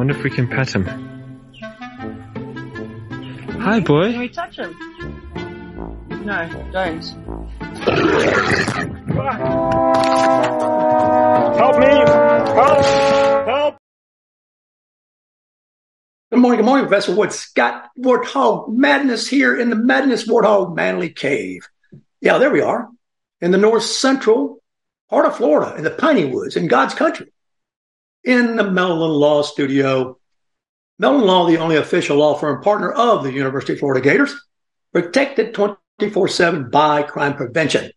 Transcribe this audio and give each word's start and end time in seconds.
Wonder 0.00 0.16
if 0.16 0.24
we 0.24 0.30
can 0.30 0.48
pet 0.48 0.74
him. 0.74 0.86
Hi, 3.60 3.80
boy. 3.80 4.12
Can 4.12 4.20
we 4.20 4.30
touch 4.30 4.56
him? 4.56 4.74
No, 6.24 6.48
don't. 6.72 7.04
Help 11.58 11.78
me! 11.80 11.86
Help! 12.56 12.84
Help! 13.46 13.76
Good 16.30 16.38
morning, 16.38 16.60
good 16.60 16.64
morning, 16.64 16.86
Professor 16.86 17.14
Ward. 17.14 17.34
Scott 17.34 17.90
Warthog 17.98 18.70
Madness 18.70 19.28
here 19.28 19.60
in 19.60 19.68
the 19.68 19.76
Madness 19.76 20.26
Warthog 20.26 20.74
Manly 20.74 21.10
Cave. 21.10 21.68
Yeah, 22.22 22.38
there 22.38 22.50
we 22.50 22.62
are 22.62 22.88
in 23.42 23.50
the 23.50 23.58
north 23.58 23.82
central 23.82 24.62
part 25.10 25.26
of 25.26 25.36
Florida, 25.36 25.76
in 25.76 25.84
the 25.84 25.90
Piney 25.90 26.24
Woods, 26.24 26.56
in 26.56 26.68
God's 26.68 26.94
country, 26.94 27.30
in 28.24 28.56
the 28.56 28.70
Meldon 28.70 29.10
Law 29.10 29.42
Studio. 29.42 30.18
Meldon 30.98 31.26
Law, 31.26 31.46
the 31.46 31.58
only 31.58 31.76
official 31.76 32.18
law 32.18 32.34
firm 32.34 32.62
partner 32.62 32.92
of 32.92 33.24
the 33.24 33.32
University 33.32 33.72
of 33.72 33.78
Florida 33.78 34.02
Gators, 34.02 34.34
protected 34.92 35.54
24 35.54 36.28
7 36.28 36.70
by 36.70 37.02
crime 37.02 37.34
prevention. 37.34 37.90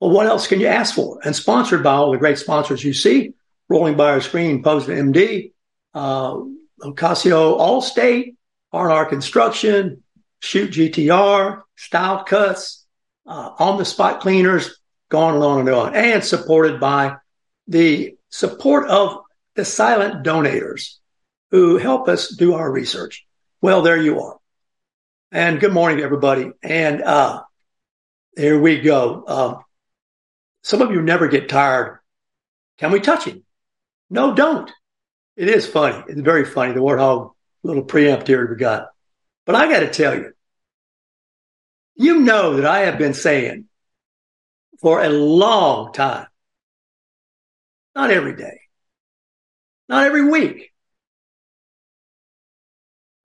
Well, 0.00 0.10
what 0.10 0.26
else 0.26 0.46
can 0.46 0.60
you 0.60 0.66
ask 0.66 0.94
for? 0.94 1.20
And 1.24 1.34
sponsored 1.34 1.82
by 1.82 1.92
all 1.92 2.12
the 2.12 2.18
great 2.18 2.38
sponsors 2.38 2.84
you 2.84 2.92
see 2.92 3.32
rolling 3.68 3.96
by 3.96 4.10
our 4.10 4.20
screen, 4.20 4.62
Post 4.62 4.88
MD, 4.88 5.52
uh, 5.94 6.34
Ocasio 6.82 7.58
Allstate, 7.58 8.34
R&R 8.72 9.06
Construction, 9.06 10.02
Shoot 10.40 10.70
GTR, 10.70 11.62
Style 11.76 12.24
Cuts, 12.24 12.86
uh, 13.26 13.50
On 13.58 13.78
the 13.78 13.84
Spot 13.84 14.20
Cleaners, 14.20 14.80
going 15.10 15.42
on 15.42 15.60
and 15.60 15.68
on, 15.68 15.94
and 15.94 16.24
supported 16.24 16.80
by 16.80 17.16
the 17.66 18.16
support 18.30 18.88
of 18.88 19.18
the 19.58 19.64
silent 19.64 20.24
donators 20.24 20.98
who 21.50 21.78
help 21.78 22.08
us 22.08 22.28
do 22.28 22.54
our 22.54 22.70
research. 22.70 23.26
Well, 23.60 23.82
there 23.82 24.00
you 24.00 24.20
are. 24.20 24.36
And 25.32 25.58
good 25.58 25.72
morning, 25.72 25.98
everybody. 25.98 26.52
And 26.62 27.02
uh, 27.02 27.42
here 28.36 28.56
we 28.56 28.80
go. 28.80 29.24
Um, 29.26 29.64
some 30.62 30.80
of 30.80 30.92
you 30.92 31.02
never 31.02 31.26
get 31.26 31.48
tired. 31.48 31.98
Can 32.78 32.92
we 32.92 33.00
touch 33.00 33.24
him? 33.24 33.42
No, 34.08 34.32
don't. 34.32 34.70
It 35.36 35.48
is 35.48 35.66
funny. 35.66 36.04
It's 36.06 36.20
very 36.20 36.44
funny. 36.44 36.72
The 36.72 36.78
warthog 36.78 37.32
little 37.64 37.82
preempt 37.82 38.28
here 38.28 38.48
we 38.48 38.54
got. 38.54 38.90
But 39.44 39.56
I 39.56 39.68
got 39.68 39.80
to 39.80 39.90
tell 39.90 40.14
you, 40.14 40.34
you 41.96 42.20
know 42.20 42.54
that 42.54 42.64
I 42.64 42.82
have 42.82 42.96
been 42.96 43.12
saying 43.12 43.64
for 44.80 45.02
a 45.02 45.08
long 45.08 45.92
time, 45.92 46.28
not 47.96 48.12
every 48.12 48.36
day, 48.36 48.60
not 49.88 50.06
every 50.06 50.28
week, 50.28 50.72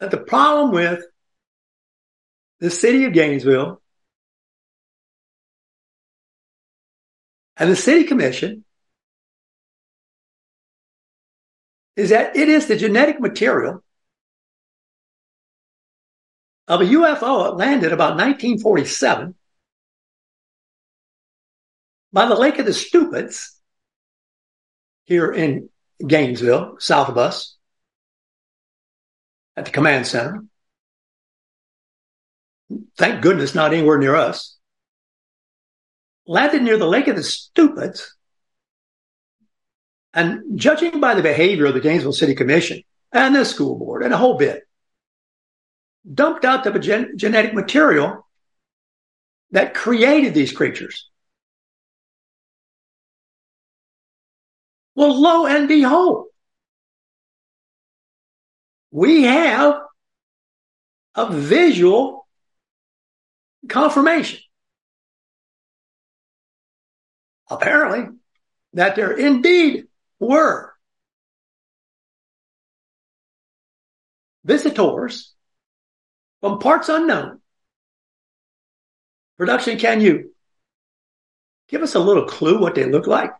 But 0.04 0.12
the 0.12 0.18
problem 0.18 0.72
with 0.72 1.02
the 2.60 2.70
city 2.70 3.06
of 3.06 3.14
Gainesville 3.14 3.82
and 7.56 7.72
the 7.72 7.76
city 7.78 8.04
commission 8.04 8.66
is 11.96 12.10
that 12.10 12.36
it 12.36 12.50
is 12.50 12.68
the 12.68 12.76
genetic 12.76 13.22
material 13.22 13.82
of 16.68 16.82
a 16.82 16.86
UFO 16.86 17.46
that 17.46 17.56
landed 17.56 17.94
about 17.94 18.18
1947 18.18 19.36
by 22.12 22.26
the 22.28 22.36
Lake 22.36 22.60
of 22.60 22.66
the 22.66 22.74
Stupids 22.74 23.58
here 25.06 25.32
in 25.32 25.70
Gainesville, 26.06 26.76
south 26.80 27.10
of 27.10 27.18
us, 27.18 27.56
at 29.56 29.66
the 29.66 29.72
command 29.72 30.08
center. 30.08 30.44
Thank 32.98 33.22
goodness 33.22 33.56
not 33.56 33.74
anywhere 33.74 33.98
near 33.98 34.16
us. 34.16 34.58
Landed 36.26 36.64
near 36.64 36.78
the 36.78 36.88
Lake 36.88 37.08
of 37.08 37.16
the 37.16 37.24
Stupids. 37.24 38.16
And 40.14 40.60
judging 40.60 41.00
by 41.00 41.16
the 41.16 41.22
behavior 41.22 41.66
of 41.66 41.74
the 41.74 41.82
Gainesville 41.82 42.14
City 42.14 42.36
Commission 42.36 42.84
and 43.12 43.36
the 43.36 43.46
school 43.46 43.78
board 43.78 44.04
and 44.04 44.14
a 44.14 44.18
whole 44.18 44.38
bit, 44.38 44.64
dumped 46.12 46.46
out 46.46 46.64
the 46.64 46.78
gen- 46.80 47.18
genetic 47.18 47.54
material 47.54 48.28
that 49.52 49.74
created 49.74 50.34
these 50.34 50.52
creatures. 50.52 51.10
Well, 54.96 55.20
lo 55.20 55.46
and 55.48 55.68
behold, 55.68 56.28
we 58.92 59.24
have 59.24 59.82
a 61.16 61.32
visual 61.32 62.28
confirmation. 63.68 64.40
Apparently, 67.50 68.16
that 68.74 68.96
there 68.96 69.12
indeed 69.12 69.86
were 70.20 70.74
visitors 74.44 75.34
from 76.42 76.60
parts 76.60 76.90
unknown. 76.90 77.40
Production, 79.38 79.78
can 79.78 80.02
you 80.02 80.32
give 81.70 81.82
us 81.82 81.96
a 81.96 82.00
little 82.00 82.26
clue 82.26 82.60
what 82.60 82.76
they 82.76 82.86
look 82.86 83.08
like? 83.08 83.32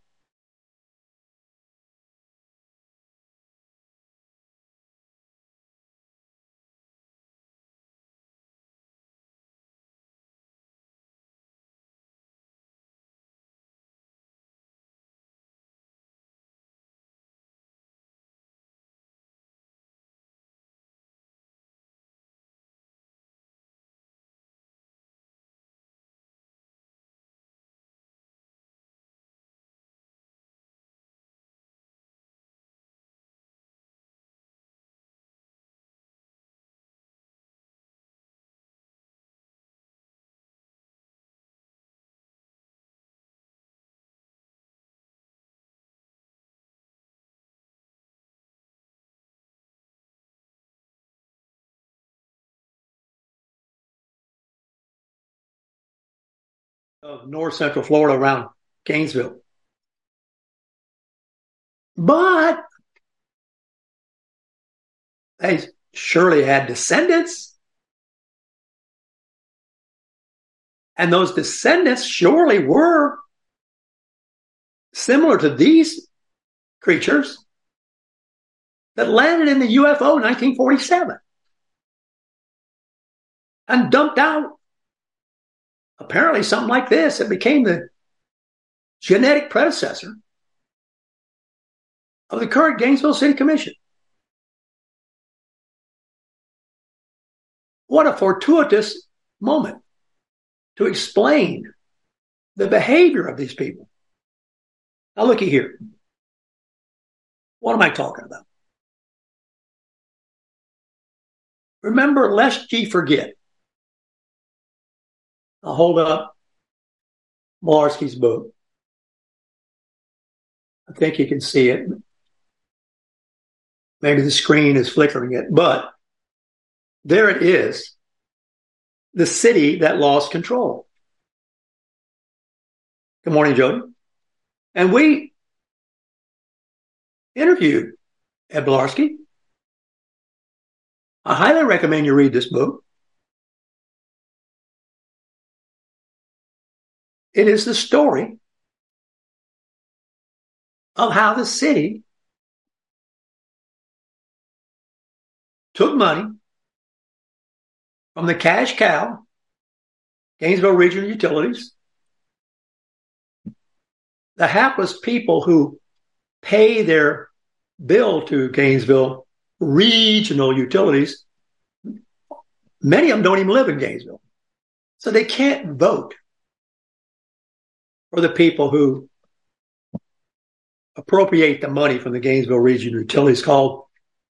Of 57.04 57.28
north 57.28 57.54
central 57.54 57.84
Florida 57.84 58.18
around 58.18 58.50
Gainesville. 58.86 59.42
But 61.98 62.64
they 65.40 65.60
surely 65.94 66.44
had 66.44 66.68
descendants. 66.68 67.56
And 70.96 71.12
those 71.12 71.34
descendants 71.34 72.06
surely 72.06 72.66
were 72.66 73.18
similar 74.94 75.38
to 75.40 75.50
these 75.50 76.08
creatures 76.82 77.44
that 78.96 79.10
landed 79.10 79.48
in 79.48 79.60
the 79.60 79.76
UFO 79.78 80.18
in 80.18 80.24
1947 80.24 81.18
and 83.68 83.92
dumped 83.92 84.20
out 84.20 84.52
apparently 86.00 86.44
something 86.44 86.70
like 86.70 86.90
this 86.90 87.18
that 87.18 87.30
became 87.30 87.64
the 87.64 87.88
genetic 89.02 89.50
predecessor 89.50 90.16
of 92.30 92.40
the 92.40 92.48
current 92.48 92.80
Gainesville 92.80 93.14
City 93.14 93.34
Commission. 93.34 93.74
What 97.88 98.08
a 98.08 98.14
fortuitous 98.14 99.08
moment 99.40 99.78
to 100.78 100.88
explain 100.88 101.72
the 102.56 102.68
behavior 102.68 103.28
of 103.28 103.38
these 103.38 103.54
people. 103.54 103.88
Now, 105.16 105.26
looky 105.26 105.50
here. 105.50 105.78
What 107.60 107.74
am 107.74 107.82
I 107.82 107.90
talking 107.90 108.26
about? 108.26 108.46
Remember, 111.84 112.34
lest 112.34 112.72
ye 112.74 112.86
forget. 112.86 113.36
I'll 115.64 115.76
hold 115.76 115.98
up 115.98 116.36
Bielarski's 117.64 118.16
book. 118.16 118.54
I 120.90 120.94
think 120.94 121.18
you 121.20 121.28
can 121.28 121.40
see 121.40 121.70
it. 121.70 121.88
Maybe 124.02 124.22
the 124.22 124.32
screen 124.32 124.76
is 124.76 124.90
flickering 124.90 125.34
it, 125.34 125.46
but 125.50 125.92
there 127.06 127.30
it 127.30 127.42
is. 127.42 127.96
The 129.14 129.26
city 129.26 129.80
that 129.80 129.98
lost 129.98 130.32
control. 130.32 130.88
Good 133.24 133.34
morning, 133.34 133.56
Jody. 133.56 133.82
And 134.76 134.92
we 134.92 135.32
interviewed 137.36 137.94
Ed 138.50 138.66
Bielarski. 138.66 139.16
I 141.24 141.36
highly 141.36 141.64
recommend 141.64 142.06
you 142.06 142.14
read 142.14 142.34
this 142.34 142.50
book. 142.50 142.83
It 147.34 147.48
is 147.48 147.66
the 147.66 147.74
story 147.74 148.38
of 150.96 151.12
how 151.12 151.34
the 151.34 151.46
city 151.46 152.04
took 155.74 155.96
money 155.96 156.30
from 158.14 158.28
the 158.28 158.36
cash 158.36 158.78
cow, 158.78 159.20
Gainesville 160.40 160.74
Regional 160.74 161.10
Utilities, 161.10 161.74
the 164.36 164.48
hapless 164.48 165.00
people 165.00 165.42
who 165.42 165.80
pay 166.42 166.84
their 166.84 167.30
bill 167.84 168.24
to 168.28 168.50
Gainesville 168.50 169.26
Regional 169.60 170.56
Utilities, 170.56 171.26
many 172.82 173.10
of 173.10 173.18
them 173.18 173.24
don't 173.24 173.40
even 173.40 173.54
live 173.54 173.70
in 173.70 173.80
Gainesville. 173.80 174.22
So 175.00 175.10
they 175.10 175.26
can't 175.26 175.78
vote 175.78 176.14
for 178.14 178.22
the 178.22 178.30
people 178.30 178.70
who 178.70 179.10
appropriate 180.96 181.62
the 181.62 181.68
money 181.68 181.98
from 181.98 182.14
the 182.14 182.20
Gainesville 182.20 182.60
Regional 182.60 183.00
Utilities 183.02 183.42
called 183.42 183.86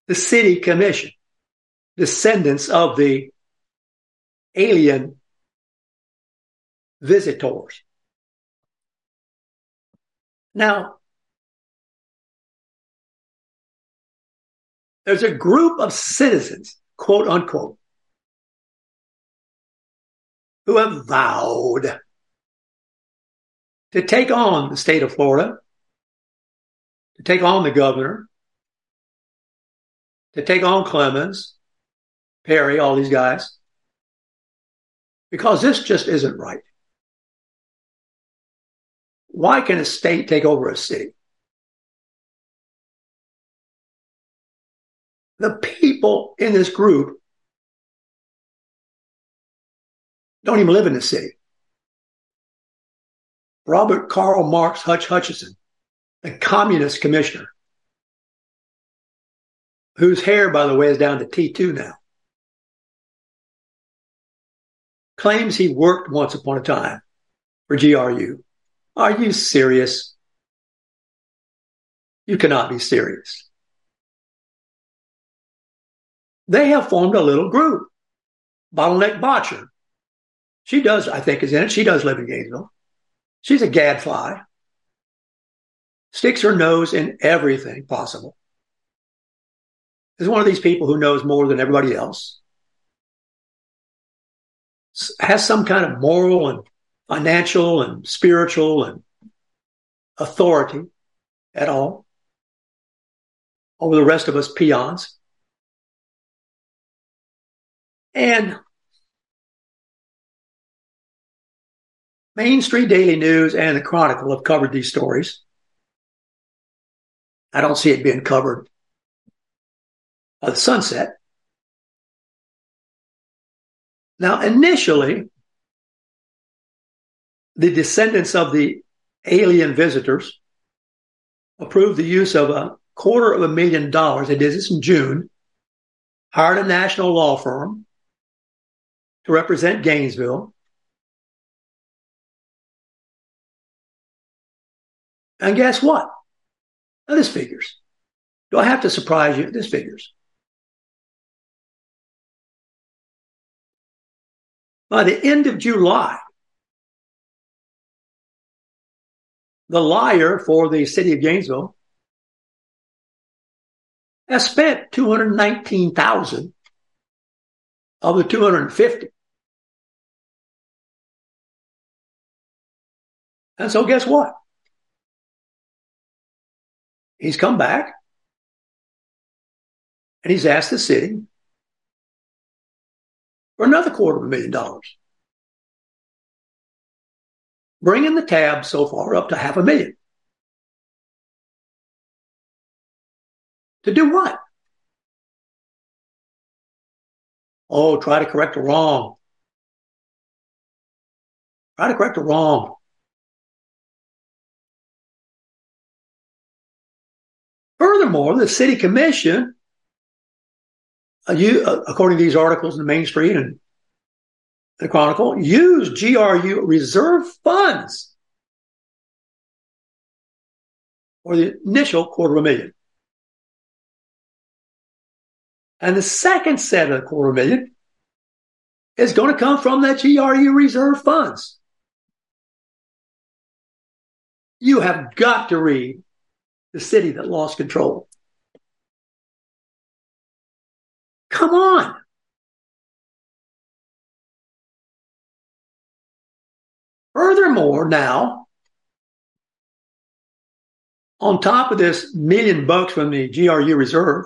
the 0.08 0.16
City 0.16 0.62
Commission, 0.62 1.12
descendants 1.98 2.70
of 2.70 2.96
the 2.96 3.30
alien 4.56 5.20
visitors. 7.02 7.84
Now, 10.56 10.96
there's 15.06 15.24
a 15.24 15.32
group 15.32 15.82
of 15.82 15.92
citizens, 15.92 16.78
quote 16.96 17.28
unquote, 17.28 17.78
who 20.68 20.78
have 20.78 21.06
vowed 21.06 22.00
to 23.94 24.01
take 24.01 24.31
on 24.31 24.72
the 24.72 24.78
state 24.78 25.04
of 25.04 25.13
Florida, 25.13 25.60
to 27.18 27.24
take 27.24 27.44
on 27.44 27.63
the 27.63 27.69
governor, 27.69 28.28
to 30.34 30.44
take 30.44 30.63
on 30.63 30.84
Clemons, 30.84 31.54
Perry, 32.44 32.80
all 32.80 32.95
these 32.95 33.10
guys, 33.10 33.56
because 35.30 35.62
this 35.62 35.84
just 35.84 36.07
isn't 36.07 36.40
right. 36.40 36.62
Why 39.28 39.62
can 39.62 39.78
a 39.78 39.86
state 39.86 40.28
take 40.28 40.44
over 40.44 40.69
a 40.69 40.75
city? 40.75 41.13
The 45.38 45.56
people 45.56 46.34
in 46.39 46.54
this 46.54 46.72
group 46.72 47.22
don't 50.44 50.60
even 50.60 50.74
live 50.74 50.88
in 50.88 50.94
the 50.94 51.01
city. 51.01 51.38
Robert 53.65 54.10
Karl 54.10 54.50
Marx 54.50 54.81
Hutch 54.81 55.07
Hutchinson, 55.07 55.56
a 56.24 56.31
communist 56.31 57.01
commissioner, 57.01 57.48
whose 59.95 60.24
hair, 60.24 60.50
by 60.50 60.68
the 60.68 60.75
way, 60.75 60.88
is 60.88 60.98
down 60.98 61.19
to 61.19 61.25
T2 61.25 61.74
now, 61.74 61.94
claims 65.18 65.56
he 65.56 65.69
worked 65.69 66.12
once 66.12 66.33
upon 66.33 66.57
a 66.57 66.62
time 66.62 67.01
for 67.68 67.77
GRU. 67.77 68.44
Are 68.95 69.18
you 69.18 69.31
serious? 69.31 70.15
You 72.25 72.38
cannot 72.38 72.69
be 72.69 72.80
serious. 72.80 73.50
They 76.48 76.69
have 76.69 76.89
formed 76.89 77.15
a 77.15 77.21
little 77.21 77.50
group. 77.50 77.88
Bottleneck 78.75 79.21
Botcher. 79.21 79.69
She 80.63 80.81
does, 80.81 81.07
I 81.07 81.19
think, 81.19 81.44
is 81.44 81.54
in 81.54 81.63
it. 81.63 81.71
She 81.71 81.83
does 81.83 82.04
live 82.04 82.19
in 82.19 82.25
Gainesville. 82.25 82.73
She's 83.44 83.62
a 83.62 83.69
gadfly. 83.69 84.40
Sticks 86.12 86.42
her 86.42 86.56
nose 86.56 86.94
in 86.94 87.18
everything 87.22 87.86
possible. 87.86 88.38
Is 90.18 90.30
one 90.30 90.40
of 90.40 90.45
these 90.45 90.60
people 90.60 90.88
who 90.88 90.98
knows 90.98 91.24
more 91.24 91.48
than 91.48 91.60
everybody 91.60 91.94
else. 91.94 92.40
Has 95.19 95.45
some 95.45 95.66
kind 95.66 95.86
of 95.86 96.00
moral 96.00 96.50
and 96.50 96.60
financial 97.07 97.81
and 97.81 98.07
spiritual 98.07 98.86
and 98.86 99.04
authority 100.18 100.84
at 101.54 101.68
all 101.68 102.06
over 103.80 103.96
the 103.96 104.06
rest 104.06 104.28
of 104.30 104.36
us 104.36 104.51
peons. 104.51 105.18
And 108.13 108.57
Main 112.36 112.62
Street 112.62 112.90
Daily 112.90 113.16
News 113.16 113.54
and 113.54 113.78
the 113.78 113.82
Chronicle 113.82 114.32
have 114.32 114.44
covered 114.44 114.72
these 114.72 114.90
stories. 114.90 115.42
I 117.52 117.62
don't 117.62 117.78
see 117.78 117.92
it 117.92 118.04
being 118.04 118.22
covered 118.22 118.68
by 120.42 120.50
the 120.50 120.56
sunset. 120.56 121.18
Now, 124.18 124.42
initially, 124.42 125.30
the 127.56 127.72
descendants 127.72 128.34
of 128.34 128.52
the 128.52 128.82
alien 129.25 129.75
visitors 129.75 130.40
approved 131.60 131.98
the 131.98 132.04
use 132.04 132.34
of 132.36 132.50
a 132.50 132.75
quarter 132.96 133.34
of 133.34 133.44
a 133.44 133.48
million 133.48 133.92
dollars. 133.92 134.28
They 134.28 134.38
did 134.38 134.54
this 134.54 134.72
in 134.72 134.82
June, 134.82 135.30
hired 136.32 136.58
a 136.58 136.63
national 136.63 137.13
law 137.13 137.38
firm 137.38 137.86
to 139.25 139.32
represent 139.32 139.84
Gainesville. 139.84 140.54
And 145.44 145.58
guess 145.58 145.84
what? 145.84 146.10
Now, 147.10 147.16
this 147.16 147.30
figures. 147.30 147.78
Do 148.50 148.60
I 148.60 148.64
have 148.64 148.82
to 148.82 148.90
surprise 148.90 149.38
you? 149.38 149.52
This 149.52 149.68
figures. 149.68 150.14
By 154.90 155.04
the 155.04 155.22
end 155.22 155.48
of 155.48 155.58
July, 155.58 156.18
the 159.68 159.82
liar 159.82 160.40
for 160.40 160.70
the 160.70 160.86
city 160.86 161.12
of 161.12 161.20
Gainesville 161.20 161.76
has 164.30 164.50
spent 164.50 164.94
219,000 164.94 166.54
of 168.02 168.16
the 168.16 168.24
250. 168.24 169.08
And 173.58 173.70
so 173.70 173.86
guess 173.86 174.08
what? 174.08 174.36
He's 177.24 177.38
come 177.38 177.58
back 177.58 177.94
and 180.25 180.32
he's 180.32 180.46
asked 180.46 180.72
the 180.72 180.77
city 180.77 181.22
for 183.56 183.65
another 183.65 183.92
quarter 183.92 184.18
of 184.20 184.25
a 184.25 184.27
million 184.27 184.51
dollars 184.51 184.98
bringing 187.82 188.15
the 188.15 188.25
tab 188.25 188.65
so 188.65 188.86
far 188.88 189.15
up 189.15 189.30
to 189.30 189.38
half 189.38 189.56
a 189.56 189.63
million. 189.63 189.96
To 193.84 193.94
do 193.94 194.12
what? 194.12 194.38
Oh, 197.70 198.01
try 198.01 198.20
to 198.20 198.25
correct 198.25 198.58
a 198.58 198.62
wrong. 198.62 199.15
Try 201.77 201.88
to 201.88 201.96
correct 201.96 202.18
a 202.18 202.22
wrong. 202.22 202.75
Furthermore, 208.03 208.38
the 208.38 208.50
city 208.50 208.75
commission 208.75 209.55
uh, 211.29 211.31
you, 211.31 211.63
uh, 211.65 211.83
according 211.88 212.17
to 212.17 212.24
these 212.24 212.36
articles 212.36 212.74
in 212.74 212.79
the 212.79 212.86
Main 212.86 213.05
Street 213.05 213.38
and 213.38 213.62
the 214.79 214.89
Chronicle, 214.89 215.39
used 215.41 215.98
GRU 215.98 216.65
reserve 216.65 217.25
funds 217.45 218.13
for 221.24 221.38
the 221.38 221.53
initial 221.65 222.07
quarter 222.07 222.36
of 222.36 222.39
a 222.39 222.43
million. 222.43 222.74
And 225.79 225.95
the 225.95 226.01
second 226.01 226.57
set 226.57 226.91
of 226.91 227.00
the 227.00 227.07
quarter 227.07 227.29
of 227.29 227.38
a 227.38 227.39
million 227.41 227.72
is 228.98 229.13
going 229.13 229.31
to 229.31 229.39
come 229.39 229.62
from 229.62 229.83
that 229.83 230.01
GRU 230.01 230.51
reserve 230.51 231.01
funds. 231.03 231.57
You 234.60 234.81
have 234.81 235.15
got 235.15 235.50
to 235.50 235.57
read 235.57 236.02
the 236.74 236.80
city 236.80 237.12
that 237.12 237.27
lost 237.27 237.58
control. 237.58 238.08
Come 241.30 241.51
on. 241.51 241.96
Furthermore, 247.13 247.88
now, 247.88 248.48
on 251.20 251.39
top 251.39 251.72
of 251.72 251.77
this 251.77 252.13
million 252.13 252.65
bucks 252.65 252.94
from 252.94 253.12
the 253.12 253.30
GRU 253.30 253.75
reserve, 253.75 254.25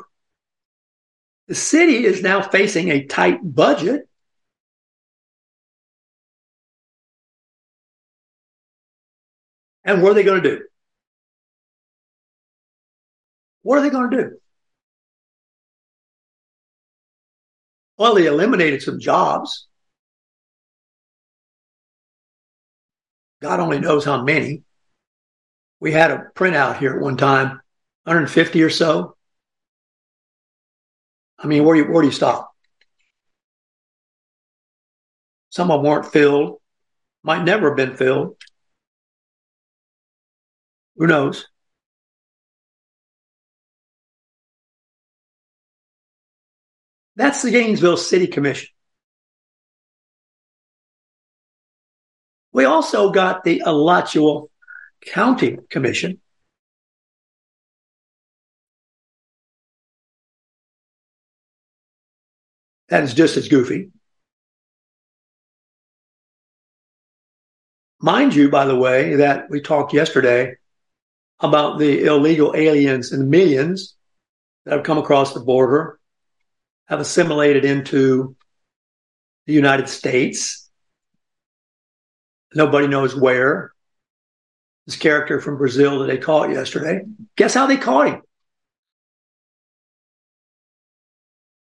the 1.47 1.55
city 1.55 2.05
is 2.05 2.21
now 2.21 2.41
facing 2.41 2.89
a 2.89 3.05
tight 3.05 3.39
budget. 3.43 4.07
And 9.83 10.01
what 10.01 10.11
are 10.11 10.15
they 10.15 10.23
going 10.23 10.43
to 10.43 10.57
do? 10.57 10.63
What 13.67 13.79
are 13.79 13.81
they 13.81 13.89
going 13.89 14.09
to 14.09 14.17
do? 14.17 14.37
Well, 17.97 18.15
they 18.15 18.27
eliminated 18.27 18.81
some 18.81 18.97
jobs. 18.97 19.67
God 23.41 23.59
only 23.59 23.81
knows 23.81 24.05
how 24.05 24.23
many. 24.23 24.63
We 25.81 25.91
had 25.91 26.11
a 26.11 26.27
printout 26.33 26.77
here 26.77 26.95
at 26.95 27.01
one 27.01 27.17
time, 27.17 27.59
150 28.05 28.63
or 28.63 28.69
so. 28.69 29.17
I 31.37 31.47
mean, 31.47 31.65
where 31.65 31.75
do 31.75 31.81
you, 31.81 31.91
where 31.91 32.03
do 32.03 32.07
you 32.07 32.13
stop? 32.13 32.49
Some 35.49 35.71
of 35.71 35.83
them 35.83 35.91
weren't 35.91 36.05
filled, 36.05 36.61
might 37.21 37.43
never 37.43 37.71
have 37.71 37.75
been 37.75 37.97
filled. 37.97 38.37
Who 40.95 41.07
knows? 41.07 41.47
That's 47.17 47.41
the 47.41 47.49
Gainesville 47.49 47.97
City 47.97 48.27
Commission. 48.27 48.69
We 52.53 52.65
also 52.65 53.09
got 53.09 53.43
the 53.43 53.63
Alachua 53.65 54.43
County 55.01 55.57
Commission. 55.71 56.21
That 62.89 63.03
is 63.03 63.15
just 63.15 63.35
as 63.35 63.47
goofy. 63.47 63.89
Mind 67.99 68.35
you, 68.35 68.49
by 68.49 68.65
the 68.65 68.75
way, 68.75 69.15
that 69.15 69.49
we 69.49 69.59
talked 69.59 69.91
yesterday 69.91 70.55
about 71.39 71.79
the 71.79 72.05
illegal 72.05 72.53
aliens 72.55 73.11
and 73.11 73.23
the 73.23 73.25
millions 73.25 73.95
that 74.65 74.75
have 74.75 74.85
come 74.85 74.99
across 74.99 75.33
the 75.33 75.39
border, 75.39 75.99
have 76.87 76.99
assimilated 76.99 77.65
into 77.65 78.35
the 79.45 79.53
United 79.53 79.89
States. 79.89 80.69
Nobody 82.53 82.87
knows 82.87 83.15
where. 83.15 83.71
This 84.85 84.95
character 84.95 85.41
from 85.41 85.57
Brazil 85.57 85.99
that 85.99 86.07
they 86.07 86.17
caught 86.17 86.49
yesterday. 86.49 87.01
Guess 87.35 87.53
how 87.53 87.67
they 87.67 87.75
caught 87.75 88.07
him? 88.07 88.21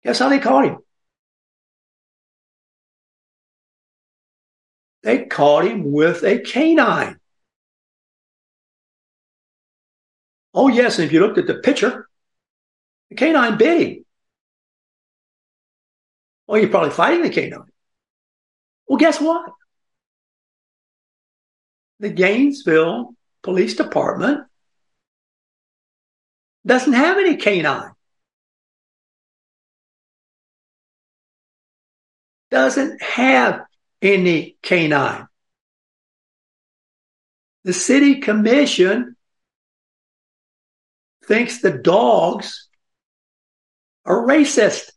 Guess 0.05 0.19
how 0.19 0.29
they 0.29 0.39
caught 0.39 0.65
him? 0.65 0.77
They 5.03 5.25
caught 5.25 5.65
him 5.65 5.91
with 5.91 6.23
a 6.23 6.39
canine. 6.39 7.19
Oh, 10.53 10.69
yes. 10.69 10.97
And 10.97 11.05
if 11.05 11.11
you 11.11 11.19
looked 11.19 11.37
at 11.37 11.47
the 11.47 11.55
picture, 11.55 12.07
the 13.09 13.15
canine 13.15 13.57
bit 13.57 13.81
him. 13.81 14.05
Well, 16.49 16.59
you're 16.59 16.71
probably 16.71 16.89
fighting 16.89 17.21
the 17.21 17.29
canine. 17.29 17.61
Well, 18.87 18.97
guess 18.97 19.21
what? 19.21 19.51
The 21.99 22.09
Gainesville 22.09 23.13
Police 23.43 23.75
Department 23.75 24.47
doesn't 26.65 26.93
have 26.93 27.19
any 27.19 27.35
canine. 27.35 27.91
Doesn't 32.49 32.99
have 32.99 33.61
any 34.01 34.57
canine. 34.63 35.27
The 37.63 37.73
city 37.73 38.21
commission 38.21 39.15
thinks 41.25 41.61
the 41.61 41.77
dogs 41.77 42.69
are 44.03 44.25
racist. 44.25 44.89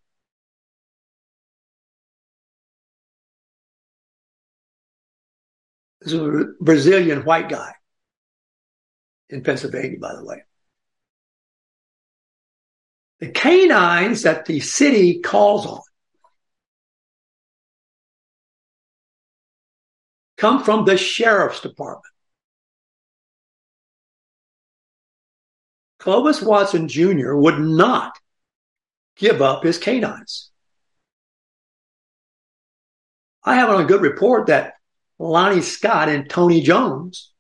This 6.05 6.15
is 6.15 6.21
a 6.21 6.45
Brazilian 6.61 7.25
white 7.25 7.49
guy 7.49 7.73
in 9.29 9.43
Pennsylvania, 9.43 9.99
by 10.01 10.15
the 10.15 10.25
way. 10.25 10.43
The 13.21 13.31
canines 13.31 14.23
that 14.23 14.47
the 14.47 14.59
city 14.59 15.21
calls 15.21 15.65
on 15.65 15.81
come 20.37 20.65
from 20.65 20.85
the 20.85 20.97
sheriff's 20.97 21.61
department. 21.61 22.03
Clovis 26.01 26.43
Watson 26.43 26.89
Jr. 26.89 27.37
would 27.37 27.61
not 27.61 28.19
give 29.17 29.41
up 29.41 29.63
his 29.63 29.79
canines. 29.79 30.51
I 33.45 33.55
have 33.55 33.71
on 33.71 33.83
a 33.83 33.87
good 33.87 34.03
report 34.03 34.49
that 34.49 34.75
Lonnie 35.23 35.63
Scott 35.63 36.09
and 36.09 36.29
Tony 36.29 36.61
Jones 36.61 37.33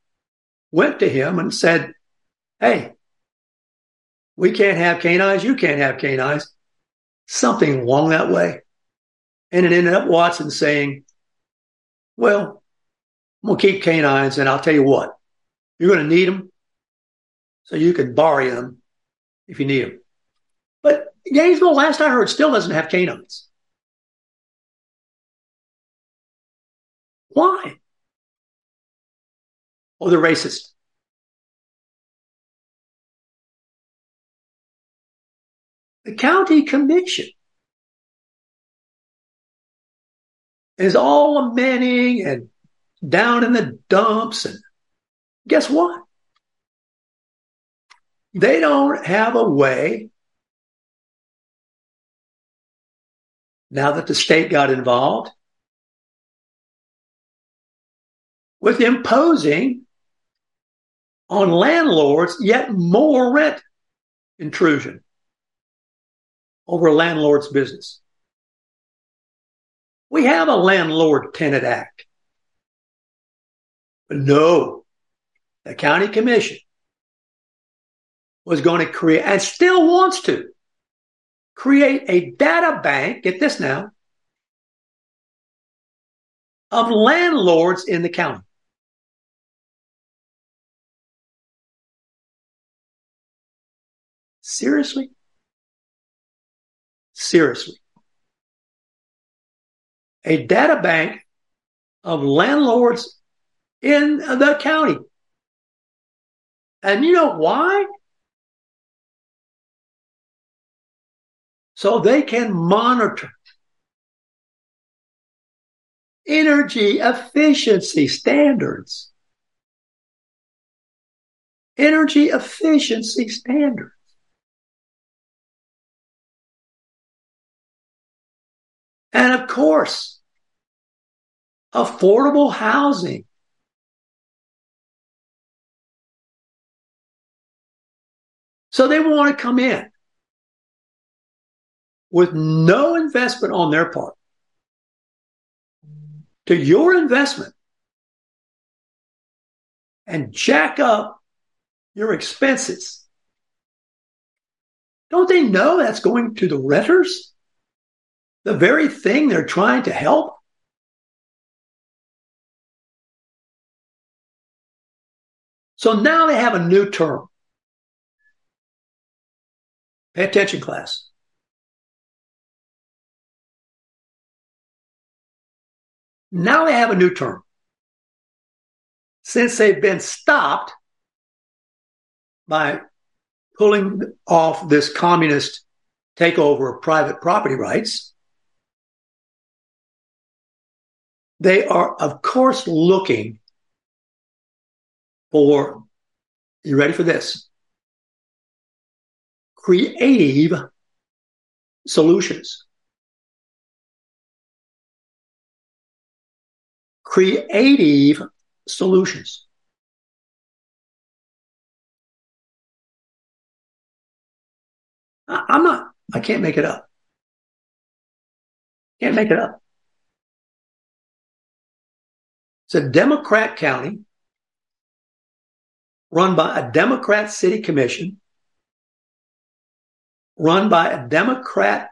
went 0.71 1.01
to 1.01 1.09
him 1.09 1.39
and 1.39 1.53
said, 1.53 1.93
Hey, 2.61 2.93
we 4.37 4.53
can't 4.53 4.79
have 4.79 5.01
canines. 5.01 5.43
You 5.43 5.57
can't 5.57 5.81
have 5.81 5.99
canines. 5.99 6.49
Something 7.27 7.81
along 7.81 8.11
that 8.11 8.31
way. 8.31 8.61
And 9.51 9.67
it 9.67 9.73
ended 9.73 9.95
up 9.95 10.07
Watson 10.07 10.51
saying, 10.51 11.05
Well, 12.17 12.63
I'm 13.43 13.49
going 13.49 13.59
to 13.59 13.73
keep 13.73 13.83
canines 13.83 14.39
and 14.39 14.49
I'll 14.49 14.61
tell 14.61 14.75
you 14.75 14.85
what, 14.85 15.17
you're 15.79 15.93
going 15.93 16.09
to 16.09 16.15
need 16.15 16.29
them 16.29 16.53
so 17.65 17.75
you 17.75 17.93
can 17.93 18.15
borrow 18.15 18.49
them 18.49 18.79
if 19.49 19.59
you 19.59 19.67
need 19.67 19.85
them. 19.85 20.01
But 20.85 21.13
Gainesville, 21.27 21.75
last 21.75 22.01
I 22.01 22.11
heard, 22.11 22.29
still 22.31 22.53
doesn't 22.53 22.71
have 22.71 22.89
canines. 22.89 23.49
Why? 27.35 27.77
Oh, 30.01 30.11
they're 30.11 30.19
racist. 30.19 30.73
The 36.05 36.15
county 36.15 36.65
commission 36.65 37.27
is 40.77 40.97
all 40.97 41.35
lamenting 41.35 42.27
and 42.27 42.49
down 43.07 43.45
in 43.45 43.53
the 43.53 43.79
dumps. 43.89 44.45
And 44.45 44.59
guess 45.47 45.71
what? 45.71 46.03
They 48.35 48.61
don't 48.61 49.07
have 49.07 49.37
a 49.37 49.49
way 49.49 50.11
now 53.71 53.93
that 53.93 54.07
the 54.07 54.15
state 54.15 54.51
got 54.51 54.71
involved 54.71 55.31
with 58.63 58.81
imposing 58.81 59.83
on 61.29 61.51
landlords 61.51 62.37
yet 62.41 62.73
more 62.73 63.35
rent 63.35 63.61
intrusion 64.39 65.03
over 66.69 66.87
a 66.87 66.95
landlord's 66.95 67.49
business. 67.49 68.01
We 70.11 70.27
have 70.27 70.47
a 70.47 70.55
landlord 70.55 71.35
tenant 71.35 71.65
act. 71.65 72.07
But 74.09 74.19
no, 74.19 74.85
the 75.65 75.75
county 75.75 76.07
commission 76.07 76.59
was 78.45 78.61
going 78.61 78.87
to 78.87 78.93
create 78.93 79.23
and 79.23 79.43
still 79.43 79.87
wants 79.89 80.21
to 80.23 80.51
create 81.57 82.05
a 82.09 82.31
data 82.31 82.81
bank, 82.81 83.25
get 83.25 83.41
this 83.41 83.59
now, 83.59 83.91
of 86.71 86.91
landlords 86.91 87.87
in 87.89 88.03
the 88.03 88.09
county. 88.09 88.43
Seriously? 94.43 95.11
Seriously. 97.15 97.77
A 100.25 100.47
data 100.47 100.81
bank 100.83 101.27
of 102.05 102.23
landlords 102.23 103.21
in 103.81 104.19
the 104.19 104.59
county. 104.61 104.99
And 106.83 107.05
you 107.05 107.13
know 107.13 107.37
why? 107.39 107.87
So 111.75 112.01
they 112.01 112.23
can 112.23 112.53
monitor 112.53 113.31
energy 116.27 116.99
efficiency 116.99 118.09
standards. 118.09 119.13
Energy 121.77 122.27
efficiency 122.29 123.29
standards. 123.29 123.93
Course, 129.53 130.19
affordable 131.75 132.53
housing. 132.53 133.25
So 138.71 138.89
they 138.89 139.01
want 139.01 139.37
to 139.37 139.43
come 139.43 139.59
in 139.59 139.91
with 142.11 142.33
no 142.33 142.97
investment 142.97 143.53
on 143.53 143.71
their 143.71 143.91
part 143.91 144.15
to 146.47 146.57
your 146.57 146.95
investment 146.95 147.53
and 150.07 150.33
jack 150.33 150.79
up 150.79 151.21
your 151.95 152.15
expenses. 152.15 153.05
Don't 155.11 155.29
they 155.29 155.43
know 155.43 155.77
that's 155.77 156.01
going 156.01 156.37
to 156.37 156.49
the 156.49 156.59
renters? 156.59 157.32
The 158.45 158.55
very 158.55 158.89
thing 158.89 159.29
they're 159.29 159.45
trying 159.45 159.85
to 159.85 159.93
help? 159.93 160.37
So 165.77 165.95
now 165.95 166.27
they 166.27 166.37
have 166.37 166.55
a 166.55 166.65
new 166.65 166.91
term. 166.91 167.27
Pay 170.15 170.25
attention, 170.25 170.61
class. 170.61 171.09
Now 176.31 176.65
they 176.65 176.73
have 176.73 176.91
a 176.91 176.97
new 176.97 177.13
term. 177.13 177.43
Since 179.25 179.59
they've 179.59 179.81
been 179.81 180.01
stopped 180.01 180.73
by 182.49 182.81
pulling 183.57 184.03
off 184.27 184.69
this 184.69 184.93
communist 184.93 185.65
takeover 186.17 186.75
of 186.75 186.83
private 186.83 187.21
property 187.21 187.55
rights, 187.55 188.13
they 191.43 191.67
are, 191.67 191.95
of 191.97 192.23
course, 192.23 192.67
looking 192.67 193.39
for, 195.31 195.85
you 196.65 196.77
ready 196.77 196.93
for 196.93 197.03
this? 197.03 197.49
Creative 199.57 200.69
solutions. 201.87 202.67
creative 207.13 208.23
solutions. 208.67 209.47
I'm 215.29 215.63
not, 215.63 215.91
I 216.15 216.21
can't 216.21 216.43
make 216.43 216.57
it 216.57 216.65
up. 216.65 216.89
Can't 219.01 219.15
make 219.15 219.31
it 219.31 219.39
up. 219.39 219.61
It's 222.73 222.83
a 222.83 222.89
Democrat 222.89 223.57
county 223.57 223.99
run 226.11 226.37
by 226.37 226.59
a 226.59 226.73
Democrat 226.73 227.31
city 227.31 227.61
commission, 227.61 228.19
run 230.39 230.71
by 230.71 230.89
a 230.89 231.07
Democrat 231.07 231.91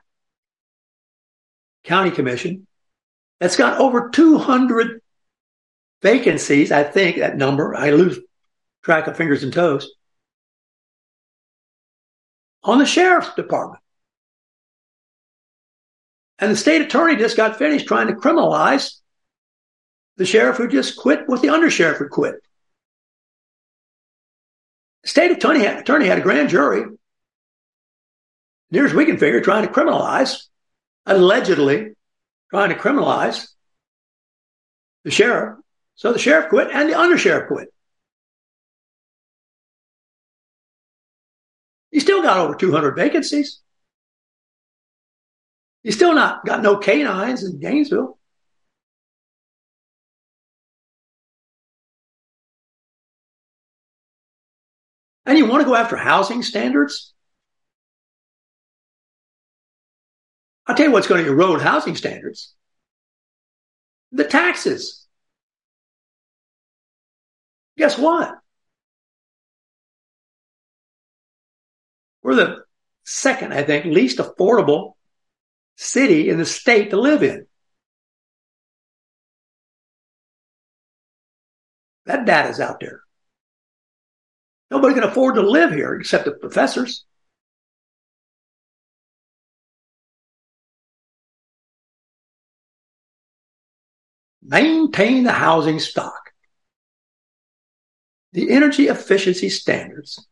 county 1.85 2.11
commission 2.11 2.67
that's 3.41 3.59
got 3.59 3.79
over 3.79 4.09
200 4.09 5.03
vacancies, 6.01 6.73
I 6.73 6.85
think 6.85 7.19
that 7.19 7.37
number, 7.37 7.77
I 7.77 7.91
lose 7.91 8.19
track 8.83 9.07
of 9.07 9.19
fingers 9.19 9.43
and 9.43 9.53
toes, 9.53 9.87
on 12.65 12.79
the 12.79 12.87
sheriff's 12.87 13.35
department. 13.35 13.83
And 16.39 16.51
the 16.51 16.57
state 16.57 16.81
attorney 16.81 17.17
just 17.17 17.37
got 17.37 17.59
finished 17.59 17.87
trying 17.87 18.07
to 18.07 18.15
criminalize 18.15 19.00
the 20.21 20.27
sheriff 20.27 20.59
who 20.59 20.69
just 20.69 20.99
quit 20.99 21.27
what 21.27 21.41
the 21.41 21.49
undersheriff 21.49 21.97
who 21.97 22.07
quit. 22.07 22.35
State 25.03 25.31
attorney 25.31 25.61
had, 25.61 25.79
attorney 25.79 26.09
had 26.09 26.19
a 26.19 26.21
grand 26.21 26.51
jury, 26.51 26.85
near 28.71 28.85
as 28.85 28.93
we 28.93 29.07
can 29.07 29.17
figure, 29.17 29.41
trying 29.41 29.67
to 29.67 29.73
criminalize, 29.73 30.43
allegedly 31.07 31.95
trying 32.51 32.69
to 32.69 32.75
criminalize 32.75 33.49
the 35.05 35.11
sheriff 35.11 35.59
so 35.95 36.13
the 36.13 36.19
sheriff 36.19 36.51
quit 36.51 36.69
and 36.71 36.91
the 36.91 36.95
undersheriff 36.95 37.49
quit. 37.49 37.73
You 41.93 42.01
still 42.01 42.21
got 42.21 42.37
over 42.37 42.55
200 42.57 42.95
vacancies. 42.95 43.61
You 45.83 45.93
still 45.93 46.13
not 46.15 46.45
got 46.45 46.63
no 46.63 46.77
canines 46.77 47.43
in 47.43 47.59
Gainesville. 47.59 48.20
You 55.41 55.47
want 55.47 55.63
to 55.63 55.67
go 55.67 55.75
after 55.75 55.97
housing 55.97 56.43
standards? 56.43 57.13
I'll 60.67 60.77
tell 60.77 60.87
you 60.87 60.93
what's 60.93 61.09
going 61.09 61.25
to 61.25 61.31
erode 61.31 61.63
housing 61.63 61.97
standards. 61.97 62.55
The 64.13 64.25
taxes. 64.25 65.07
Guess 67.77 67.99
what? 67.99 68.35
We're 72.23 72.35
the 72.35 72.65
second, 73.05 73.55
I 73.55 73.63
think, 73.63 73.87
least 73.87 74.19
affordable 74.19 74.95
city 75.77 76.29
in 76.29 76.39
the 76.39 76.45
state 76.45 76.91
to 76.91 77.01
live 77.01 77.23
in. 77.23 77.47
That 82.05 82.27
data's 82.27 82.61
out 82.61 82.81
there. 82.81 83.03
Nobody 84.71 84.95
can 84.95 85.05
afford 85.05 85.35
to 85.35 85.43
live 85.43 85.73
here 85.73 85.95
except 85.95 86.25
the 86.25 86.33
professors. 86.33 87.05
Maintain 94.43 95.25
the 95.25 95.33
housing 95.33 95.79
stock 95.79 96.31
the 98.33 98.51
energy 98.51 98.89
efficiency 98.89 99.49
standards 99.49 100.27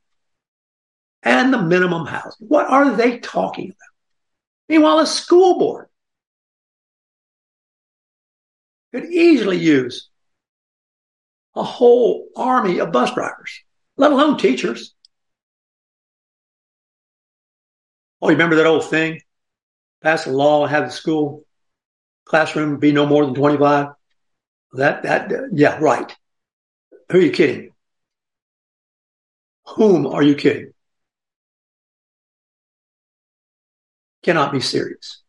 and 1.23 1.53
the 1.53 1.61
minimum 1.61 2.07
housing. 2.07 2.47
What 2.47 2.69
are 2.69 2.95
they 2.95 3.19
talking 3.19 3.67
about? 3.67 3.77
Meanwhile, 4.69 5.01
a 5.01 5.07
school 5.07 5.59
board 5.59 5.87
could 8.93 9.07
easily 9.07 9.59
use 9.59 10.09
a 11.55 11.63
whole 11.63 12.29
army 12.37 12.79
of 12.79 12.93
bus 12.93 13.13
drivers, 13.15 13.63
let 13.99 14.13
alone 14.13 14.39
teachers. 14.39 14.95
Oh, 18.23 18.29
you 18.29 18.35
remember 18.35 18.57
that 18.57 18.67
old 18.67 18.89
thing? 18.89 19.21
Pass 20.03 20.27
a 20.27 20.31
law 20.31 20.67
have 20.67 20.85
the 20.85 20.91
school 20.91 21.45
classroom 22.25 22.79
be 22.79 22.93
no 22.93 23.07
more 23.07 23.25
than 23.25 23.35
25? 23.35 23.89
That, 24.75 25.03
that, 25.03 25.33
yeah, 25.53 25.79
right. 25.81 26.15
Who 27.11 27.19
are 27.19 27.23
you 27.23 27.31
kidding? 27.31 27.71
Whom 29.77 30.07
are 30.07 30.23
you 30.23 30.35
kidding? 30.35 30.73
Cannot 34.23 34.53
be 34.53 34.61
serious. 34.61 35.23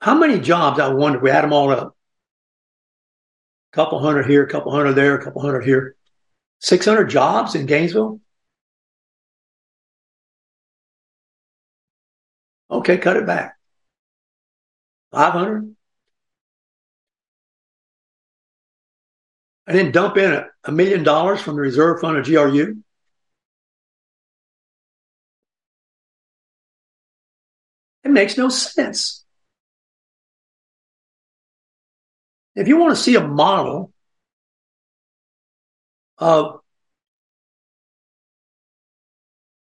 How 0.00 0.14
many 0.14 0.38
jobs, 0.38 0.78
I 0.78 0.88
wonder, 0.92 1.18
we 1.18 1.30
add 1.30 1.44
them 1.44 1.52
all 1.52 1.70
up? 1.70 1.93
couple 3.74 3.98
hundred 3.98 4.26
here, 4.26 4.44
a 4.44 4.48
couple 4.48 4.72
hundred 4.72 4.92
there, 4.94 5.16
a 5.16 5.22
couple 5.24 5.42
hundred 5.42 5.62
here. 5.62 5.96
600 6.60 7.06
jobs 7.10 7.54
in 7.54 7.66
Gainesville? 7.66 8.20
Okay, 12.70 12.98
cut 12.98 13.16
it 13.16 13.26
back. 13.26 13.56
500? 15.12 15.74
I 19.66 19.72
didn't 19.72 19.92
dump 19.92 20.16
in 20.18 20.32
a, 20.32 20.46
a 20.64 20.72
million 20.72 21.02
dollars 21.02 21.40
from 21.40 21.56
the 21.56 21.62
reserve 21.62 22.00
fund 22.00 22.16
of 22.18 22.26
GRU. 22.26 22.76
It 28.04 28.10
makes 28.10 28.36
no 28.36 28.48
sense. 28.50 29.23
If 32.54 32.68
you 32.68 32.76
want 32.76 32.96
to 32.96 33.02
see 33.02 33.16
a 33.16 33.26
model 33.26 33.92
of 36.18 36.60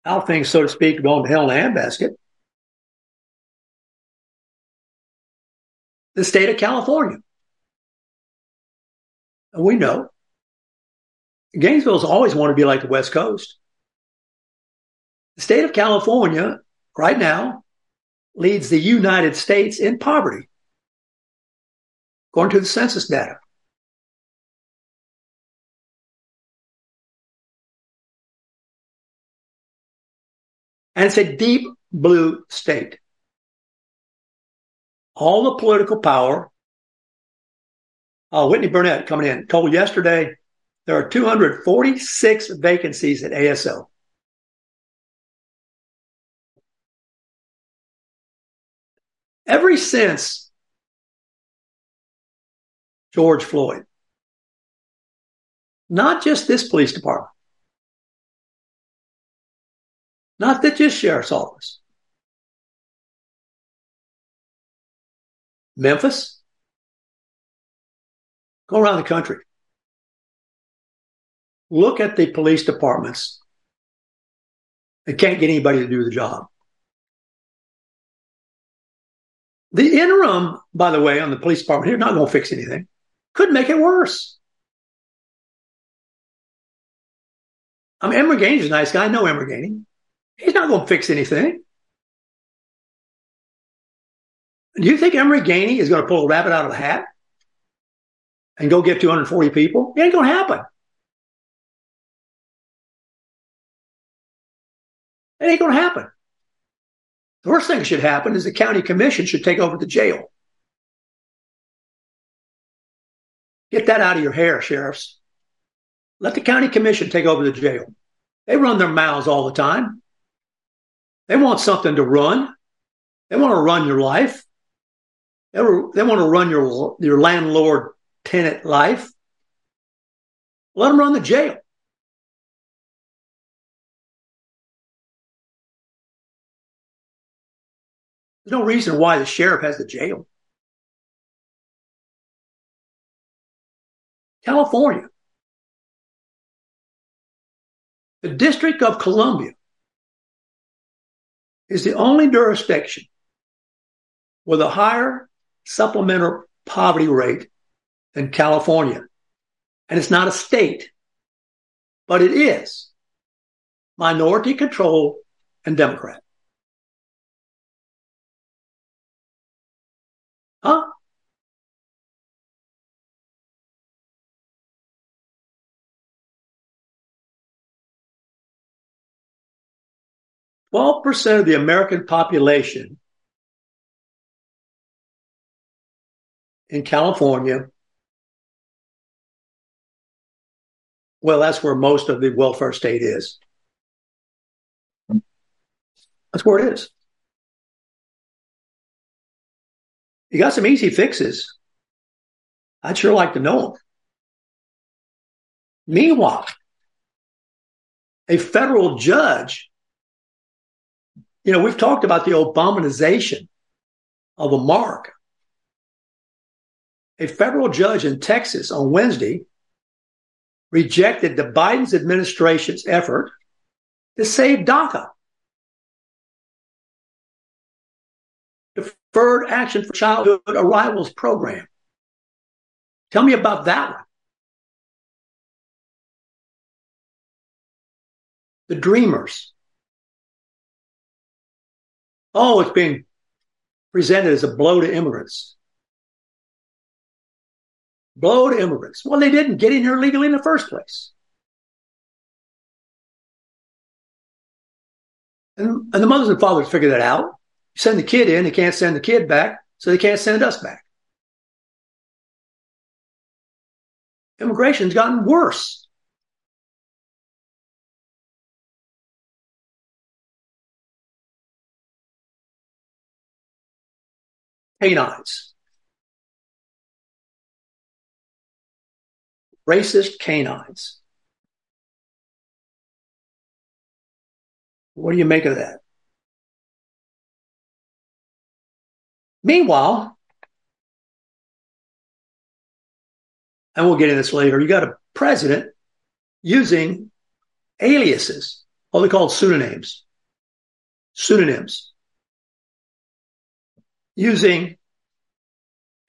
how 0.06 0.22
things, 0.22 0.48
so 0.48 0.62
to 0.62 0.70
speak, 0.70 1.04
go 1.04 1.22
to 1.22 1.30
hell 1.30 1.50
in 1.50 1.58
a 1.58 1.62
handbasket, 1.62 2.12
the 6.16 6.24
state 6.24 6.50
of 6.50 6.58
California. 6.58 7.18
And 9.54 9.64
we 9.64 9.76
know 9.76 10.10
Gainesville's 11.58 12.04
always 12.04 12.34
wanted 12.34 12.54
to 12.54 12.58
be 12.58 12.66
like 12.66 12.82
the 12.82 12.88
West 12.88 13.12
Coast. 13.12 13.58
The 15.36 15.42
state 15.42 15.64
of 15.66 15.74
California 15.74 16.60
right 16.98 17.18
now 17.18 17.64
leads 18.36 18.70
the 18.70 18.80
United 18.80 19.36
States 19.36 19.80
in 19.80 20.00
poverty, 20.00 20.48
according 22.38 22.56
to 22.56 22.60
the 22.60 22.68
census 22.68 23.08
data. 23.08 23.40
And 30.96 31.08
it's 31.08 31.18
a 31.18 31.36
deep 31.36 31.68
blue 31.92 32.44
state. 32.48 33.00
All 35.16 35.46
the 35.46 35.56
political 35.56 35.98
power. 35.98 36.52
Uh, 38.32 38.48
Whitney 38.48 38.68
Burnett 38.68 39.08
coming 39.08 39.26
in 39.26 39.48
told 39.48 39.74
yesterday 39.74 40.36
there 40.86 40.96
are 40.96 41.10
246 41.10 42.50
vacancies 42.60 43.24
at 43.24 43.32
ASO. 43.32 43.88
Every 49.48 49.78
since 49.78 50.47
George 53.18 53.44
Floyd, 53.44 53.84
not 55.90 56.24
just 56.24 56.48
this 56.48 56.70
police 56.70 56.94
department, 56.94 57.32
not 60.38 60.62
that 60.62 60.78
just 60.78 60.96
sheriff's 60.96 61.32
office. 61.32 61.80
Memphis, 65.76 66.40
go 68.68 68.80
around 68.80 68.98
the 68.98 69.04
country. 69.04 69.38
Look 71.72 72.00
at 72.00 72.18
the 72.18 72.28
police 72.28 72.66
departments. 72.66 73.42
They 75.08 75.16
can't 75.16 75.40
get 75.40 75.50
anybody 75.50 75.80
to 75.80 75.88
do 75.88 76.04
the 76.04 76.12
job. 76.12 76.46
The 79.72 80.00
interim, 80.00 80.60
by 80.76 80.92
the 80.92 81.02
way, 81.02 81.20
on 81.20 81.32
the 81.32 81.38
police 81.38 81.62
department 81.62 81.90
here, 81.90 81.98
not 81.98 82.14
going 82.14 82.28
to 82.28 82.32
fix 82.32 82.52
anything. 82.52 82.88
Could 83.38 83.52
make 83.52 83.70
it 83.70 83.78
worse. 83.78 84.40
I 88.02 88.10
mean, 88.10 88.18
Emery 88.18 88.38
Gainey's 88.38 88.66
a 88.66 88.70
nice 88.70 88.92
guy. 88.92 89.06
I 89.06 89.10
know 89.10 89.28
Emery 89.28 89.46
Gainey. 89.46 89.84
He's 90.38 90.56
not 90.56 90.70
going 90.70 90.82
to 90.82 90.88
fix 90.88 91.12
anything. 91.12 91.62
Do 94.76 94.88
you 94.88 94.98
think 94.98 95.14
Emery 95.14 95.42
Gainey 95.42 95.78
is 95.78 95.88
going 95.88 96.02
to 96.02 96.08
pull 96.08 96.26
a 96.26 96.28
rabbit 96.28 96.52
out 96.52 96.66
of 96.66 96.72
a 96.72 96.76
hat 96.76 97.06
and 98.58 98.72
go 98.72 98.82
get 98.82 99.02
240 99.02 99.52
people? 99.52 99.94
It 99.96 100.02
ain't 100.02 100.14
going 100.14 100.28
to 100.28 100.34
happen. 100.34 100.62
It 105.40 105.46
ain't 105.46 105.60
going 105.60 105.76
to 105.76 105.80
happen. 105.80 106.08
The 107.44 107.50
worst 107.52 107.68
thing 107.68 107.78
that 107.78 107.86
should 107.86 108.00
happen 108.00 108.36
is 108.36 108.46
the 108.46 108.52
county 108.52 108.82
commission 108.82 109.28
should 109.28 109.44
take 109.44 109.60
over 109.60 109.78
the 109.78 109.86
jail. 109.86 110.32
Get 113.72 113.88
that 113.88 114.02
out 114.02 114.18
of 114.18 114.24
your 114.24 114.32
hair, 114.32 114.62
sheriffs. 114.62 115.20
Let 116.20 116.36
the 116.36 116.42
county 116.42 116.70
commission 116.70 117.10
take 117.10 117.26
over 117.26 117.44
the 117.44 117.52
jail. 117.52 117.86
They 118.46 118.56
run 118.56 118.78
their 118.78 118.88
mouths 118.88 119.28
all 119.28 119.46
the 119.46 119.54
time. 119.54 120.02
They 121.28 121.36
want 121.36 121.60
something 121.60 121.96
to 121.96 122.04
run. 122.04 122.56
They 123.30 123.36
want 123.36 123.52
to 123.52 123.62
run 123.62 123.88
your 123.88 124.00
life. 124.00 124.46
They, 125.54 125.62
want 125.62 125.94
to 125.96 126.30
run 126.30 126.50
your, 126.50 126.96
your 127.00 127.20
landlord 127.20 127.92
tenant 128.24 128.66
life. 128.66 129.10
Let 130.76 130.90
them 130.90 131.00
run 131.00 131.14
the 131.14 131.20
jail. 131.20 131.58
There's 138.46 138.60
no 138.60 138.64
reason 138.64 138.98
why 138.98 139.20
the 139.20 139.26
sheriff 139.26 139.64
has 139.64 139.78
the 139.78 139.86
jail. 139.86 140.26
California. 144.48 145.10
The 148.22 148.30
District 148.30 148.82
of 148.82 148.98
Columbia 148.98 149.52
is 151.68 151.84
the 151.84 151.96
only 151.96 152.30
jurisdiction 152.30 153.04
with 154.46 154.62
a 154.62 154.70
higher 154.70 155.28
supplemental 155.66 156.44
poverty 156.66 157.10
rate 157.10 157.50
than 158.14 158.32
California. 158.32 159.02
And 159.90 160.00
it's 160.00 160.12
not 160.12 160.30
a 160.30 160.32
state, 160.32 160.92
but 162.08 162.22
it 162.22 162.32
is 162.32 162.90
minority 163.98 164.54
control 164.54 165.18
and 165.66 165.76
Democrat. 165.76 166.24
12% 180.74 181.40
of 181.40 181.46
the 181.46 181.56
American 181.56 182.06
population 182.06 182.98
in 186.70 186.84
California. 186.84 187.68
Well, 191.22 191.40
that's 191.40 191.64
where 191.64 191.76
most 191.76 192.10
of 192.10 192.22
the 192.22 192.34
welfare 192.34 192.74
state 192.74 193.02
is. 193.02 193.40
That's 196.32 196.46
where 196.46 196.60
it 196.60 196.74
is. 196.74 196.90
You 200.30 200.40
got 200.40 200.54
some 200.54 200.68
easy 200.68 200.90
fixes. 200.90 201.58
I'd 202.84 202.98
sure 202.98 203.14
like 203.14 203.34
to 203.34 203.40
know 203.40 203.62
them. 203.62 203.74
Meanwhile, 205.88 206.46
a 208.28 208.38
federal 208.38 208.98
judge 208.98 209.70
you 211.48 211.54
know, 211.54 211.64
we've 211.64 211.78
talked 211.78 212.04
about 212.04 212.26
the 212.26 212.32
Obamanization 212.32 213.48
of 214.38 214.52
America. 214.52 215.12
A 217.20 217.28
federal 217.28 217.70
judge 217.70 218.04
in 218.04 218.20
Texas 218.20 218.70
on 218.70 218.92
Wednesday 218.92 219.46
rejected 220.72 221.38
the 221.38 221.46
Biden's 221.46 221.94
administration's 221.94 222.86
effort 222.86 223.32
to 224.18 224.26
save 224.26 224.66
DACA. 224.66 225.08
Deferred 228.76 229.50
Action 229.50 229.86
for 229.86 229.94
Childhood 229.94 230.42
Arrivals 230.50 231.14
Program. 231.14 231.66
Tell 233.12 233.24
me 233.24 233.32
about 233.32 233.64
that 233.66 233.92
one. 233.92 234.04
The 238.68 238.76
Dreamers. 238.76 239.54
Oh, 242.38 242.62
it's 242.62 242.72
being 242.72 243.06
presented 243.92 244.32
as 244.32 244.44
a 244.44 244.56
blow 244.56 244.82
to 244.82 244.94
immigrants. 244.94 245.56
Blow 248.16 248.50
to 248.50 248.60
immigrants. 248.60 249.04
Well, 249.04 249.20
they 249.20 249.32
didn't 249.32 249.58
get 249.58 249.74
in 249.74 249.84
here 249.84 249.98
legally 249.98 250.28
in 250.28 250.34
the 250.34 250.44
first 250.44 250.70
place. 250.70 251.12
And, 255.58 255.94
and 255.94 256.04
the 256.04 256.08
mothers 256.08 256.30
and 256.30 256.40
fathers 256.40 256.70
figure 256.70 256.90
that 256.90 257.02
out 257.02 257.34
send 257.76 258.00
the 258.00 258.04
kid 258.04 258.30
in, 258.30 258.44
they 258.44 258.52
can't 258.52 258.74
send 258.74 258.96
the 258.96 259.00
kid 259.00 259.28
back, 259.28 259.60
so 259.78 259.92
they 259.92 259.98
can't 259.98 260.20
send 260.20 260.44
us 260.44 260.62
back. 260.62 260.84
Immigration's 264.40 264.94
gotten 264.94 265.26
worse. 265.26 265.87
Canines. 274.82 275.54
Racist 279.68 280.20
canines. 280.20 281.00
What 284.94 285.12
do 285.12 285.18
you 285.18 285.26
make 285.26 285.46
of 285.46 285.56
that? 285.56 285.80
Meanwhile, 289.44 290.18
and 293.76 293.86
we'll 293.86 293.98
get 293.98 294.10
into 294.10 294.16
this 294.16 294.34
later, 294.34 294.60
you 294.60 294.68
got 294.68 294.84
a 294.84 294.98
president 295.14 295.72
using 296.42 297.12
aliases, 297.80 298.64
what 298.92 299.02
they 299.02 299.10
call 299.10 299.30
pseudonyms. 299.30 300.04
Pseudonyms. 301.14 301.94
Using 304.18 304.78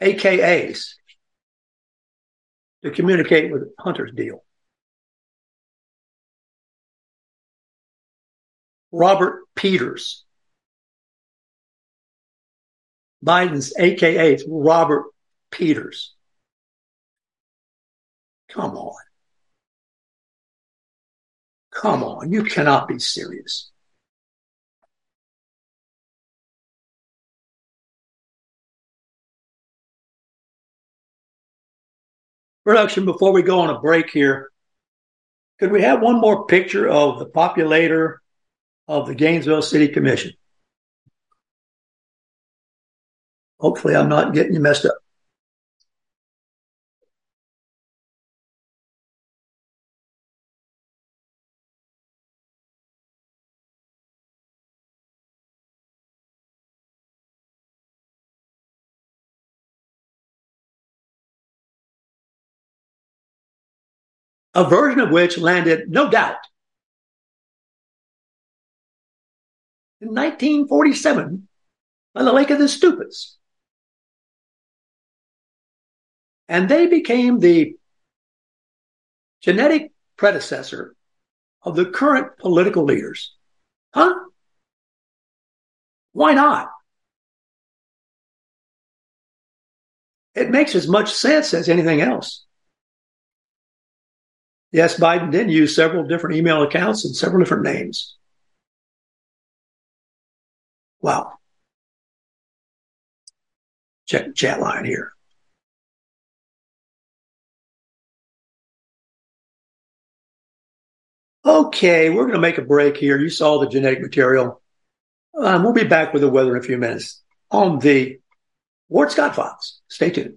AKAs 0.00 0.94
to 2.82 2.90
communicate 2.90 3.52
with 3.52 3.64
Hunter's 3.78 4.12
deal. 4.14 4.42
Robert 8.90 9.42
Peters. 9.54 10.24
Biden's 13.22 13.74
AKA 13.78 14.38
Robert 14.48 15.04
Peters. 15.50 16.14
Come 18.48 18.74
on. 18.74 18.96
Come 21.70 22.02
on. 22.02 22.32
You 22.32 22.44
cannot 22.44 22.88
be 22.88 22.98
serious. 22.98 23.70
Production, 32.68 33.06
before 33.06 33.32
we 33.32 33.40
go 33.40 33.60
on 33.60 33.70
a 33.70 33.80
break 33.80 34.10
here, 34.10 34.50
could 35.58 35.72
we 35.72 35.80
have 35.80 36.02
one 36.02 36.20
more 36.20 36.44
picture 36.44 36.86
of 36.86 37.18
the 37.18 37.24
populator 37.24 38.16
of 38.86 39.06
the 39.06 39.14
Gainesville 39.14 39.62
City 39.62 39.88
Commission? 39.88 40.32
Hopefully, 43.58 43.96
I'm 43.96 44.10
not 44.10 44.34
getting 44.34 44.52
you 44.52 44.60
messed 44.60 44.84
up. 44.84 44.98
A 64.58 64.68
version 64.68 64.98
of 64.98 65.12
which 65.12 65.38
landed, 65.38 65.88
no 65.88 66.10
doubt, 66.10 66.38
in 70.00 70.08
1947 70.08 71.46
on 72.16 72.24
the 72.24 72.32
Lake 72.32 72.50
of 72.50 72.58
the 72.58 72.68
Stupids. 72.68 73.38
And 76.48 76.68
they 76.68 76.88
became 76.88 77.38
the 77.38 77.76
genetic 79.42 79.92
predecessor 80.16 80.96
of 81.62 81.76
the 81.76 81.86
current 81.86 82.36
political 82.38 82.82
leaders. 82.82 83.36
Huh? 83.94 84.12
Why 86.10 86.32
not? 86.34 86.68
It 90.34 90.50
makes 90.50 90.74
as 90.74 90.88
much 90.88 91.12
sense 91.14 91.54
as 91.54 91.68
anything 91.68 92.00
else. 92.00 92.47
Yes, 94.70 94.98
Biden 94.98 95.30
did 95.30 95.50
use 95.50 95.74
several 95.74 96.04
different 96.04 96.36
email 96.36 96.62
accounts 96.62 97.04
and 97.04 97.16
several 97.16 97.42
different 97.42 97.64
names. 97.64 98.16
Wow. 101.00 101.38
Check 104.06 104.26
the 104.26 104.32
chat 104.32 104.60
line 104.60 104.84
here. 104.84 105.12
Okay, 111.44 112.10
we're 112.10 112.24
going 112.24 112.34
to 112.34 112.40
make 112.40 112.58
a 112.58 112.62
break 112.62 112.96
here. 112.96 113.18
You 113.18 113.30
saw 113.30 113.58
the 113.58 113.68
genetic 113.68 114.02
material. 114.02 114.60
Um, 115.38 115.62
we'll 115.62 115.72
be 115.72 115.84
back 115.84 116.12
with 116.12 116.20
the 116.20 116.28
weather 116.28 116.54
in 116.56 116.62
a 116.62 116.66
few 116.66 116.76
minutes 116.76 117.22
on 117.50 117.78
the 117.78 118.18
Ward 118.90 119.10
Scott 119.12 119.34
Files. 119.34 119.80
Stay 119.88 120.10
tuned. 120.10 120.36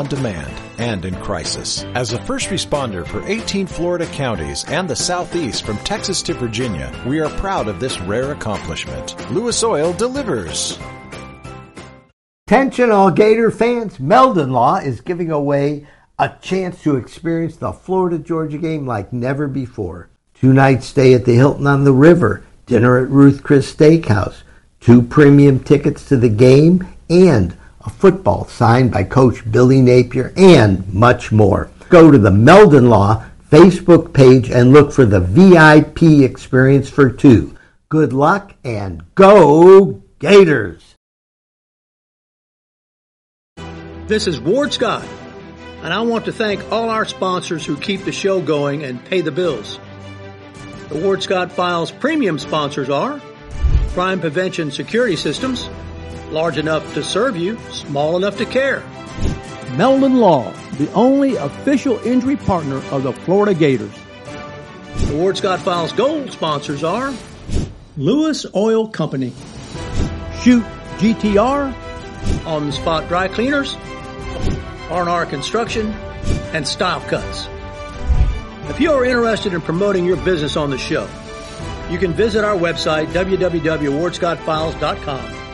demand 0.09 0.51
and 0.77 1.05
in 1.05 1.15
crisis. 1.15 1.83
As 1.95 2.13
a 2.13 2.21
first 2.23 2.49
responder 2.49 3.05
for 3.05 3.23
18 3.27 3.67
Florida 3.67 4.05
counties 4.07 4.63
and 4.65 4.89
the 4.89 4.95
Southeast 4.95 5.63
from 5.63 5.77
Texas 5.79 6.21
to 6.23 6.33
Virginia, 6.33 6.91
we 7.05 7.19
are 7.19 7.29
proud 7.37 7.67
of 7.67 7.79
this 7.79 7.99
rare 8.01 8.31
accomplishment. 8.31 9.15
Lewis 9.31 9.63
Oil 9.63 9.93
delivers. 9.93 10.77
Attention 12.47 12.91
all 12.91 13.11
Gator 13.11 13.49
fans, 13.49 13.99
Meldon 13.99 14.51
Law 14.51 14.75
is 14.77 15.01
giving 15.01 15.31
away 15.31 15.87
a 16.19 16.29
chance 16.41 16.81
to 16.83 16.97
experience 16.97 17.55
the 17.55 17.71
Florida 17.71 18.19
Georgia 18.19 18.57
game 18.57 18.85
like 18.85 19.11
never 19.13 19.47
before. 19.47 20.09
Two 20.33 20.53
nights 20.53 20.85
stay 20.85 21.13
at 21.13 21.25
the 21.25 21.33
Hilton 21.33 21.65
on 21.65 21.83
the 21.83 21.93
River, 21.93 22.43
dinner 22.65 22.97
at 22.97 23.09
Ruth 23.09 23.41
Chris 23.41 23.73
Steakhouse, 23.73 24.43
two 24.79 25.01
premium 25.01 25.59
tickets 25.59 26.07
to 26.09 26.17
the 26.17 26.29
game, 26.29 26.87
and 27.09 27.55
a 27.85 27.89
football 27.89 28.45
signed 28.45 28.91
by 28.91 29.03
Coach 29.03 29.49
Billy 29.51 29.81
Napier, 29.81 30.33
and 30.35 30.91
much 30.93 31.31
more. 31.31 31.69
Go 31.89 32.11
to 32.11 32.17
the 32.17 32.31
Meldon 32.31 32.89
Law 32.89 33.25
Facebook 33.49 34.13
page 34.13 34.49
and 34.49 34.71
look 34.71 34.91
for 34.91 35.05
the 35.05 35.19
VIP 35.19 36.23
experience 36.23 36.89
for 36.89 37.09
two. 37.09 37.55
Good 37.89 38.13
luck 38.13 38.53
and 38.63 39.03
go 39.15 40.01
Gators! 40.21 40.95
This 44.05 44.27
is 44.27 44.39
Ward 44.39 44.71
Scott, 44.71 45.03
and 45.81 45.91
I 45.91 46.01
want 46.01 46.25
to 46.25 46.31
thank 46.31 46.71
all 46.71 46.89
our 46.89 47.05
sponsors 47.05 47.65
who 47.65 47.75
keep 47.75 48.03
the 48.03 48.11
show 48.11 48.39
going 48.39 48.83
and 48.83 49.03
pay 49.03 49.21
the 49.21 49.31
bills. 49.31 49.79
The 50.89 50.99
Ward 50.99 51.23
Scott 51.23 51.51
Files 51.51 51.91
premium 51.91 52.37
sponsors 52.37 52.89
are 52.89 53.19
Crime 53.93 54.21
Prevention 54.21 54.69
Security 54.69 55.15
Systems, 55.15 55.69
large 56.31 56.57
enough 56.57 56.93
to 56.93 57.03
serve 57.03 57.37
you, 57.37 57.57
small 57.69 58.17
enough 58.17 58.37
to 58.37 58.45
care. 58.45 58.83
Meldon 59.75 60.17
Law, 60.17 60.51
the 60.73 60.91
only 60.93 61.35
official 61.35 61.99
injury 61.99 62.35
partner 62.35 62.77
of 62.91 63.03
the 63.03 63.13
Florida 63.13 63.53
Gators. 63.53 63.93
The 65.07 65.15
Ward 65.15 65.37
Scott 65.37 65.59
Files 65.59 65.93
Gold 65.93 66.31
sponsors 66.31 66.83
are 66.83 67.13
Lewis 67.97 68.45
Oil 68.55 68.87
Company, 68.87 69.33
Shoot 70.41 70.63
GTR, 70.97 71.73
On 72.45 72.65
the 72.65 72.71
Spot 72.71 73.07
Dry 73.07 73.27
Cleaners, 73.27 73.75
R&R 74.89 75.25
Construction, 75.25 75.91
and 76.53 76.67
Style 76.67 77.01
Cuts. 77.01 77.47
If 78.69 78.79
you 78.79 78.91
are 78.91 79.03
interested 79.03 79.53
in 79.53 79.61
promoting 79.61 80.05
your 80.05 80.17
business 80.17 80.55
on 80.55 80.69
the 80.69 80.77
show, 80.77 81.07
you 81.89 81.97
can 81.97 82.13
visit 82.13 82.45
our 82.45 82.55
website, 82.55 83.07
www.wardscottfiles.com, 83.07 85.19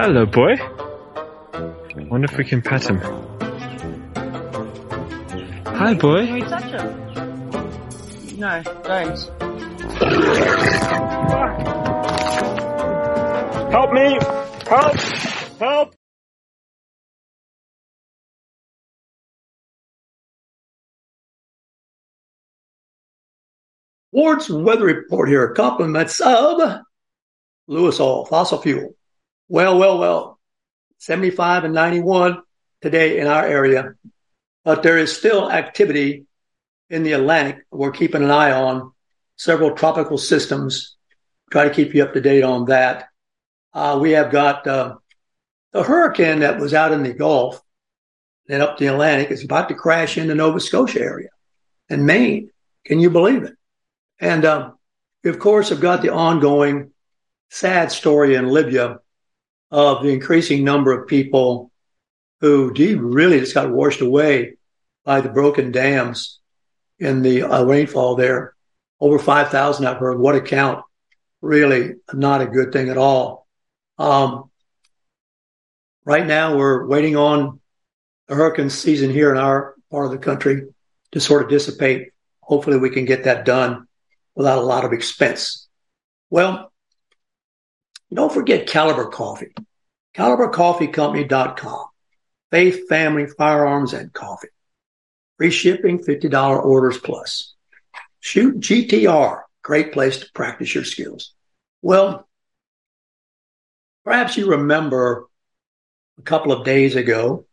Hello, 0.00 0.24
boy. 0.24 0.56
Wonder 2.08 2.26
if 2.30 2.38
we 2.38 2.44
can 2.44 2.62
pet 2.62 2.88
him. 2.88 3.00
Hi, 5.66 5.92
boy. 5.94 6.24
Can 6.24 6.34
we 6.34 6.40
touch 6.42 6.62
him? 6.70 8.38
No, 8.38 8.62
don't. 8.84 9.18
Help 13.72 13.92
me! 13.92 14.18
Help! 14.68 14.96
Help! 15.58 15.94
Ward's 24.12 24.48
weather 24.48 24.84
report 24.84 25.28
here. 25.28 25.52
Compliments 25.54 26.20
of 26.20 26.82
Lewis 27.66 27.98
Oil, 27.98 28.26
fossil 28.26 28.58
fuel. 28.58 28.94
Well, 29.48 29.78
well, 29.78 29.98
well. 29.98 30.38
75 30.98 31.64
and 31.64 31.74
91 31.74 32.42
today 32.82 33.18
in 33.18 33.26
our 33.26 33.46
area. 33.46 33.94
But 34.64 34.82
there 34.82 34.98
is 34.98 35.16
still 35.16 35.50
activity 35.50 36.26
in 36.90 37.02
the 37.02 37.12
Atlantic. 37.12 37.64
We're 37.70 37.92
keeping 37.92 38.22
an 38.22 38.30
eye 38.30 38.52
on 38.52 38.92
several 39.36 39.74
tropical 39.74 40.18
systems. 40.18 40.96
Try 41.50 41.68
to 41.68 41.74
keep 41.74 41.94
you 41.94 42.02
up 42.02 42.12
to 42.12 42.20
date 42.20 42.42
on 42.42 42.66
that. 42.66 43.08
Uh, 43.72 43.98
we 44.00 44.12
have 44.12 44.30
got 44.30 44.66
uh, 44.66 44.96
the 45.72 45.82
hurricane 45.82 46.40
that 46.40 46.58
was 46.58 46.74
out 46.74 46.92
in 46.92 47.02
the 47.02 47.14
Gulf 47.14 47.62
and 48.48 48.62
up 48.62 48.78
the 48.78 48.86
Atlantic 48.86 49.30
is 49.30 49.44
about 49.44 49.68
to 49.68 49.74
crash 49.74 50.18
in 50.18 50.28
the 50.28 50.34
Nova 50.34 50.60
Scotia 50.60 51.00
area 51.00 51.28
and 51.88 52.06
Maine. 52.06 52.50
Can 52.84 52.98
you 52.98 53.10
believe 53.10 53.44
it? 53.44 53.54
And 54.20 54.44
um, 54.44 54.78
we, 55.22 55.30
of 55.30 55.38
course, 55.38 55.68
have 55.68 55.80
got 55.80 56.02
the 56.02 56.12
ongoing 56.12 56.90
sad 57.50 57.92
story 57.92 58.34
in 58.34 58.48
Libya 58.48 58.98
of 59.70 60.02
the 60.02 60.10
increasing 60.10 60.64
number 60.64 60.92
of 60.92 61.08
people 61.08 61.70
who 62.40 62.72
really 62.72 63.40
just 63.40 63.54
got 63.54 63.70
washed 63.70 64.00
away 64.00 64.56
by 65.04 65.20
the 65.20 65.28
broken 65.28 65.72
dams 65.72 66.38
in 66.98 67.22
the 67.22 67.42
uh, 67.42 67.64
rainfall 67.64 68.16
there. 68.16 68.54
Over 69.00 69.18
5,000, 69.18 69.86
I've 69.86 69.98
heard. 69.98 70.18
What 70.18 70.34
a 70.34 70.40
count. 70.40 70.84
Really 71.40 71.94
not 72.12 72.40
a 72.40 72.46
good 72.46 72.72
thing 72.72 72.88
at 72.88 72.98
all. 72.98 73.46
Um, 73.96 74.50
right 76.04 76.26
now, 76.26 76.56
we're 76.56 76.86
waiting 76.86 77.16
on 77.16 77.60
the 78.26 78.34
hurricane 78.34 78.70
season 78.70 79.10
here 79.10 79.30
in 79.30 79.38
our 79.38 79.74
part 79.90 80.06
of 80.06 80.12
the 80.12 80.18
country 80.18 80.62
to 81.12 81.20
sort 81.20 81.42
of 81.42 81.48
dissipate. 81.48 82.08
Hopefully, 82.40 82.78
we 82.78 82.90
can 82.90 83.04
get 83.04 83.24
that 83.24 83.44
done 83.44 83.86
without 84.34 84.58
a 84.58 84.62
lot 84.62 84.84
of 84.84 84.92
expense. 84.92 85.68
Well, 86.30 86.72
don't 88.16 88.32
forget 88.32 88.66
Caliber 88.66 89.06
Coffee, 89.06 89.52
calibercoffeecompany.com. 90.16 91.86
Faith, 92.50 92.88
family, 92.88 93.26
firearms, 93.26 93.92
and 93.92 94.12
coffee. 94.12 94.48
Free 95.36 95.50
shipping, 95.50 95.98
$50 95.98 96.64
orders 96.64 96.98
plus. 96.98 97.54
Shoot 98.20 98.60
GTR, 98.60 99.42
great 99.62 99.92
place 99.92 100.18
to 100.20 100.32
practice 100.32 100.74
your 100.74 100.84
skills. 100.84 101.34
Well, 101.82 102.26
perhaps 104.04 104.36
you 104.36 104.50
remember 104.50 105.26
a 106.18 106.22
couple 106.22 106.52
of 106.52 106.64
days 106.64 106.96
ago, 106.96 107.46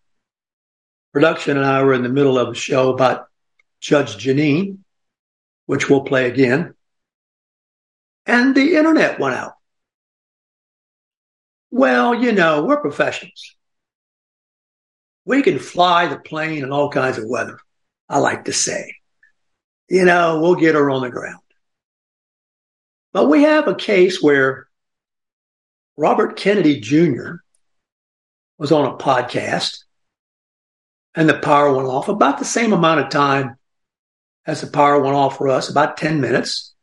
production 1.14 1.58
and 1.58 1.66
I 1.66 1.84
were 1.84 1.94
in 1.94 2.04
the 2.04 2.10
middle 2.10 2.40
of 2.40 2.50
a 2.50 2.56
show 2.56 2.92
about 2.92 3.28
Judge 3.80 4.16
Jeanine, 4.18 4.80
which 5.66 5.90
we'll 5.90 6.04
play 6.04 6.28
again. 6.28 6.74
And 8.26 8.56
the 8.56 8.76
internet 8.76 9.20
went 9.20 9.36
out. 9.36 9.55
Well, 11.76 12.16
you 12.16 12.32
know, 12.32 12.64
we're 12.64 12.80
professionals. 12.80 13.54
We 15.26 15.42
can 15.42 15.60
fly 15.60 16.08
the 16.08 16.18
plane 16.18 16.64
in 16.64 16.72
all 16.72 16.90
kinds 16.90 17.18
of 17.18 17.28
weather, 17.28 17.60
I 18.08 18.20
like 18.20 18.46
to 18.46 18.54
say. 18.54 18.96
You 19.90 20.06
know, 20.06 20.40
we'll 20.40 20.56
get 20.56 20.76
her 20.76 20.90
on 20.90 21.02
the 21.02 21.10
ground. 21.10 21.42
But 23.12 23.28
we 23.28 23.44
have 23.44 23.68
a 23.68 23.76
case 23.76 24.24
where 24.24 24.70
Robert 25.98 26.38
Kennedy 26.38 26.80
Jr. 26.80 27.40
was 28.58 28.72
on 28.72 28.86
a 28.86 28.98
podcast 28.98 29.80
and 31.14 31.28
the 31.28 31.40
power 31.40 31.74
went 31.74 31.90
off 31.90 32.08
about 32.08 32.40
the 32.40 32.46
same 32.46 32.72
amount 32.72 33.02
of 33.02 33.10
time 33.10 33.58
as 34.46 34.62
the 34.62 34.68
power 34.68 35.02
went 35.02 35.18
off 35.18 35.38
for 35.38 35.50
us, 35.50 35.68
about 35.68 35.98
10 35.98 36.22
minutes. 36.22 36.74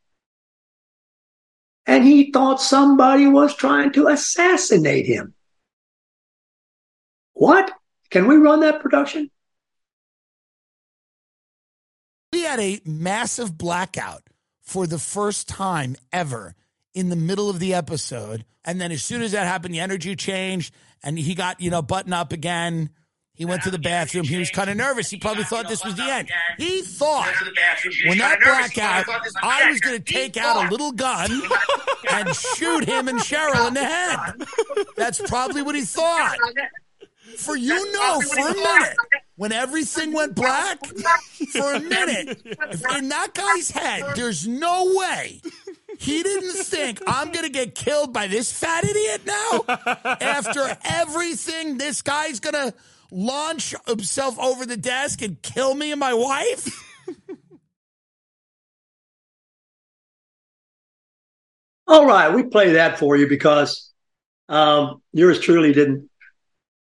And 1.86 2.04
he 2.04 2.30
thought 2.30 2.60
somebody 2.60 3.26
was 3.26 3.54
trying 3.54 3.92
to 3.92 4.06
assassinate 4.06 5.06
him. 5.06 5.34
What? 7.34 7.72
Can 8.10 8.28
we 8.28 8.36
run 8.36 8.60
that 8.60 8.80
production? 8.80 9.30
We 12.32 12.42
had 12.42 12.60
a 12.60 12.80
massive 12.84 13.58
blackout 13.58 14.22
for 14.60 14.86
the 14.86 14.98
first 14.98 15.48
time 15.48 15.96
ever 16.12 16.54
in 16.94 17.08
the 17.08 17.16
middle 17.16 17.50
of 17.50 17.58
the 17.58 17.74
episode. 17.74 18.44
And 18.64 18.80
then 18.80 18.92
as 18.92 19.04
soon 19.04 19.22
as 19.22 19.32
that 19.32 19.46
happened, 19.46 19.74
the 19.74 19.80
energy 19.80 20.14
changed 20.14 20.72
and 21.02 21.18
he 21.18 21.34
got, 21.34 21.60
you 21.60 21.70
know, 21.70 21.82
button 21.82 22.12
up 22.12 22.32
again. 22.32 22.90
He 23.34 23.46
went 23.46 23.62
to 23.62 23.70
the 23.70 23.78
bathroom. 23.78 24.24
He 24.24 24.38
was 24.38 24.50
kind 24.50 24.68
of 24.68 24.76
nervous. 24.76 25.08
He 25.10 25.16
probably 25.16 25.44
thought 25.44 25.66
this 25.68 25.84
was 25.84 25.94
the 25.94 26.04
end. 26.04 26.28
He 26.58 26.82
thought 26.82 27.32
when 28.06 28.18
that 28.18 28.40
blackout, 28.40 29.06
I 29.42 29.70
was 29.70 29.80
going 29.80 30.02
to 30.02 30.12
take 30.12 30.36
out 30.36 30.66
a 30.66 30.70
little 30.70 30.92
gun 30.92 31.30
and 32.12 32.34
shoot 32.34 32.84
him 32.84 33.08
and 33.08 33.18
Cheryl 33.18 33.68
in 33.68 33.74
the 33.74 33.84
head. 33.84 34.18
That's 34.96 35.20
probably 35.22 35.62
what 35.62 35.74
he 35.74 35.82
thought. 35.82 36.36
For 37.38 37.56
you 37.56 37.92
know, 37.92 38.20
for 38.20 38.48
a 38.48 38.54
minute, 38.54 38.96
when 39.36 39.52
everything 39.52 40.12
went 40.12 40.34
black, 40.34 40.84
for 41.52 41.72
a 41.72 41.80
minute, 41.80 42.42
in 42.98 43.08
that 43.08 43.32
guy's 43.32 43.70
head, 43.70 44.04
there's 44.14 44.46
no 44.46 44.92
way 44.94 45.40
he 45.98 46.22
didn't 46.22 46.52
think 46.52 47.00
I'm 47.06 47.32
going 47.32 47.44
to 47.46 47.50
get 47.50 47.74
killed 47.74 48.12
by 48.12 48.26
this 48.26 48.52
fat 48.52 48.84
idiot 48.84 49.22
now. 49.24 49.64
After 50.20 50.76
everything, 50.84 51.78
this 51.78 52.02
guy's 52.02 52.40
going 52.40 52.54
to 52.54 52.74
launch 53.12 53.74
himself 53.86 54.38
over 54.38 54.64
the 54.66 54.76
desk 54.76 55.22
and 55.22 55.40
kill 55.42 55.74
me 55.74 55.90
and 55.92 56.00
my 56.00 56.14
wife. 56.14 56.88
All 61.86 62.06
right, 62.06 62.32
we 62.34 62.44
play 62.44 62.72
that 62.72 62.98
for 62.98 63.16
you 63.16 63.28
because 63.28 63.90
um, 64.48 65.02
yours 65.12 65.38
truly 65.38 65.72
didn't. 65.72 66.08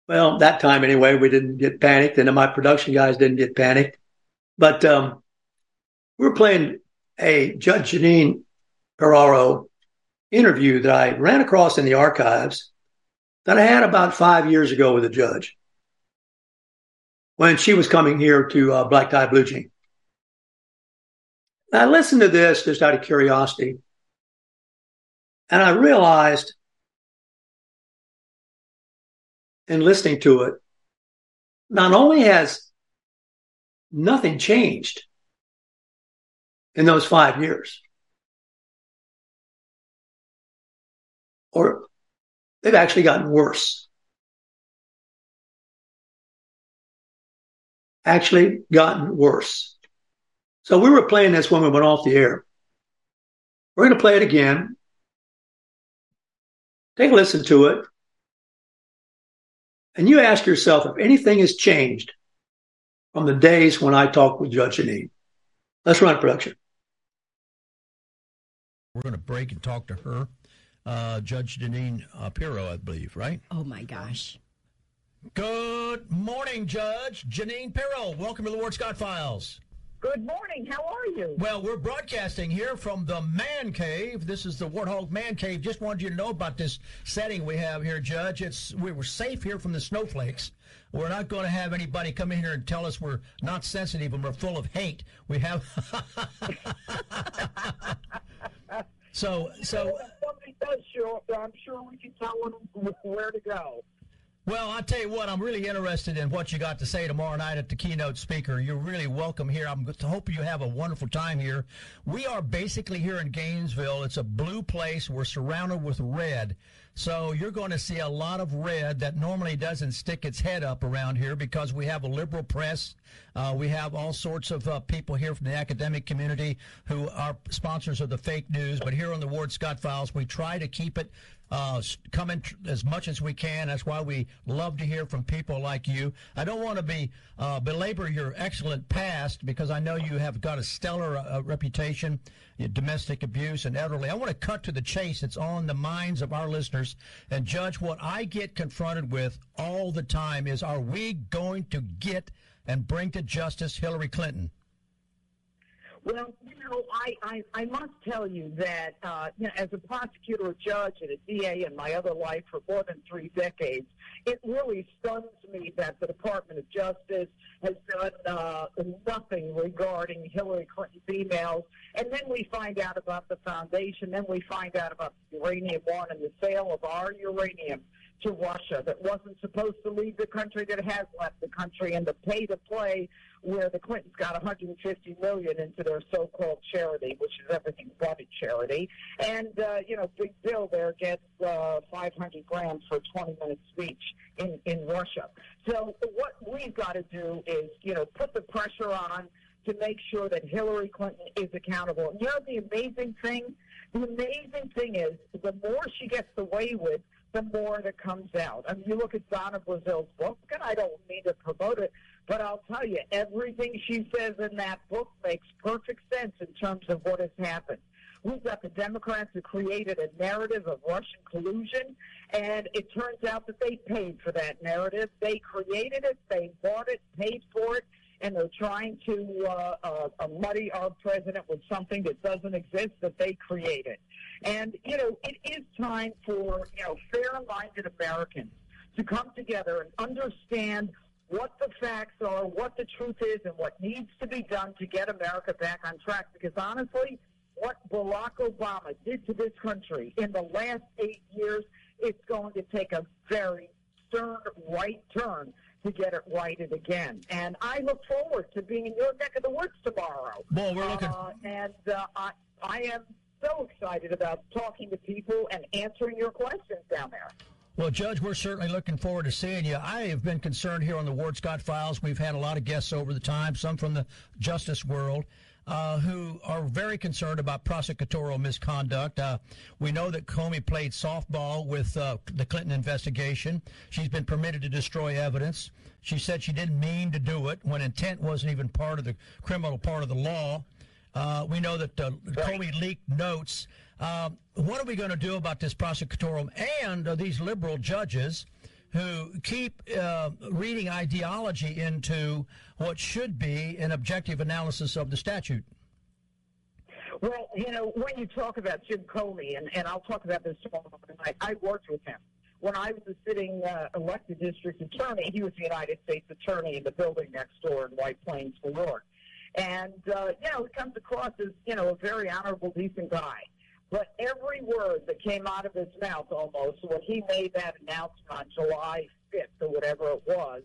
Well, 0.09 0.39
that 0.39 0.61
time 0.61 0.85
anyway, 0.85 1.17
we 1.17 1.29
didn't 1.29 1.57
get 1.59 1.81
panicked, 1.81 2.19
and 2.19 2.33
my 2.35 2.49
production 2.49 2.93
guys 2.93 3.17
didn't 3.17 3.37
get 3.37 3.57
panicked. 3.57 3.97
But 4.59 4.85
um, 4.85 5.23
we 6.19 6.29
were 6.29 6.35
playing 6.35 6.81
a 7.19 7.55
Judge 7.55 7.93
Jeanine 7.93 8.43
Ferraro 8.99 9.69
interview 10.31 10.81
that 10.83 10.95
I 10.95 11.17
ran 11.17 11.41
across 11.41 11.79
in 11.79 11.85
the 11.85 11.95
archives 11.95 12.71
that 13.47 13.59
I 13.59 13.63
had 13.63 13.85
about 13.85 14.15
five 14.15 14.51
years 14.51 14.71
ago 14.73 14.95
with 14.95 15.05
a 15.05 15.09
judge 15.09 15.57
when 17.41 17.57
she 17.57 17.73
was 17.73 17.89
coming 17.89 18.21
here 18.21 18.49
to 18.49 18.71
uh, 18.71 18.85
Black 18.85 19.09
Tie 19.09 19.27
Blue 19.29 19.45
Jean. 19.45 19.71
I 21.73 21.87
listened 21.87 22.21
to 22.21 22.29
this 22.29 22.67
just 22.67 22.83
out 22.83 22.93
of 22.93 23.01
curiosity, 23.01 23.79
and 25.49 25.63
I 25.63 25.71
realized 25.71 26.53
in 29.69 29.81
listening 29.81 30.21
to 30.21 30.43
it, 30.43 30.55
not 31.71 31.95
only 31.95 32.25
has 32.25 32.71
nothing 33.91 34.39
changed 34.39 35.05
in 36.75 36.85
those 36.85 37.07
five 37.07 37.41
years, 37.41 37.81
or 41.53 41.87
they've 42.63 42.75
actually 42.75 43.05
gotten 43.05 43.31
worse. 43.31 43.89
Actually 48.11 48.63
gotten 48.73 49.17
worse. 49.17 49.77
So 50.65 50.81
we 50.81 50.91
were 50.91 51.07
playing 51.07 51.31
this 51.31 51.49
when 51.49 51.63
we 51.63 51.69
went 51.69 51.85
off 51.85 52.05
the 52.05 52.17
air. 52.17 52.45
We're 53.77 53.85
going 53.87 53.97
to 53.97 54.03
play 54.03 54.17
it 54.17 54.23
again. 54.23 54.75
Take 56.97 57.13
a 57.13 57.15
listen 57.15 57.45
to 57.45 57.67
it. 57.67 57.87
And 59.95 60.09
you 60.09 60.19
ask 60.19 60.45
yourself 60.45 60.87
if 60.87 60.99
anything 60.99 61.39
has 61.39 61.55
changed 61.55 62.13
from 63.13 63.27
the 63.27 63.35
days 63.35 63.81
when 63.81 63.95
I 63.95 64.09
talked 64.09 64.41
with 64.41 64.51
Judge 64.51 64.79
Jeanine. 64.79 65.11
Let's 65.85 66.03
run 66.03 66.19
production. 66.19 66.57
We're 68.97 69.03
going 69.03 69.13
to 69.13 69.19
break 69.19 69.53
and 69.53 69.63
talk 69.63 69.87
to 69.87 69.95
her, 69.95 70.27
uh, 70.85 71.21
Judge 71.21 71.61
Jeanine 71.61 72.03
uh, 72.19 72.31
Pirro, 72.31 72.73
I 72.73 72.77
believe, 72.77 73.17
right? 73.17 73.41
Oh 73.53 73.63
my 73.63 73.85
gosh. 73.85 74.40
Good 75.35 76.11
morning, 76.11 76.67
Judge 76.67 77.29
Jeanine 77.29 77.75
Pirro. 77.75 78.15
Welcome 78.17 78.47
to 78.47 78.51
the 78.51 78.57
Ward 78.57 78.73
Scott 78.73 78.97
Files. 78.97 79.61
Good 80.01 80.25
morning. 80.25 80.65
How 80.65 80.83
are 80.83 81.05
you? 81.15 81.35
Well, 81.37 81.61
we're 81.61 81.77
broadcasting 81.77 82.51
here 82.51 82.75
from 82.75 83.05
the 83.05 83.21
Man 83.21 83.71
Cave. 83.71 84.27
This 84.27 84.47
is 84.47 84.59
the 84.59 84.67
Warthog 84.67 85.11
Man 85.11 85.37
Cave. 85.37 85.61
Just 85.61 85.83
wanted 85.83 86.01
you 86.01 86.09
to 86.09 86.17
know 86.17 86.31
about 86.31 86.57
this 86.57 86.79
setting 87.05 87.45
we 87.45 87.59
have 87.59 87.83
here, 87.83 88.01
Judge. 88.01 88.41
It's 88.41 88.75
we 88.77 88.93
were 88.93 89.03
safe 89.03 89.43
here 89.43 89.59
from 89.59 89.75
the 89.75 89.81
snowflakes. 89.81 90.53
We're 90.93 91.11
not 91.11 91.29
going 91.29 91.43
to 91.43 91.51
have 91.51 91.75
anybody 91.75 92.13
come 92.13 92.33
in 92.33 92.39
here 92.39 92.55
and 92.55 92.67
tell 92.67 92.87
us 92.87 92.99
we're 92.99 93.21
not 93.43 93.63
sensitive 93.63 94.15
and 94.15 94.25
we're 94.25 94.33
full 94.33 94.57
of 94.57 94.73
hate. 94.73 95.05
We 95.29 95.39
have. 95.41 95.63
so 99.13 99.51
so. 99.63 99.89
If 99.89 99.97
somebody 100.25 100.57
does 100.63 100.79
show 100.97 101.17
up 101.17 101.25
I'm 101.39 101.53
sure 101.63 101.83
we 101.83 101.99
can 101.99 102.13
tell 102.19 102.33
them 102.43 102.55
where 103.03 103.31
to 103.31 103.41
go. 103.41 103.85
Well, 104.51 104.71
I'll 104.71 104.83
tell 104.83 104.99
you 104.99 105.09
what, 105.09 105.29
I'm 105.29 105.41
really 105.41 105.69
interested 105.69 106.17
in 106.17 106.29
what 106.29 106.51
you 106.51 106.59
got 106.59 106.81
to 106.81 106.87
say 106.87 107.07
tomorrow 107.07 107.37
night 107.37 107.57
at 107.57 107.69
the 107.69 107.77
keynote 107.77 108.19
speaker. 108.19 108.59
You're 108.59 108.75
really 108.75 109.07
welcome 109.07 109.49
here. 109.49 109.69
I'm 109.69 109.87
hope 110.03 110.29
you 110.29 110.43
have 110.43 110.61
a 110.61 110.67
wonderful 110.67 111.07
time 111.07 111.39
here. 111.39 111.67
We 112.05 112.27
are 112.27 112.43
basically 112.43 112.99
here 112.99 113.21
in 113.21 113.31
Gainesville. 113.31 114.03
It's 114.03 114.17
a 114.17 114.25
blue 114.25 114.61
place. 114.65 115.09
We're 115.09 115.25
surrounded 115.25 115.85
with 115.85 116.01
red. 116.01 116.57
So 116.97 117.31
you're 117.31 117.53
going 117.53 117.71
to 117.71 117.79
see 117.79 118.01
a 118.01 118.09
lot 118.09 118.41
of 118.41 118.53
red 118.53 118.99
that 118.99 119.17
normally 119.17 119.55
doesn't 119.55 119.93
stick 119.93 120.25
its 120.25 120.41
head 120.41 120.65
up 120.65 120.83
around 120.83 121.15
here 121.15 121.37
because 121.37 121.73
we 121.73 121.87
have 121.87 122.03
a 122.03 122.09
liberal 122.09 122.43
press. 122.43 122.97
Uh, 123.37 123.55
we 123.57 123.69
have 123.69 123.95
all 123.95 124.13
sorts 124.13 124.51
of 124.51 124.67
uh, 124.67 124.81
people 124.81 125.15
here 125.15 125.33
from 125.33 125.47
the 125.47 125.55
academic 125.55 126.07
community 126.07 126.59
who 126.87 127.09
are 127.11 127.37
sponsors 127.51 128.01
of 128.01 128.11
the 128.11 128.19
fake 128.19 128.51
news. 128.51 128.81
But 128.81 128.95
here 128.95 129.13
on 129.13 129.21
the 129.21 129.29
Ward 129.29 129.53
Scott 129.53 129.79
Files, 129.79 130.13
we 130.13 130.25
try 130.25 130.59
to 130.59 130.67
keep 130.67 130.99
it 130.99 131.13
uh, 131.51 131.83
coming 132.13 132.43
as 132.67 132.85
much 132.85 133.09
as 133.09 133.21
we 133.21 133.35
can. 133.35 133.69
That's 133.69 133.85
why 133.85 134.01
we 134.01 134.27
love 134.47 134.77
to 134.79 134.85
hear 134.85 135.05
from 135.07 135.25
people 135.25 135.61
like 135.61 135.89
you. 135.89 136.13
I 136.37 136.45
don't 136.45 136.63
want 136.63 136.77
to 136.77 136.83
be 136.83 137.11
uh, 137.39 137.61
belabor 137.61 138.09
your 138.09 138.35
excellent 138.37 138.89
past 138.89 139.45
because 139.45 139.71
I 139.71 139.81
know 139.81 139.97
you 139.97 140.19
have 140.19 140.41
got 140.41 140.59
a 140.59 140.63
stellar 140.63 141.17
uh, 141.17 141.43
reputation, 141.43 142.21
domestic 142.73 143.23
abuse 143.23 143.65
and 143.65 143.77
elderly. 143.77 144.11
I 144.11 144.15
want 144.15 144.29
to 144.29 144.35
cut 144.35 144.63
to 144.65 144.73
the 144.73 144.83
chase. 144.83 145.23
It's 145.23 145.37
on 145.37 145.67
the 145.67 145.75
minds 145.75 146.23
of 146.23 146.33
our 146.33 146.49
listeners 146.49 146.97
and 147.31 147.45
judge 147.45 147.81
what 147.81 147.99
I 148.01 148.25
get 148.25 148.55
confronted 148.55 149.11
with 149.11 149.39
all 149.57 149.91
the 149.91 150.03
time 150.03 150.47
is: 150.47 150.63
Are 150.63 150.81
we 150.81 151.15
going 151.15 151.65
to 151.71 151.81
get 151.81 152.31
and 152.67 152.87
bring 152.87 153.11
to 153.13 153.23
justice 153.23 153.77
Hillary 153.77 154.09
Clinton? 154.09 154.51
Well, 156.13 156.35
you 156.45 156.57
know, 156.69 156.83
I, 156.93 157.17
I, 157.23 157.43
I 157.55 157.65
must 157.67 157.93
tell 158.09 158.27
you 158.27 158.53
that 158.57 158.95
uh, 159.03 159.29
you 159.39 159.47
know, 159.47 159.53
as 159.57 159.69
a 159.73 159.79
prosecutor, 159.79 160.51
a 160.51 160.55
judge, 160.55 160.97
and 161.03 161.11
a 161.11 161.17
DA 161.29 161.65
in 161.67 161.77
my 161.77 161.93
other 161.93 162.13
life 162.13 162.43
for 162.51 162.61
more 162.69 162.83
than 162.87 163.01
three 163.09 163.31
decades, 163.37 163.87
it 164.27 164.41
really 164.45 164.87
stuns 164.99 165.27
me 165.53 165.73
that 165.77 166.01
the 166.01 166.07
Department 166.07 166.59
of 166.59 166.69
Justice 166.71 167.29
has 167.63 167.75
done 167.89 168.11
uh, 168.27 168.67
nothing 169.07 169.55
regarding 169.55 170.29
Hillary 170.33 170.67
Clinton's 170.75 171.03
emails. 171.09 171.63
And 171.95 172.07
then 172.11 172.23
we 172.27 172.49
find 172.51 172.81
out 172.81 172.97
about 172.97 173.29
the 173.29 173.37
foundation, 173.45 174.11
then 174.11 174.25
we 174.29 174.41
find 174.41 174.75
out 174.77 174.93
about 174.93 175.15
uranium 175.33 175.83
one 175.85 176.09
and 176.11 176.21
the 176.21 176.33
sale 176.43 176.71
of 176.73 176.83
our 176.83 177.13
uranium 177.21 177.83
to 178.23 178.33
Russia 178.33 178.83
that 178.85 179.01
wasn't 179.01 179.41
supposed 179.41 179.77
to 179.85 179.91
leave 179.91 180.17
the 180.17 180.27
country 180.27 180.65
that 180.69 180.85
has 180.85 181.07
left 181.19 181.41
the 181.41 181.49
country 181.49 181.95
and 181.95 182.07
the 182.07 182.15
pay 182.15 182.47
to 182.47 182.57
play 182.57 183.09
where 183.43 183.69
the 183.71 183.79
Clintons 183.79 184.15
got 184.19 184.33
150 184.35 185.17
million 185.21 185.59
into 185.59 185.83
their 185.83 186.03
so-called 186.13 186.59
charity, 186.73 187.17
which 187.19 187.33
is 187.41 187.55
everything 187.55 187.91
but 187.99 188.21
a 188.21 188.27
charity. 188.39 188.89
And 189.21 189.59
uh, 189.59 189.77
you 189.87 189.97
know, 189.97 190.11
Big 190.19 190.33
Bill 190.43 190.69
there 190.71 190.95
gets 190.99 191.23
uh, 191.45 191.81
500 191.91 192.47
grand 192.47 192.83
for 192.89 192.99
a 192.99 193.19
20-minute 193.19 193.59
speech 193.73 194.03
in 194.39 194.59
in 194.65 194.87
Russia. 194.87 195.29
So 195.69 195.97
what 196.15 196.33
we've 196.47 196.75
got 196.75 196.93
to 196.93 197.05
do 197.13 197.43
is, 197.47 197.71
you 197.83 197.95
know, 197.95 198.05
put 198.05 198.35
the 198.35 198.43
pressure 198.43 198.93
on 198.93 199.29
to 199.67 199.75
make 199.81 199.99
sure 200.11 200.29
that 200.29 200.45
Hillary 200.47 200.89
Clinton 200.89 201.27
is 201.37 201.49
accountable. 201.55 202.17
You 202.19 202.27
know, 202.27 202.33
the 202.47 202.57
amazing 202.59 203.15
thing, 203.23 203.55
the 203.93 204.05
amazing 204.05 204.71
thing 204.75 204.95
is, 204.95 205.13
the 205.43 205.55
more 205.63 205.85
she 205.99 206.07
gets 206.07 206.29
away 206.39 206.77
with 206.79 207.01
the 207.33 207.43
more 207.43 207.81
that 207.83 207.97
comes 207.97 208.35
out. 208.35 208.65
I 208.69 208.75
mean, 208.75 208.85
you 208.87 208.97
look 208.97 209.15
at 209.15 209.29
Donna 209.31 209.61
Brazile's 209.61 210.09
book, 210.19 210.39
and 210.53 210.63
I 210.63 210.75
don't 210.75 210.93
mean 211.09 211.23
to 211.25 211.35
promote 211.35 211.79
it, 211.79 211.93
but 212.27 212.41
I'll 212.41 212.63
tell 212.71 212.87
you, 212.87 212.99
everything 213.11 213.81
she 213.87 214.09
says 214.17 214.35
in 214.39 214.57
that 214.57 214.81
book 214.91 215.11
makes 215.25 215.47
perfect 215.65 216.01
sense 216.13 216.33
in 216.41 216.49
terms 216.55 216.85
of 216.89 217.01
what 217.05 217.21
has 217.21 217.31
happened. 217.39 217.79
We've 218.23 218.43
got 218.45 218.61
the 218.61 218.69
Democrats 218.69 219.31
who 219.33 219.41
created 219.41 219.99
a 219.99 220.23
narrative 220.23 220.67
of 220.67 220.81
Russian 220.87 221.21
collusion, 221.31 221.97
and 222.31 222.69
it 222.75 222.87
turns 222.93 223.25
out 223.25 223.47
that 223.47 223.59
they 223.61 223.77
paid 223.87 224.19
for 224.23 224.31
that 224.33 224.63
narrative. 224.63 225.09
They 225.21 225.39
created 225.39 226.05
it, 226.05 226.19
they 226.29 226.53
bought 226.63 226.89
it, 226.89 227.01
paid 227.19 227.43
for 227.53 227.79
it, 227.79 227.85
and 228.21 228.37
they're 228.37 228.51
trying 228.59 228.99
to 229.07 229.47
uh, 229.49 229.75
uh, 229.83 230.09
uh, 230.19 230.29
muddy 230.39 230.71
our 230.73 230.91
president 231.03 231.49
with 231.49 231.61
something 231.73 232.03
that 232.03 232.23
doesn't 232.23 232.55
exist 232.55 232.91
that 233.01 233.17
they 233.19 233.33
created. 233.35 233.97
And 234.43 234.77
you 234.85 234.99
know, 234.99 235.17
it 235.25 235.39
is 235.45 235.65
time 235.81 236.13
for 236.27 236.67
you 236.77 236.85
know 236.85 236.97
fair-minded 237.13 237.91
Americans 237.99 238.51
to 238.97 239.05
come 239.05 239.31
together 239.35 239.81
and 239.83 239.91
understand 239.99 240.91
what 241.31 241.53
the 241.59 241.69
facts 241.81 242.21
are, 242.21 242.45
what 242.45 242.77
the 242.77 242.85
truth 242.97 243.17
is, 243.21 243.41
and 243.45 243.55
what 243.57 243.81
needs 243.81 244.11
to 244.21 244.27
be 244.27 244.43
done 244.43 244.75
to 244.79 244.87
get 244.87 245.09
America 245.09 245.55
back 245.55 245.81
on 245.85 245.97
track. 245.99 246.27
Because 246.33 246.53
honestly, 246.57 247.19
what 247.55 247.77
Barack 247.91 248.37
Obama 248.41 248.95
did 249.05 249.25
to 249.27 249.33
this 249.33 249.53
country 249.63 250.13
in 250.19 250.33
the 250.33 250.43
last 250.43 250.83
eight 250.99 251.23
years, 251.35 251.65
it's 252.01 252.21
going 252.27 252.53
to 252.55 252.63
take 252.75 252.93
a 252.93 253.07
very 253.29 253.71
stern 254.09 254.39
right 254.69 255.01
turn 255.17 255.53
to 255.85 255.93
get 255.93 256.13
it 256.13 256.23
righted 256.35 256.73
again. 256.73 257.21
And 257.31 257.57
I 257.63 257.81
look 257.81 258.01
forward 258.07 258.47
to 258.55 258.63
being 258.63 258.87
in 258.87 258.95
your 258.97 259.15
neck 259.15 259.33
of 259.37 259.43
the 259.43 259.51
woods 259.51 259.73
tomorrow. 259.85 260.45
Well, 260.53 260.75
we're 260.75 260.89
looking. 260.89 261.09
Uh, 261.09 261.33
and 261.45 261.75
uh, 261.95 262.07
I, 262.17 262.31
I 262.63 262.81
am 262.93 263.05
so 263.43 263.69
excited 263.71 264.13
about 264.13 264.43
talking 264.53 264.91
to 264.91 264.97
people 264.97 265.49
and 265.51 265.67
answering 265.73 266.17
your 266.17 266.31
questions 266.31 266.81
down 266.95 267.11
there. 267.11 267.31
Well, 267.81 267.91
Judge, 267.91 268.21
we're 268.21 268.35
certainly 268.35 268.69
looking 268.69 268.99
forward 268.99 269.25
to 269.25 269.33
seeing 269.33 269.65
you. 269.65 269.79
I 269.83 270.03
have 270.09 270.23
been 270.23 270.39
concerned 270.39 270.85
here 270.85 270.99
on 270.99 271.07
the 271.07 271.13
Ward 271.13 271.39
Scott 271.39 271.63
Files. 271.63 272.03
We've 272.03 272.19
had 272.19 272.35
a 272.35 272.39
lot 272.39 272.59
of 272.59 272.65
guests 272.67 272.93
over 272.93 273.15
the 273.15 273.21
time, 273.21 273.55
some 273.55 273.79
from 273.79 273.95
the 273.95 274.05
justice 274.39 274.85
world. 274.85 275.25
Uh, 275.67 275.99
who 276.01 276.39
are 276.45 276.63
very 276.63 276.99
concerned 276.99 277.39
about 277.41 277.65
prosecutorial 277.65 278.39
misconduct. 278.41 279.19
Uh, 279.19 279.39
we 279.79 279.93
know 279.93 280.11
that 280.11 280.27
Comey 280.27 280.65
played 280.65 280.93
softball 280.93 281.65
with 281.67 281.97
uh, 281.97 282.19
the 282.35 282.45
Clinton 282.45 282.73
investigation. 282.73 283.63
She's 283.89 284.09
been 284.09 284.25
permitted 284.25 284.61
to 284.63 284.69
destroy 284.69 285.17
evidence. 285.17 285.71
She 286.03 286.19
said 286.19 286.43
she 286.43 286.53
didn't 286.53 286.79
mean 286.79 287.13
to 287.13 287.19
do 287.19 287.49
it 287.49 287.61
when 287.63 287.81
intent 287.81 288.21
wasn't 288.21 288.53
even 288.53 288.69
part 288.69 288.99
of 288.99 289.07
the 289.07 289.15
criminal 289.43 289.79
part 289.79 290.03
of 290.03 290.09
the 290.11 290.15
law. 290.15 290.65
Uh, 291.15 291.47
we 291.49 291.61
know 291.61 291.77
that 291.77 291.99
uh, 292.01 292.11
Comey 292.37 292.79
leaked 292.81 293.09
notes. 293.09 293.67
Um, 293.99 294.39
what 294.55 294.81
are 294.81 294.85
we 294.85 294.97
going 294.97 295.11
to 295.11 295.17
do 295.17 295.37
about 295.37 295.61
this 295.61 295.75
prosecutorial 295.75 296.49
and 296.83 297.07
uh, 297.07 297.15
these 297.15 297.41
liberal 297.41 297.79
judges 297.79 298.47
who 298.93 299.33
keep 299.43 299.83
uh, 299.99 300.31
reading 300.51 300.89
ideology 300.89 301.81
into 301.81 302.47
what 302.79 302.99
should 302.99 303.39
be 303.39 303.77
an 303.79 303.93
objective 303.93 304.41
analysis 304.41 304.97
of 304.97 305.11
the 305.11 305.17
statute? 305.17 305.65
Well, 307.21 307.49
you 307.55 307.71
know, 307.71 307.93
when 307.95 308.17
you 308.17 308.27
talk 308.27 308.57
about 308.57 308.81
Jim 308.89 309.01
Comey, 309.01 309.59
and, 309.59 309.69
and 309.75 309.87
I'll 309.87 310.01
talk 310.01 310.25
about 310.25 310.43
this 310.43 310.57
tomorrow 310.63 310.91
night, 311.25 311.37
I 311.41 311.55
worked 311.61 311.91
with 311.91 312.01
him. 312.07 312.17
When 312.61 312.77
I 312.77 312.93
was 312.93 313.03
a 313.09 313.15
sitting 313.27 313.63
uh, 313.65 313.89
elected 313.95 314.39
district 314.41 314.81
attorney, 314.83 315.31
he 315.33 315.43
was 315.43 315.53
the 315.57 315.65
United 315.65 315.99
States 316.05 316.27
attorney 316.31 316.77
in 316.77 316.85
the 316.85 316.93
building 316.93 317.29
next 317.33 317.61
door 317.63 317.87
in 317.87 317.93
White 317.93 318.23
Plains, 318.25 318.55
New 318.65 318.75
York. 318.75 319.05
And, 319.57 319.95
uh, 320.15 320.29
you 320.43 320.51
know, 320.53 320.65
he 320.65 320.69
comes 320.77 320.97
across 320.97 321.33
as, 321.41 321.53
you 321.67 321.75
know, 321.75 321.89
a 321.89 321.95
very 321.97 322.31
honorable, 322.31 322.73
decent 322.77 323.11
guy. 323.11 323.41
But 323.91 324.15
every 324.21 324.61
word 324.63 325.03
that 325.07 325.21
came 325.21 325.47
out 325.47 325.67
of 325.67 325.73
his 325.75 325.89
mouth 326.01 326.27
almost 326.31 326.79
when 326.83 327.01
he 327.03 327.25
made 327.29 327.53
that 327.55 327.75
announcement 327.83 328.31
on 328.31 328.45
July 328.55 329.09
5th 329.35 329.67
or 329.67 329.69
whatever 329.69 330.11
it 330.13 330.23
was, 330.27 330.63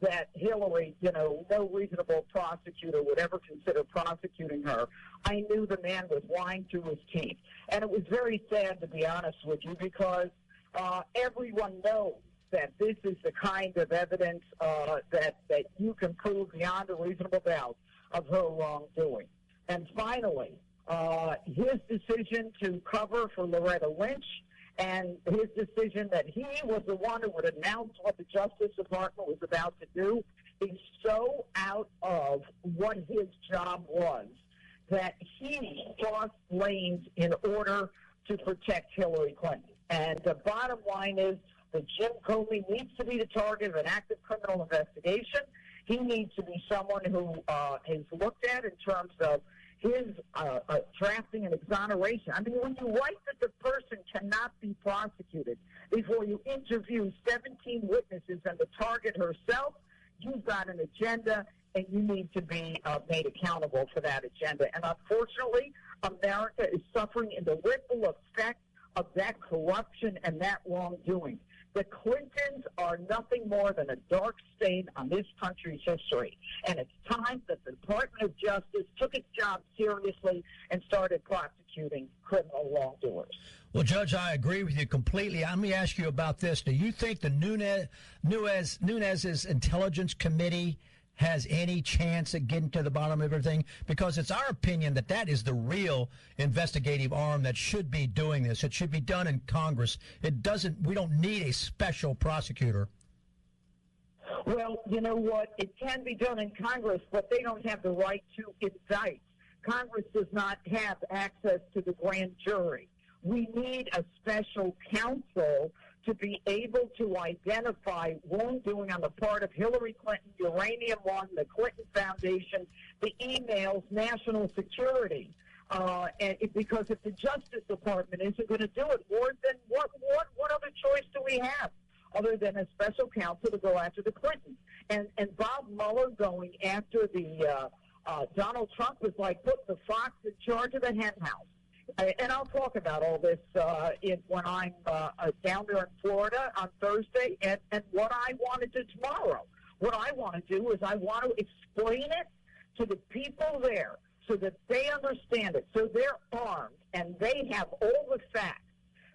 that 0.00 0.28
Hillary, 0.34 0.94
you 1.00 1.12
know, 1.12 1.46
no 1.50 1.68
reasonable 1.68 2.24
prosecutor 2.32 3.02
would 3.02 3.18
ever 3.18 3.38
consider 3.46 3.84
prosecuting 3.84 4.62
her. 4.62 4.86
I 5.24 5.44
knew 5.48 5.66
the 5.66 5.78
man 5.82 6.06
was 6.10 6.22
lying 6.28 6.64
through 6.70 6.82
his 6.82 6.98
teeth. 7.12 7.36
And 7.68 7.82
it 7.82 7.90
was 7.90 8.02
very 8.10 8.42
sad, 8.50 8.80
to 8.80 8.88
be 8.88 9.06
honest 9.06 9.38
with 9.44 9.60
you, 9.62 9.76
because 9.78 10.28
uh, 10.74 11.02
everyone 11.14 11.74
knows 11.84 12.14
that 12.50 12.72
this 12.78 12.96
is 13.04 13.16
the 13.22 13.32
kind 13.32 13.76
of 13.76 13.92
evidence 13.92 14.42
uh, 14.60 14.98
that, 15.10 15.36
that 15.48 15.66
you 15.78 15.94
can 15.94 16.14
prove 16.14 16.52
beyond 16.52 16.90
a 16.90 16.94
reasonable 16.94 17.40
doubt 17.44 17.76
of 18.12 18.26
her 18.28 18.48
wrongdoing. 18.48 19.26
And 19.68 19.86
finally, 19.96 20.52
uh, 20.88 21.34
his 21.46 21.78
decision 21.88 22.52
to 22.62 22.80
cover 22.90 23.30
for 23.34 23.46
Loretta 23.46 23.88
Lynch 23.88 24.24
and 24.78 25.16
his 25.26 25.46
decision 25.56 26.08
that 26.12 26.26
he 26.26 26.46
was 26.64 26.82
the 26.86 26.96
one 26.96 27.22
who 27.22 27.30
would 27.30 27.52
announce 27.56 27.92
what 28.00 28.16
the 28.16 28.24
Justice 28.24 28.74
Department 28.76 29.28
was 29.28 29.38
about 29.42 29.74
to 29.80 29.86
do 29.94 30.22
is 30.60 30.78
so 31.04 31.44
out 31.56 31.88
of 32.02 32.42
what 32.62 32.96
his 33.08 33.28
job 33.50 33.84
was 33.88 34.26
that 34.90 35.14
he 35.20 35.84
crossed 36.00 36.30
lanes 36.50 37.06
in 37.16 37.32
order 37.44 37.90
to 38.28 38.36
protect 38.38 38.92
Hillary 38.94 39.36
Clinton. 39.38 39.62
And 39.90 40.20
the 40.24 40.34
bottom 40.34 40.78
line 40.88 41.18
is 41.18 41.36
that 41.72 41.84
Jim 41.98 42.12
Comey 42.26 42.68
needs 42.68 42.90
to 42.98 43.04
be 43.04 43.18
the 43.18 43.26
target 43.26 43.70
of 43.70 43.76
an 43.76 43.86
active 43.86 44.18
criminal 44.22 44.62
investigation. 44.62 45.40
He 45.84 45.98
needs 45.98 46.34
to 46.36 46.42
be 46.42 46.62
someone 46.70 47.04
who 47.04 47.42
uh, 47.48 47.78
is 47.88 48.04
looked 48.12 48.46
at 48.46 48.64
in 48.64 48.72
terms 48.86 49.12
of 49.20 49.40
his 49.82 50.14
uh, 50.34 50.60
uh, 50.68 50.78
drafting 51.00 51.44
and 51.44 51.54
exoneration. 51.54 52.32
I 52.34 52.40
mean, 52.40 52.54
when 52.62 52.76
you 52.80 52.86
write 52.88 53.16
that 53.26 53.40
the 53.40 53.48
person 53.68 53.98
cannot 54.12 54.52
be 54.60 54.76
prosecuted 54.82 55.58
before 55.90 56.24
you 56.24 56.40
interview 56.44 57.10
17 57.28 57.80
witnesses 57.82 58.38
and 58.44 58.58
the 58.58 58.68
target 58.80 59.16
herself, 59.16 59.74
you've 60.20 60.44
got 60.44 60.68
an 60.68 60.78
agenda 60.78 61.44
and 61.74 61.84
you 61.90 62.00
need 62.00 62.32
to 62.34 62.42
be 62.42 62.80
uh, 62.84 63.00
made 63.10 63.26
accountable 63.26 63.88
for 63.92 64.00
that 64.00 64.24
agenda. 64.24 64.68
And 64.74 64.84
unfortunately, 64.84 65.72
America 66.02 66.68
is 66.72 66.80
suffering 66.94 67.32
in 67.36 67.44
the 67.44 67.58
ripple 67.64 68.14
effect 68.14 68.60
of 68.96 69.06
that 69.16 69.40
corruption 69.40 70.18
and 70.22 70.40
that 70.40 70.60
wrongdoing. 70.66 71.38
The 71.74 71.84
Clintons 71.84 72.64
are 72.76 72.98
nothing 73.08 73.48
more 73.48 73.72
than 73.72 73.88
a 73.90 73.96
dark 74.10 74.36
stain 74.56 74.88
on 74.96 75.08
this 75.08 75.24
country's 75.42 75.80
history. 75.84 76.36
And 76.66 76.78
it's 76.78 76.90
time 77.10 77.40
that 77.48 77.64
the 77.64 77.72
Department 77.72 78.22
of 78.22 78.36
Justice 78.36 78.86
took 78.98 79.14
its 79.14 79.26
job 79.38 79.62
seriously 79.76 80.44
and 80.70 80.82
started 80.86 81.24
prosecuting 81.24 82.08
criminal 82.22 82.70
wrongdoers. 82.74 83.34
Well, 83.72 83.84
Judge, 83.84 84.12
I 84.12 84.34
agree 84.34 84.64
with 84.64 84.78
you 84.78 84.86
completely. 84.86 85.40
Let 85.40 85.58
me 85.58 85.72
ask 85.72 85.96
you 85.96 86.08
about 86.08 86.38
this. 86.38 86.60
Do 86.60 86.72
you 86.72 86.92
think 86.92 87.20
the 87.20 87.30
Nunes, 87.30 87.88
Nunes, 88.22 88.78
Nunes's 88.82 89.46
Intelligence 89.46 90.12
Committee 90.12 90.78
has 91.22 91.46
any 91.48 91.80
chance 91.80 92.34
at 92.34 92.48
getting 92.48 92.68
to 92.70 92.82
the 92.82 92.90
bottom 92.90 93.22
of 93.22 93.32
everything? 93.32 93.64
Because 93.86 94.18
it's 94.18 94.30
our 94.30 94.46
opinion 94.48 94.92
that 94.94 95.08
that 95.08 95.28
is 95.28 95.42
the 95.42 95.54
real 95.54 96.10
investigative 96.38 97.12
arm 97.12 97.42
that 97.44 97.56
should 97.56 97.90
be 97.90 98.06
doing 98.06 98.42
this. 98.42 98.64
It 98.64 98.74
should 98.74 98.90
be 98.90 99.00
done 99.00 99.28
in 99.28 99.40
Congress. 99.46 99.98
It 100.22 100.42
doesn't. 100.42 100.82
We 100.82 100.94
don't 100.94 101.12
need 101.12 101.46
a 101.46 101.52
special 101.52 102.14
prosecutor. 102.14 102.88
Well, 104.46 104.82
you 104.88 105.00
know 105.00 105.16
what? 105.16 105.50
It 105.58 105.70
can 105.80 106.02
be 106.02 106.14
done 106.14 106.38
in 106.38 106.50
Congress, 106.50 107.00
but 107.12 107.30
they 107.30 107.42
don't 107.42 107.64
have 107.66 107.82
the 107.82 107.90
right 107.90 108.24
to 108.36 108.52
indict. 108.60 109.20
Congress 109.68 110.04
does 110.12 110.26
not 110.32 110.58
have 110.72 110.96
access 111.10 111.60
to 111.74 111.82
the 111.82 111.92
grand 111.92 112.32
jury. 112.44 112.88
We 113.22 113.48
need 113.54 113.88
a 113.92 114.04
special 114.20 114.74
counsel 114.92 115.70
to 116.06 116.14
be 116.14 116.40
able 116.46 116.90
to 116.98 117.16
identify 117.18 118.14
wrongdoing 118.28 118.90
on 118.90 119.00
the 119.00 119.10
part 119.10 119.42
of 119.42 119.52
Hillary 119.52 119.94
Clinton, 120.04 120.30
Uranium 120.38 120.98
One, 121.02 121.28
the 121.34 121.44
Clinton 121.44 121.84
Foundation, 121.94 122.66
the 123.00 123.12
emails, 123.20 123.82
national 123.90 124.50
security. 124.54 125.30
Uh, 125.70 126.08
and 126.20 126.36
it, 126.40 126.52
because 126.52 126.86
if 126.90 127.02
the 127.02 127.12
Justice 127.12 127.62
Department 127.68 128.22
isn't 128.22 128.48
going 128.48 128.60
to 128.60 128.66
do 128.68 128.84
it, 128.90 129.04
Ward, 129.08 129.36
then 129.42 129.54
what, 129.68 129.90
what, 130.00 130.26
what 130.36 130.50
other 130.50 130.68
choice 130.82 131.04
do 131.14 131.22
we 131.24 131.38
have 131.38 131.70
other 132.14 132.36
than 132.36 132.56
a 132.58 132.66
special 132.74 133.08
counsel 133.08 133.50
to 133.50 133.58
go 133.58 133.78
after 133.78 134.02
the 134.02 134.12
Clintons? 134.12 134.58
And, 134.90 135.06
and 135.16 135.34
Bob 135.36 135.66
Mueller 135.70 136.10
going 136.10 136.52
after 136.64 137.08
the 137.14 137.46
uh, 137.46 137.68
uh, 138.04 138.26
Donald 138.36 138.68
Trump 138.76 139.00
was 139.00 139.12
like 139.16 139.42
putting 139.44 139.64
the 139.68 139.78
fox 139.86 140.12
in 140.24 140.32
charge 140.44 140.74
of 140.74 140.82
the 140.82 140.88
hen 140.88 141.12
house 141.20 141.46
and 141.98 142.32
I'll 142.32 142.46
talk 142.46 142.76
about 142.76 143.02
all 143.02 143.18
this 143.18 143.38
uh, 143.60 143.90
in, 144.02 144.18
when 144.28 144.44
I'm 144.46 144.74
uh, 144.86 145.10
uh, 145.18 145.30
down 145.44 145.66
there 145.68 145.84
in 145.84 145.90
Florida 146.00 146.52
on 146.56 146.68
Thursday, 146.80 147.36
and, 147.42 147.58
and 147.70 147.82
what 147.92 148.12
I 148.12 148.34
want 148.34 148.62
to 148.62 148.66
do 148.68 148.84
tomorrow. 148.94 149.42
What 149.78 149.94
I 149.94 150.12
want 150.12 150.34
to 150.34 150.58
do 150.58 150.70
is 150.70 150.78
I 150.82 150.96
want 150.96 151.24
to 151.24 151.34
explain 151.36 152.04
it 152.04 152.28
to 152.78 152.86
the 152.86 152.96
people 153.10 153.60
there 153.62 153.98
so 154.28 154.36
that 154.36 154.54
they 154.68 154.88
understand 154.90 155.56
it, 155.56 155.66
so 155.74 155.88
they're 155.92 156.18
armed 156.32 156.74
and 156.94 157.14
they 157.18 157.48
have 157.50 157.66
all 157.80 158.06
the 158.10 158.20
facts. 158.32 158.60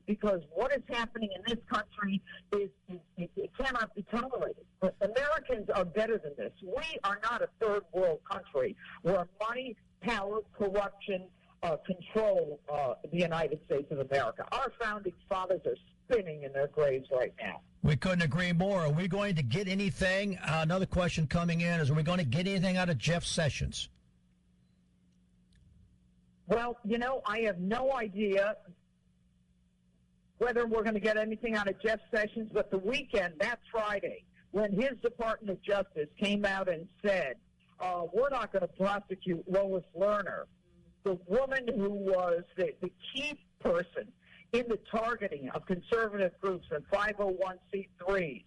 Because 0.05 0.41
what 0.53 0.71
is 0.71 0.83
happening 0.89 1.29
in 1.35 1.41
this 1.45 1.61
country 1.69 2.21
is, 2.53 2.69
is 2.87 2.99
it, 3.17 3.29
it 3.35 3.49
cannot 3.57 3.93
be 3.93 4.05
tolerated. 4.09 4.63
But 4.79 4.95
Americans 5.01 5.69
are 5.73 5.83
better 5.83 6.17
than 6.17 6.31
this. 6.37 6.53
We 6.63 6.97
are 7.03 7.19
not 7.21 7.41
a 7.41 7.49
third 7.59 7.83
world 7.91 8.19
country 8.29 8.75
where 9.01 9.27
money, 9.39 9.75
power, 10.01 10.39
corruption, 10.57 11.25
uh, 11.63 11.77
control 11.85 12.59
uh, 12.71 12.93
the 13.11 13.17
United 13.17 13.59
States 13.65 13.91
of 13.91 13.99
America. 13.99 14.45
Our 14.51 14.71
founding 14.79 15.13
fathers 15.27 15.61
are 15.65 15.75
spinning 16.05 16.43
in 16.43 16.53
their 16.53 16.67
graves 16.67 17.07
right 17.11 17.33
now. 17.41 17.61
We 17.83 17.95
couldn't 17.95 18.21
agree 18.21 18.53
more. 18.53 18.81
Are 18.81 18.91
we 18.91 19.07
going 19.07 19.35
to 19.35 19.43
get 19.43 19.67
anything? 19.67 20.37
Uh, 20.37 20.59
another 20.63 20.85
question 20.85 21.27
coming 21.27 21.61
in 21.61 21.79
is: 21.79 21.89
Are 21.89 21.93
we 21.93 22.03
going 22.03 22.19
to 22.19 22.25
get 22.25 22.47
anything 22.47 22.77
out 22.77 22.89
of 22.89 22.97
Jeff 22.97 23.23
Sessions? 23.23 23.89
Well, 26.47 26.77
you 26.85 26.97
know, 26.97 27.21
I 27.25 27.39
have 27.39 27.59
no 27.59 27.91
idea 27.93 28.55
whether 30.37 30.65
we're 30.65 30.83
going 30.83 30.93
to 30.93 31.01
get 31.01 31.17
anything 31.17 31.55
out 31.55 31.67
of 31.67 31.81
Jeff 31.81 31.99
Sessions, 32.13 32.49
but 32.53 32.71
the 32.71 32.77
weekend, 32.77 33.33
that 33.39 33.59
Friday, 33.71 34.23
when 34.51 34.71
his 34.71 34.91
Department 35.01 35.49
of 35.49 35.61
Justice 35.61 36.07
came 36.17 36.45
out 36.45 36.69
and 36.69 36.87
said, 37.05 37.35
uh, 37.79 38.03
we're 38.13 38.29
not 38.29 38.51
going 38.51 38.61
to 38.61 38.67
prosecute 38.67 39.43
Lois 39.51 39.83
Lerner 39.97 40.43
the 41.03 41.17
woman 41.27 41.67
who 41.67 41.89
was 41.89 42.43
the, 42.55 42.73
the 42.81 42.91
key 43.13 43.37
person 43.59 44.07
in 44.53 44.65
the 44.67 44.79
targeting 44.91 45.49
of 45.49 45.65
conservative 45.65 46.31
groups 46.41 46.67
and 46.71 46.83
501c3s. 46.89 48.43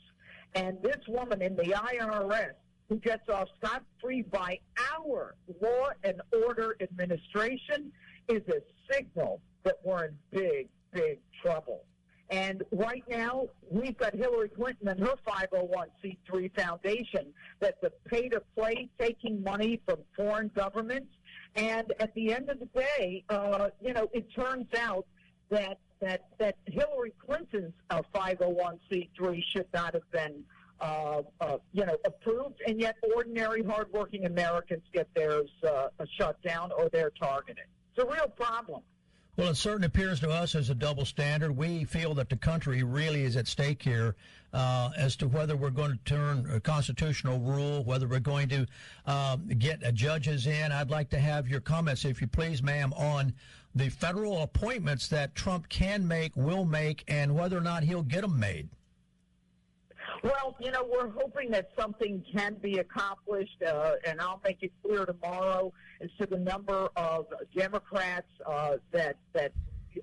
And 0.55 0.83
this 0.83 0.99
woman 1.07 1.43
in 1.43 1.57
the 1.57 1.65
IRS 1.65 2.55
who 2.89 2.97
gets 2.97 3.29
off 3.29 3.49
scot 3.63 3.83
free 4.01 4.23
by 4.23 4.59
our 4.97 5.37
law 5.61 5.91
and 6.03 6.21
order 6.45 6.77
administration 6.81 7.93
is 8.29 8.43
a 8.49 8.61
signal 8.93 9.41
that 9.63 9.77
we're 9.85 10.07
in 10.07 10.17
big, 10.33 10.69
big 10.93 11.19
trouble. 11.41 11.85
And 12.31 12.63
right 12.71 13.05
now, 13.09 13.49
we've 13.71 13.97
got 13.97 14.15
Hillary 14.15 14.49
Clinton 14.49 14.89
and 14.89 15.01
her 15.01 15.15
501c3 15.27 16.55
foundation 16.57 17.33
that's 17.59 17.83
a 17.83 17.91
pay 18.09 18.29
to 18.29 18.41
play, 18.57 18.89
taking 19.01 19.43
money 19.43 19.81
from 19.85 19.99
foreign 20.17 20.51
governments 20.55 21.13
and 21.57 21.93
at 21.99 22.15
the 22.15 22.33
end 22.33 22.49
of 22.49 22.61
the 22.61 22.67
day, 22.67 23.25
uh, 23.29 23.69
you 23.81 23.93
know, 23.93 24.09
it 24.13 24.33
turns 24.33 24.67
out 24.79 25.07
that 25.51 25.79
that 26.01 26.27
that 26.39 26.57
Hillary 26.67 27.13
Clinton's 27.25 27.75
uh, 27.91 28.03
501c3 28.15 29.43
should 29.53 29.67
not 29.75 29.95
have 29.95 30.11
been, 30.11 30.43
uh, 30.81 31.23
uh, 31.41 31.59
you 31.73 31.85
know, 31.85 31.97
approved, 32.05 32.61
and 32.67 32.81
yet 32.81 32.97
ordinary, 33.15 33.63
hardworking 33.63 34.27
Americans 34.27 34.83
get 34.93 35.09
theirs 35.15 35.51
uh, 35.69 35.89
shut 36.19 36.41
down 36.43 36.71
or 36.73 36.89
they're 36.89 37.11
targeted. 37.11 37.65
It's 37.95 38.03
a 38.03 38.07
real 38.07 38.29
problem. 38.29 38.83
Well, 39.41 39.49
it 39.49 39.57
certainly 39.57 39.87
appears 39.87 40.21
to 40.21 40.29
us 40.29 40.55
as 40.55 40.69
a 40.69 40.75
double 40.75 41.07
standard. 41.07 41.57
We 41.57 41.85
feel 41.85 42.13
that 42.17 42.29
the 42.29 42.37
country 42.37 42.83
really 42.83 43.23
is 43.23 43.37
at 43.37 43.49
stake 43.49 43.83
here 43.83 44.15
uh, 44.53 44.91
as 44.99 45.17
to 45.17 45.29
whether 45.29 45.57
we're 45.57 45.71
going 45.71 45.93
to 45.93 45.99
turn 46.05 46.47
a 46.53 46.61
constitutional 46.61 47.39
rule, 47.39 47.83
whether 47.83 48.07
we're 48.07 48.21
going 48.21 48.51
to 48.51 48.67
um, 49.07 49.49
get 49.59 49.95
judges 49.95 50.47
in. 50.47 50.73
I'd 50.73 50.91
like 50.91 51.09
to 51.11 51.19
have 51.19 51.49
your 51.49 51.61
comments, 51.61 52.05
if 52.05 52.21
you 52.21 52.27
please, 52.27 52.63
ma'am, 52.63 52.93
on 52.93 53.33
the 53.75 53.89
federal 53.89 54.43
appointments 54.43 55.09
that 55.09 55.35
Trump 55.35 55.71
can 55.71 56.07
make, 56.07 56.37
will 56.37 56.67
make, 56.67 57.03
and 57.09 57.35
whether 57.35 57.57
or 57.57 57.63
not 57.63 57.83
he'll 57.83 58.03
get 58.03 58.21
them 58.21 58.39
made. 58.39 58.69
Well, 60.23 60.55
you 60.61 60.71
know, 60.71 60.85
we're 60.85 61.09
hoping 61.09 61.51
that 61.53 61.71
something 61.79 62.23
can 62.31 62.57
be 62.61 62.79
accomplished, 62.79 63.63
uh, 63.67 63.93
and 64.07 64.21
I'll 64.21 64.41
make 64.45 64.59
it 64.61 64.73
clear 64.85 65.07
tomorrow 65.07 65.73
as 66.03 66.11
to 66.21 66.27
the 66.27 66.37
number 66.37 66.89
of 66.97 67.27
Democrats 67.57 68.27
uh, 68.45 68.77
that 68.93 69.17
that 69.33 69.53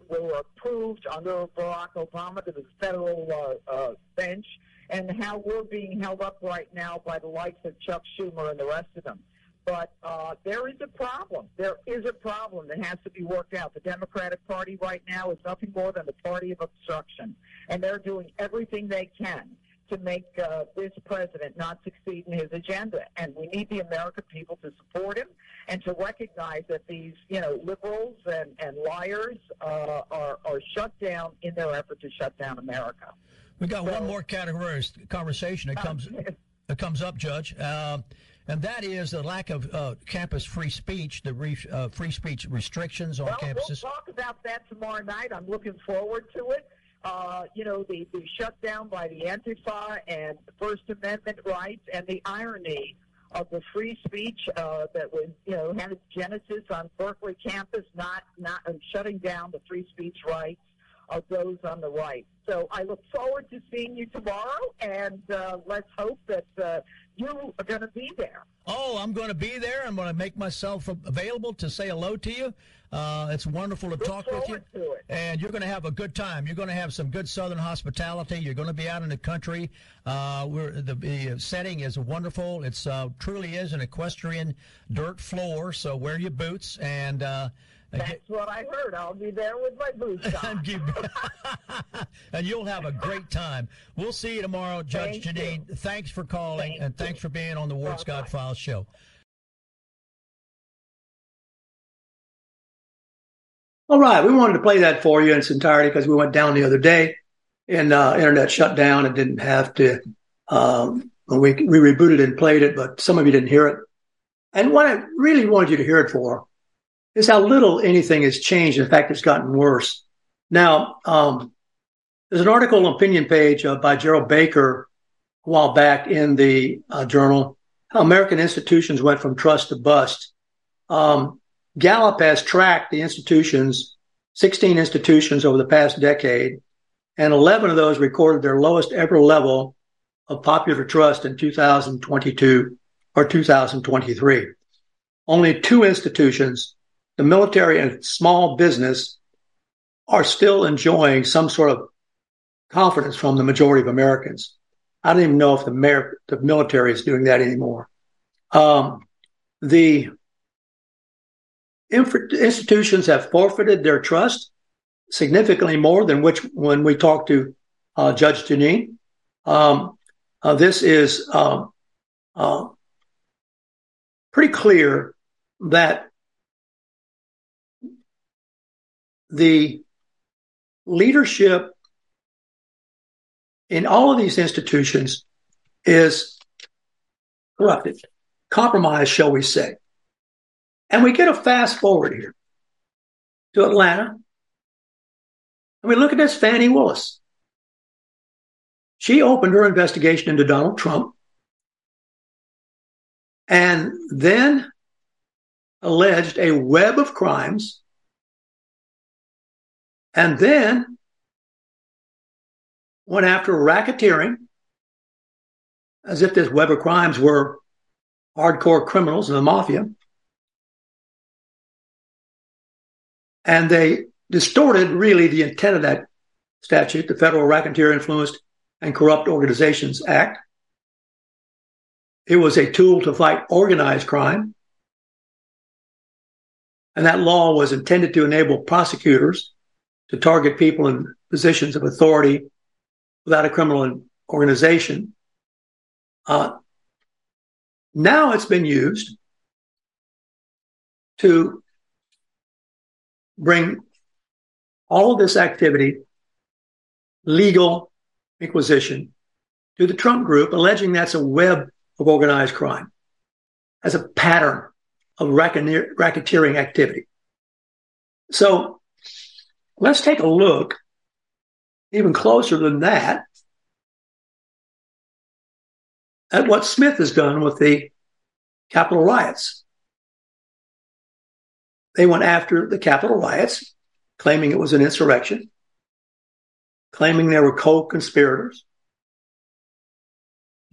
were 0.09 0.39
approved 0.39 1.05
under 1.11 1.45
Barack 1.55 1.93
Obama 1.95 2.43
to 2.45 2.51
the 2.51 2.65
federal 2.79 3.27
uh, 3.31 3.71
uh, 3.71 3.93
bench, 4.15 4.45
and 4.89 5.11
how 5.23 5.37
we're 5.45 5.63
being 5.63 5.99
held 5.99 6.21
up 6.21 6.37
right 6.41 6.67
now 6.73 6.99
by 7.05 7.19
the 7.19 7.27
likes 7.27 7.63
of 7.63 7.79
Chuck 7.79 8.01
Schumer 8.19 8.49
and 8.49 8.59
the 8.59 8.65
rest 8.65 8.87
of 8.95 9.03
them. 9.03 9.19
But 9.65 9.91
uh, 10.01 10.33
there 10.43 10.67
is 10.67 10.77
a 10.81 10.87
problem. 10.87 11.47
There 11.57 11.75
is 11.85 12.05
a 12.05 12.13
problem 12.13 12.69
that 12.69 12.83
has 12.83 12.97
to 13.03 13.11
be 13.11 13.23
worked 13.23 13.53
out. 13.53 13.73
The 13.75 13.81
Democratic 13.81 14.45
Party 14.47 14.79
right 14.81 15.03
now 15.07 15.29
is 15.29 15.37
nothing 15.45 15.73
more 15.75 15.91
than 15.91 16.05
the 16.07 16.13
party 16.13 16.51
of 16.51 16.61
obstruction, 16.61 17.35
and 17.69 17.83
they're 17.83 17.99
doing 17.99 18.31
everything 18.39 18.87
they 18.87 19.11
can 19.15 19.47
to 19.89 19.97
make 19.97 20.25
uh, 20.37 20.63
this 20.75 20.91
president 21.05 21.57
not 21.57 21.79
succeed 21.83 22.25
in 22.27 22.33
his 22.33 22.49
agenda. 22.51 23.05
And 23.17 23.33
we 23.35 23.47
need 23.47 23.69
the 23.69 23.79
American 23.79 24.23
people 24.31 24.57
to 24.63 24.71
support 24.77 25.17
him 25.17 25.27
and 25.67 25.83
to 25.83 25.95
recognize 25.99 26.63
that 26.69 26.87
these, 26.87 27.13
you 27.29 27.41
know, 27.41 27.59
liberals 27.63 28.15
and, 28.25 28.51
and 28.59 28.77
liars 28.77 29.37
uh, 29.61 30.01
are, 30.11 30.39
are 30.45 30.61
shut 30.75 30.97
down 30.99 31.31
in 31.41 31.53
their 31.55 31.73
effort 31.73 31.99
to 32.01 32.09
shut 32.19 32.37
down 32.37 32.59
America. 32.59 33.13
We've 33.59 33.69
got 33.69 33.85
so, 33.85 33.91
one 33.91 34.07
more 34.07 34.21
category 34.23 34.77
of 34.77 35.09
conversation 35.09 35.73
that 35.73 35.83
comes 35.83 36.07
that 36.67 36.77
comes 36.77 37.01
up, 37.01 37.17
Judge, 37.17 37.55
uh, 37.59 37.99
and 38.47 38.61
that 38.61 38.83
is 38.83 39.11
the 39.11 39.23
lack 39.23 39.49
of 39.49 39.73
uh, 39.73 39.95
campus 40.05 40.45
free 40.45 40.69
speech, 40.69 41.21
the 41.23 41.33
re- 41.33 41.57
uh, 41.71 41.89
free 41.89 42.11
speech 42.11 42.45
restrictions 42.49 43.19
on 43.19 43.27
well, 43.27 43.37
campuses. 43.37 43.83
We'll 43.83 43.93
talk 43.93 44.07
about 44.09 44.43
that 44.43 44.67
tomorrow 44.69 45.03
night. 45.03 45.31
I'm 45.33 45.47
looking 45.47 45.75
forward 45.85 46.25
to 46.35 46.49
it. 46.51 46.67
Uh, 47.07 47.43
you 47.55 47.63
know, 47.63 47.85
the, 47.89 48.05
the 48.11 48.21
shutdown 48.39 48.89
by 48.89 49.07
the 49.07 49.21
Antifa 49.21 49.99
and 50.07 50.37
First 50.59 50.83
Amendment 50.89 51.39
rights 51.45 51.81
and 51.93 52.05
the 52.05 52.21
irony 52.25 52.95
of 53.31 53.47
the 53.49 53.61
free 53.73 53.97
speech 54.05 54.39
uh, 54.57 54.87
that 54.93 55.11
was, 55.13 55.29
you 55.45 55.53
know, 55.53 55.73
had 55.77 55.93
its 55.93 56.01
genesis 56.13 56.63
on 56.69 56.89
Berkeley 56.97 57.35
campus, 57.45 57.85
not 57.95 58.23
not 58.37 58.59
uh, 58.67 58.73
shutting 58.93 59.19
down 59.19 59.51
the 59.51 59.61
free 59.69 59.85
speech 59.89 60.17
rights 60.27 60.59
of 61.09 61.23
those 61.29 61.57
on 61.63 61.81
the 61.81 61.89
right. 61.89 62.25
So 62.47 62.67
I 62.71 62.83
look 62.83 63.01
forward 63.13 63.49
to 63.49 63.61
seeing 63.71 63.95
you 63.95 64.05
tomorrow, 64.05 64.73
and 64.79 65.21
uh, 65.31 65.57
let's 65.65 65.87
hope 65.97 66.19
that 66.27 66.45
uh, 66.63 66.79
you 67.15 67.53
are 67.59 67.63
going 67.65 67.81
to 67.81 67.87
be 67.87 68.11
there. 68.17 68.43
Oh, 68.65 68.97
I'm 68.97 69.13
going 69.13 69.27
to 69.27 69.33
be 69.33 69.57
there. 69.57 69.83
I'm 69.85 69.95
going 69.95 70.07
to 70.07 70.13
make 70.13 70.37
myself 70.37 70.87
available 70.87 71.53
to 71.55 71.69
say 71.69 71.89
hello 71.89 72.15
to 72.17 72.31
you. 72.31 72.53
Uh, 72.91 73.27
it's 73.31 73.45
wonderful 73.45 73.89
to 73.89 73.95
Look 73.97 74.05
talk 74.05 74.31
with 74.31 74.47
you. 74.47 74.55
It. 74.93 75.05
And 75.09 75.41
you're 75.41 75.51
going 75.51 75.61
to 75.61 75.67
have 75.67 75.83
a 75.83 75.91
good 75.91 76.15
time. 76.15 76.47
You're 76.47 76.55
going 76.55 76.69
to 76.69 76.73
have 76.73 76.93
some 76.93 77.09
good 77.09 77.27
Southern 77.27 77.57
hospitality. 77.57 78.39
You're 78.39 78.53
going 78.53 78.69
to 78.69 78.73
be 78.73 78.87
out 78.87 79.03
in 79.03 79.09
the 79.09 79.17
country. 79.17 79.69
Uh, 80.05 80.45
where 80.45 80.71
the, 80.71 80.95
the 80.95 81.37
setting 81.37 81.81
is 81.81 81.99
wonderful. 81.99 82.63
It's 82.63 82.87
uh, 82.87 83.09
truly 83.19 83.55
is 83.55 83.73
an 83.73 83.81
equestrian 83.81 84.55
dirt 84.93 85.19
floor. 85.19 85.73
So 85.73 85.95
wear 85.95 86.17
your 86.19 86.31
boots 86.31 86.77
and. 86.77 87.23
That's 88.07 88.29
what 88.29 88.49
I 88.49 88.65
heard. 88.71 88.93
I'll 88.93 89.13
be 89.13 89.31
there 89.31 89.57
with 89.57 89.73
my 89.77 89.91
boots 89.97 90.27
on. 90.43 90.63
and 92.33 92.45
you'll 92.45 92.65
have 92.65 92.85
a 92.85 92.91
great 92.91 93.29
time. 93.31 93.67
We'll 93.95 94.13
see 94.13 94.35
you 94.35 94.41
tomorrow, 94.41 94.83
Judge 94.83 95.23
Thank 95.23 95.37
Jeanine. 95.37 95.69
you. 95.69 95.75
Thanks 95.75 96.11
for 96.11 96.23
calling 96.23 96.71
Thank 96.71 96.81
and 96.81 96.97
thanks 96.97 97.19
for 97.19 97.29
being 97.29 97.57
on 97.57 97.69
the 97.69 97.75
Ward 97.75 97.99
Scott 97.99 98.29
Files 98.29 98.57
show. 98.57 98.85
All 103.89 103.99
right, 103.99 104.23
we 104.23 104.33
wanted 104.33 104.53
to 104.53 104.59
play 104.59 104.79
that 104.79 105.01
for 105.01 105.21
you 105.21 105.31
in 105.31 105.39
its 105.39 105.49
entirety 105.49 105.89
because 105.89 106.07
we 106.07 106.15
went 106.15 106.33
down 106.33 106.55
the 106.55 106.65
other 106.65 106.77
day 106.77 107.15
and 107.69 107.93
uh, 107.93 108.15
internet 108.17 108.51
shut 108.51 108.75
down 108.75 109.05
and 109.05 109.15
didn't 109.15 109.39
have 109.39 109.73
to. 109.75 110.01
Um, 110.49 111.11
we 111.27 111.53
we 111.53 111.79
rebooted 111.79 112.21
and 112.21 112.37
played 112.37 112.63
it, 112.63 112.75
but 112.75 112.99
some 112.99 113.17
of 113.17 113.25
you 113.25 113.31
didn't 113.31 113.49
hear 113.49 113.67
it. 113.67 113.79
And 114.53 114.71
what 114.71 114.87
I 114.87 115.03
really 115.17 115.45
wanted 115.45 115.71
you 115.71 115.77
to 115.77 115.83
hear 115.83 115.99
it 115.99 116.11
for 116.11 116.47
is 117.17 117.27
how 117.27 117.39
little 117.39 117.79
anything 117.79 118.21
has 118.23 118.39
changed. 118.39 118.77
In 118.77 118.89
fact, 118.89 119.11
it's 119.11 119.21
gotten 119.21 119.51
worse. 119.51 120.03
Now, 120.49 120.97
um, 121.05 121.51
there's 122.29 122.41
an 122.41 122.47
article 122.47 122.85
on 122.85 122.93
opinion 122.93 123.25
page 123.25 123.65
uh, 123.65 123.75
by 123.75 123.95
Gerald 123.95 124.27
Baker 124.27 124.87
a 125.45 125.49
while 125.49 125.73
back 125.73 126.07
in 126.07 126.35
the 126.35 126.81
uh, 126.89 127.05
journal 127.05 127.57
how 127.89 128.01
American 128.01 128.39
institutions 128.39 129.01
went 129.01 129.21
from 129.21 129.35
trust 129.35 129.69
to 129.69 129.77
bust. 129.77 130.33
Um, 130.89 131.39
Gallup 131.77 132.19
has 132.19 132.43
tracked 132.43 132.91
the 132.91 133.01
institutions, 133.01 133.95
16 134.33 134.77
institutions 134.77 135.45
over 135.45 135.57
the 135.57 135.65
past 135.65 135.99
decade, 135.99 136.61
and 137.17 137.33
11 137.33 137.69
of 137.69 137.75
those 137.75 137.97
recorded 137.97 138.41
their 138.41 138.59
lowest 138.59 138.91
ever 138.91 139.19
level 139.19 139.75
of 140.27 140.43
popular 140.43 140.83
trust 140.83 141.25
in 141.25 141.37
2022 141.37 142.77
or 143.15 143.25
2023. 143.25 144.47
Only 145.27 145.59
two 145.61 145.83
institutions, 145.83 146.75
the 147.17 147.23
military 147.23 147.79
and 147.79 148.03
small 148.03 148.55
business, 148.55 149.17
are 150.07 150.23
still 150.23 150.65
enjoying 150.65 151.23
some 151.23 151.49
sort 151.49 151.69
of 151.69 151.89
confidence 152.69 153.15
from 153.15 153.35
the 153.35 153.43
majority 153.43 153.81
of 153.81 153.87
Americans. 153.87 154.55
I 155.03 155.13
don't 155.13 155.23
even 155.23 155.37
know 155.37 155.55
if 155.55 155.65
the, 155.65 156.11
the 156.27 156.41
military 156.41 156.91
is 156.91 157.03
doing 157.03 157.25
that 157.25 157.41
anymore. 157.41 157.89
Um, 158.51 159.05
the 159.61 160.09
institutions 161.91 163.05
have 163.07 163.31
forfeited 163.31 163.83
their 163.83 163.99
trust 163.99 164.51
significantly 165.09 165.77
more 165.77 166.05
than 166.05 166.21
which 166.21 166.39
when 166.53 166.83
we 166.83 166.95
talked 166.95 167.29
to 167.29 167.55
uh, 167.95 168.13
Judge 168.13 168.43
Jeanine. 168.43 168.95
Um, 169.45 169.97
uh, 170.41 170.55
this 170.55 170.83
is 170.83 171.29
um, 171.33 171.71
uh, 172.35 172.67
pretty 174.31 174.53
clear 174.53 175.15
that 175.61 176.06
the 179.29 179.83
leadership 180.85 181.71
in 183.69 183.85
all 183.85 184.11
of 184.11 184.17
these 184.17 184.37
institutions 184.37 185.25
is 185.85 186.39
corrupted, 187.57 187.99
compromised, 188.49 189.11
shall 189.11 189.31
we 189.31 189.41
say. 189.41 189.75
And 190.89 191.03
we 191.03 191.11
get 191.11 191.27
a 191.27 191.33
fast 191.33 191.79
forward 191.79 192.13
here 192.13 192.33
to 193.53 193.65
Atlanta. 193.65 194.17
And 195.83 195.89
we 195.89 195.95
look 195.95 196.13
at 196.13 196.17
this 196.17 196.35
Fani 196.35 196.69
Willis. 196.69 197.19
She 198.99 199.21
opened 199.21 199.53
her 199.53 199.67
investigation 199.67 200.29
into 200.29 200.45
Donald 200.45 200.77
Trump 200.77 201.13
and 203.47 203.91
then 204.09 204.71
alleged 205.81 206.37
a 206.39 206.51
web 206.51 206.97
of 206.97 207.13
crimes 207.13 207.81
and 210.17 210.39
then 210.39 210.97
went 213.05 213.27
after 213.27 213.53
racketeering 213.53 214.37
as 216.03 216.23
if 216.23 216.33
this 216.33 216.49
web 216.49 216.71
of 216.71 216.79
crimes 216.79 217.19
were 217.19 217.59
hardcore 218.35 218.85
criminals 218.85 219.29
in 219.29 219.35
the 219.35 219.41
mafia. 219.43 219.87
And 223.45 223.69
they 223.69 224.05
distorted 224.31 224.89
really 224.89 225.27
the 225.27 225.43
intent 225.43 225.75
of 225.75 225.83
that 225.83 226.07
statute, 226.63 227.07
the 227.07 227.15
Federal 227.15 227.45
Racketeer 227.45 227.93
Influenced 227.93 228.39
and 228.81 228.95
Corrupt 228.95 229.27
Organizations 229.27 230.05
Act. 230.05 230.39
It 232.25 232.37
was 232.37 232.57
a 232.57 232.71
tool 232.71 233.01
to 233.01 233.13
fight 233.13 233.43
organized 233.51 234.07
crime. 234.07 234.55
And 236.95 237.05
that 237.05 237.19
law 237.19 237.53
was 237.53 237.71
intended 237.71 238.15
to 238.15 238.25
enable 238.25 238.57
prosecutors 238.59 239.53
to 240.09 240.17
target 240.17 240.57
people 240.57 240.87
in 240.87 241.13
positions 241.29 241.75
of 241.75 241.83
authority 241.83 242.45
without 243.25 243.45
a 243.45 243.49
criminal 243.49 244.01
organization. 244.29 245.13
Uh, 246.25 246.57
now 247.93 248.31
it's 248.31 248.45
been 248.45 248.65
used 248.65 249.17
to 251.17 251.61
bring 253.37 253.79
all 254.89 255.13
of 255.13 255.19
this 255.19 255.35
activity, 255.35 255.97
legal 257.25 257.91
inquisition, 258.39 259.13
to 259.77 259.87
the 259.87 259.93
Trump 259.93 260.25
group, 260.25 260.53
alleging 260.53 260.91
that's 260.91 261.13
a 261.13 261.23
web 261.23 261.67
of 261.99 262.07
organized 262.07 262.55
crime, 262.55 262.91
as 263.83 263.95
a 263.95 264.07
pattern 264.07 264.69
of 265.17 265.29
racketeering 265.29 266.55
activity. 266.55 267.07
So 268.31 268.76
let's 269.77 270.01
take 270.01 270.19
a 270.19 270.27
look 270.27 270.75
even 271.91 272.13
closer 272.13 272.57
than 272.57 272.79
that 272.79 273.23
at 276.31 276.47
what 276.47 276.65
Smith 276.65 276.97
has 276.97 277.13
done 277.13 277.41
with 277.41 277.57
the 277.57 277.89
Capitol 278.69 279.03
riots. 279.03 279.63
They 281.95 282.05
went 282.05 282.23
after 282.23 282.67
the 282.67 282.77
Capitol 282.77 283.17
riots, 283.17 283.73
claiming 284.19 284.51
it 284.51 284.59
was 284.59 284.73
an 284.73 284.81
insurrection, 284.81 285.49
claiming 286.91 287.29
there 287.29 287.43
were 287.43 287.55
co-conspirators. 287.55 288.65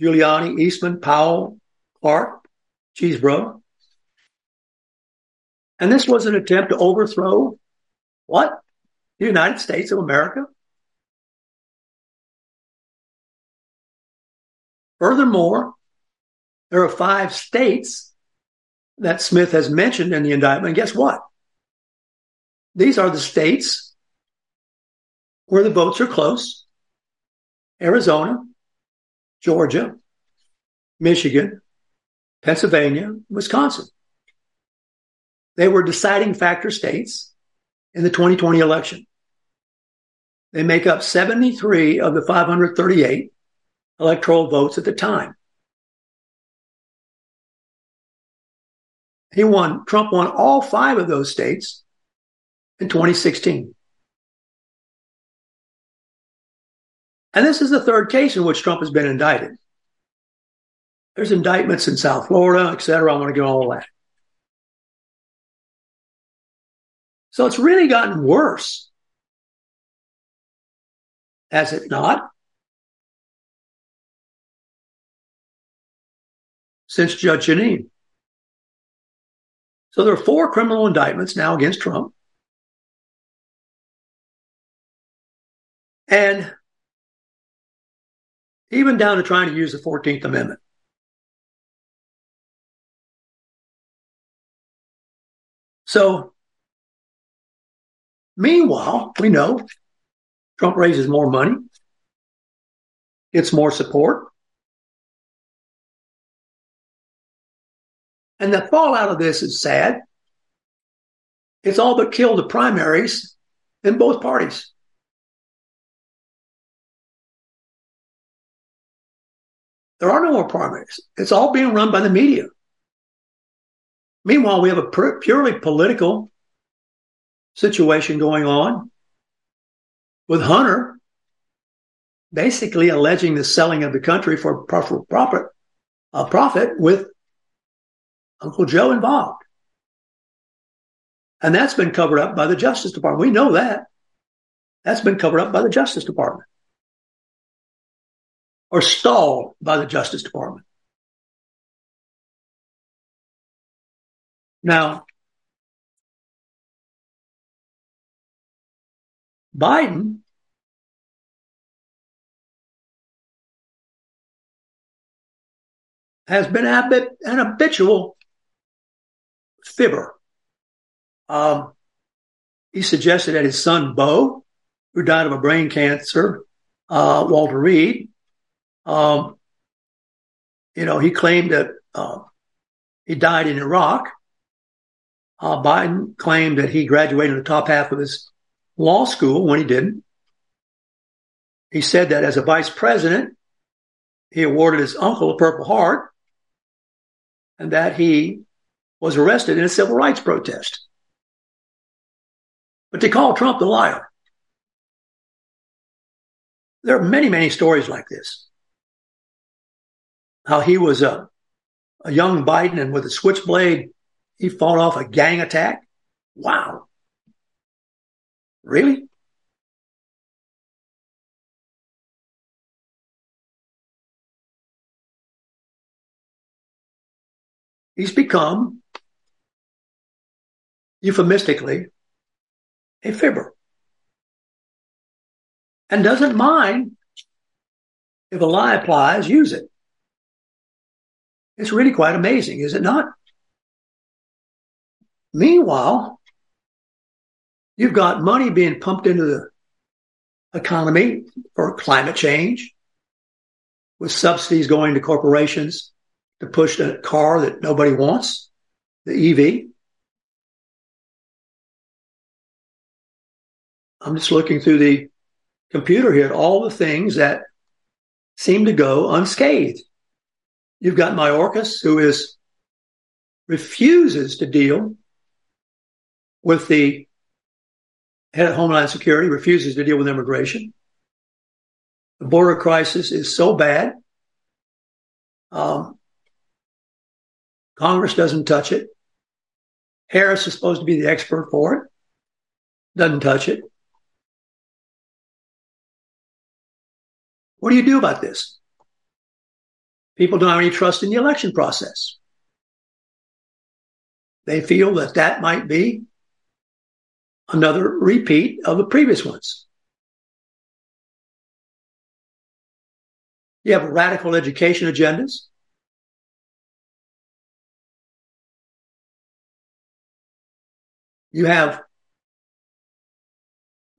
Giuliani, 0.00 0.58
Eastman, 0.58 1.00
Powell, 1.00 1.58
Clark, 2.00 2.48
Chesebro. 2.98 3.62
And 5.78 5.92
this 5.92 6.08
was 6.08 6.26
an 6.26 6.34
attempt 6.34 6.70
to 6.70 6.76
overthrow 6.76 7.58
what? 8.26 8.60
The 9.24 9.28
United 9.28 9.58
States 9.58 9.90
of 9.90 9.98
America? 10.00 10.44
Furthermore, 14.98 15.72
there 16.70 16.84
are 16.84 16.90
five 16.90 17.32
states 17.32 18.12
that 18.98 19.22
Smith 19.22 19.52
has 19.52 19.70
mentioned 19.70 20.12
in 20.12 20.24
the 20.24 20.32
indictment. 20.32 20.66
And 20.66 20.76
guess 20.76 20.94
what? 20.94 21.22
These 22.74 22.98
are 22.98 23.08
the 23.08 23.18
states 23.18 23.94
where 25.46 25.62
the 25.62 25.70
votes 25.70 26.02
are 26.02 26.06
close 26.06 26.66
Arizona, 27.80 28.44
Georgia, 29.40 29.94
Michigan, 31.00 31.62
Pennsylvania, 32.42 33.16
Wisconsin. 33.30 33.86
They 35.56 35.68
were 35.68 35.82
deciding 35.82 36.34
factor 36.34 36.70
states 36.70 37.32
in 37.94 38.02
the 38.02 38.10
2020 38.10 38.58
election. 38.58 39.06
They 40.54 40.62
make 40.62 40.86
up 40.86 41.02
73 41.02 41.98
of 41.98 42.14
the 42.14 42.22
538 42.22 43.32
electoral 43.98 44.48
votes 44.48 44.78
at 44.78 44.84
the 44.84 44.92
time. 44.92 45.34
He 49.34 49.42
won, 49.42 49.84
Trump 49.84 50.12
won 50.12 50.28
all 50.28 50.62
five 50.62 50.98
of 50.98 51.08
those 51.08 51.32
states 51.32 51.82
in 52.78 52.88
2016. 52.88 53.74
And 57.32 57.44
this 57.44 57.60
is 57.60 57.70
the 57.70 57.82
third 57.82 58.10
case 58.10 58.36
in 58.36 58.44
which 58.44 58.62
Trump 58.62 58.78
has 58.78 58.92
been 58.92 59.06
indicted. 59.06 59.56
There's 61.16 61.32
indictments 61.32 61.88
in 61.88 61.96
South 61.96 62.28
Florida, 62.28 62.70
et 62.70 62.80
cetera. 62.80 63.12
I 63.12 63.18
want 63.18 63.34
to 63.34 63.40
get 63.40 63.44
all 63.44 63.70
that. 63.70 63.86
So 67.32 67.44
it's 67.46 67.58
really 67.58 67.88
gotten 67.88 68.22
worse. 68.22 68.88
Has 71.54 71.72
it 71.72 71.88
not? 71.88 72.30
Since 76.88 77.14
Judge 77.14 77.46
Jeanine. 77.46 77.90
So 79.92 80.02
there 80.02 80.14
are 80.14 80.16
four 80.16 80.50
criminal 80.50 80.88
indictments 80.88 81.36
now 81.36 81.54
against 81.54 81.80
Trump. 81.80 82.12
And 86.08 86.52
even 88.72 88.96
down 88.96 89.18
to 89.18 89.22
trying 89.22 89.48
to 89.48 89.54
use 89.54 89.70
the 89.70 89.78
14th 89.78 90.24
Amendment. 90.24 90.58
So, 95.86 96.32
meanwhile, 98.36 99.12
we 99.20 99.28
know 99.28 99.64
Trump 100.58 100.76
raises 100.76 101.08
more 101.08 101.30
money, 101.30 101.56
gets 103.32 103.52
more 103.52 103.70
support. 103.70 104.28
And 108.38 108.52
the 108.52 108.62
fallout 108.62 109.10
of 109.10 109.18
this 109.18 109.42
is 109.42 109.60
sad. 109.60 110.00
It's 111.62 111.78
all 111.78 111.96
but 111.96 112.12
killed 112.12 112.38
the 112.38 112.46
primaries 112.46 113.34
in 113.82 113.98
both 113.98 114.22
parties. 114.22 114.70
There 120.00 120.10
are 120.10 120.22
no 120.22 120.32
more 120.32 120.48
primaries. 120.48 121.00
It's 121.16 121.32
all 121.32 121.52
being 121.52 121.72
run 121.72 121.90
by 121.90 122.00
the 122.00 122.10
media. 122.10 122.44
Meanwhile, 124.24 124.60
we 124.60 124.68
have 124.68 124.78
a 124.78 125.18
purely 125.20 125.58
political 125.58 126.30
situation 127.54 128.18
going 128.18 128.44
on 128.44 128.90
with 130.28 130.42
Hunter 130.42 130.98
basically 132.32 132.88
alleging 132.88 133.34
the 133.34 133.44
selling 133.44 133.84
of 133.84 133.92
the 133.92 134.00
country 134.00 134.36
for 134.36 134.64
profit, 134.64 135.46
uh, 136.12 136.24
profit 136.24 136.78
with 136.78 137.06
Uncle 138.40 138.64
Joe 138.64 138.90
involved. 138.90 139.42
And 141.40 141.54
that's 141.54 141.74
been 141.74 141.90
covered 141.90 142.18
up 142.18 142.34
by 142.34 142.46
the 142.46 142.56
Justice 142.56 142.92
Department. 142.92 143.20
We 143.20 143.32
know 143.32 143.52
that. 143.52 143.84
That's 144.84 145.00
been 145.00 145.18
covered 145.18 145.40
up 145.40 145.52
by 145.52 145.62
the 145.62 145.68
Justice 145.68 146.04
Department 146.04 146.48
or 148.70 148.82
stalled 148.82 149.54
by 149.62 149.76
the 149.76 149.86
Justice 149.86 150.24
Department. 150.24 150.66
Now, 154.62 155.04
Biden 159.56 160.18
has 166.26 166.46
been 166.46 166.66
an 166.66 167.38
habitual 167.38 168.16
fibber. 169.64 170.14
Um, 171.28 171.72
he 172.72 172.82
suggested 172.82 173.32
that 173.32 173.44
his 173.44 173.62
son, 173.62 173.94
Beau, 173.94 174.44
who 174.94 175.02
died 175.02 175.26
of 175.26 175.32
a 175.32 175.38
brain 175.38 175.70
cancer, 175.70 176.42
uh, 176.88 177.26
Walter 177.28 177.58
Reed, 177.58 178.08
um, 178.86 179.36
you 180.74 180.84
know, 180.84 180.98
he 180.98 181.10
claimed 181.10 181.52
that 181.52 181.70
uh, 181.94 182.18
he 183.06 183.14
died 183.14 183.46
in 183.46 183.58
Iraq. 183.58 184.10
Uh, 185.38 185.62
Biden 185.62 186.16
claimed 186.16 186.58
that 186.58 186.70
he 186.70 186.86
graduated 186.86 187.32
in 187.32 187.38
the 187.38 187.44
top 187.44 187.68
half 187.68 187.92
of 187.92 187.98
his 187.98 188.30
law 188.76 189.04
school 189.04 189.46
when 189.46 189.58
he 189.58 189.64
didn't. 189.64 190.04
He 191.70 191.80
said 191.80 192.10
that 192.10 192.24
as 192.24 192.36
a 192.36 192.42
vice 192.42 192.70
president, 192.70 193.36
he 194.30 194.42
awarded 194.42 194.80
his 194.80 194.96
uncle 194.96 195.32
a 195.32 195.36
Purple 195.36 195.64
Heart 195.64 196.10
and 197.58 197.72
that 197.72 197.96
he 197.96 198.42
was 199.00 199.16
arrested 199.16 199.58
in 199.58 199.64
a 199.64 199.68
civil 199.68 199.94
rights 199.94 200.20
protest. 200.20 200.80
But 202.90 203.00
they 203.00 203.08
call 203.08 203.34
Trump 203.34 203.58
the 203.58 203.66
liar. 203.66 204.08
There 206.84 206.96
are 206.96 207.02
many, 207.02 207.28
many 207.28 207.50
stories 207.50 207.88
like 207.88 208.08
this. 208.08 208.46
How 210.46 210.60
he 210.60 210.78
was 210.78 211.02
a, 211.02 211.28
a 212.04 212.12
young 212.12 212.44
Biden 212.44 212.78
and 212.78 212.92
with 212.92 213.04
a 213.06 213.10
switchblade, 213.10 213.90
he 214.36 214.48
fought 214.48 214.78
off 214.78 214.96
a 214.96 215.08
gang 215.08 215.40
attack. 215.40 215.82
Wow. 216.34 216.86
Really? 218.64 219.08
He's 227.94 228.12
become 228.12 228.82
euphemistically 231.00 231.86
a 233.04 233.12
fibber 233.12 233.54
and 235.90 236.02
doesn't 236.02 236.34
mind 236.34 236.96
if 238.32 238.40
a 238.40 238.46
lie 238.46 238.74
applies, 238.74 239.28
use 239.28 239.52
it. 239.52 239.70
It's 241.56 241.70
really 241.70 241.92
quite 241.92 242.16
amazing, 242.16 242.60
is 242.60 242.74
it 242.74 242.82
not? 242.82 243.12
Meanwhile, 245.32 246.20
you've 247.76 247.92
got 247.92 248.22
money 248.22 248.50
being 248.50 248.80
pumped 248.80 249.06
into 249.06 249.24
the 249.24 249.48
economy 250.54 251.24
for 251.54 251.74
climate 251.74 252.16
change, 252.16 252.74
with 253.98 254.12
subsidies 254.12 254.66
going 254.66 254.94
to 254.94 255.00
corporations 255.00 255.92
to 256.40 256.46
push 256.46 256.78
a 256.80 256.98
car 256.98 257.40
that 257.42 257.62
nobody 257.62 257.92
wants, 257.92 258.50
the 259.06 259.30
EV. 259.30 259.70
I'm 264.00 264.16
just 264.16 264.32
looking 264.32 264.60
through 264.60 264.78
the 264.78 265.08
computer 265.70 266.12
here 266.12 266.26
at 266.26 266.32
all 266.32 266.62
the 266.62 266.70
things 266.70 267.16
that 267.16 267.42
seem 268.36 268.66
to 268.66 268.72
go 268.72 269.14
unscathed. 269.14 269.80
You've 270.80 270.96
got 270.96 271.16
Mayorkas, 271.16 271.82
who 271.82 271.98
is 271.98 272.36
refuses 273.46 274.38
to 274.38 274.46
deal 274.46 274.96
with 276.42 276.68
the 276.68 277.06
Homeland 278.34 278.90
Security, 278.90 279.28
refuses 279.28 279.76
to 279.76 279.84
deal 279.84 279.96
with 279.96 280.08
immigration. 280.08 280.72
The 282.20 282.26
border 282.26 282.56
crisis 282.56 283.12
is 283.12 283.36
so 283.36 283.54
bad. 283.54 283.94
Um, 285.52 285.98
Congress 287.76 288.14
doesn't 288.14 288.46
touch 288.46 288.72
it. 288.72 288.88
Harris 290.08 290.46
is 290.46 290.54
supposed 290.54 290.80
to 290.80 290.84
be 290.84 291.00
the 291.00 291.10
expert 291.10 291.48
for 291.50 291.74
it. 291.74 291.82
Doesn't 292.96 293.20
touch 293.20 293.48
it. 293.48 293.60
What 297.58 297.70
do 297.70 297.76
you 297.76 297.84
do 297.84 297.98
about 297.98 298.20
this? 298.20 298.58
People 300.16 300.38
don't 300.38 300.50
have 300.50 300.60
any 300.60 300.70
trust 300.70 301.02
in 301.02 301.10
the 301.10 301.16
election 301.16 301.52
process. 301.52 302.16
They 304.46 304.60
feel 304.60 304.94
that 304.94 305.14
that 305.14 305.40
might 305.40 305.66
be 305.66 306.02
another 307.48 307.88
repeat 307.88 308.60
of 308.64 308.78
the 308.78 308.86
previous 308.86 309.24
ones. 309.24 309.66
You 313.64 313.72
have 313.72 313.84
radical 313.84 314.34
education 314.34 314.92
agendas. 314.92 315.46
You 321.32 321.46
have 321.46 321.82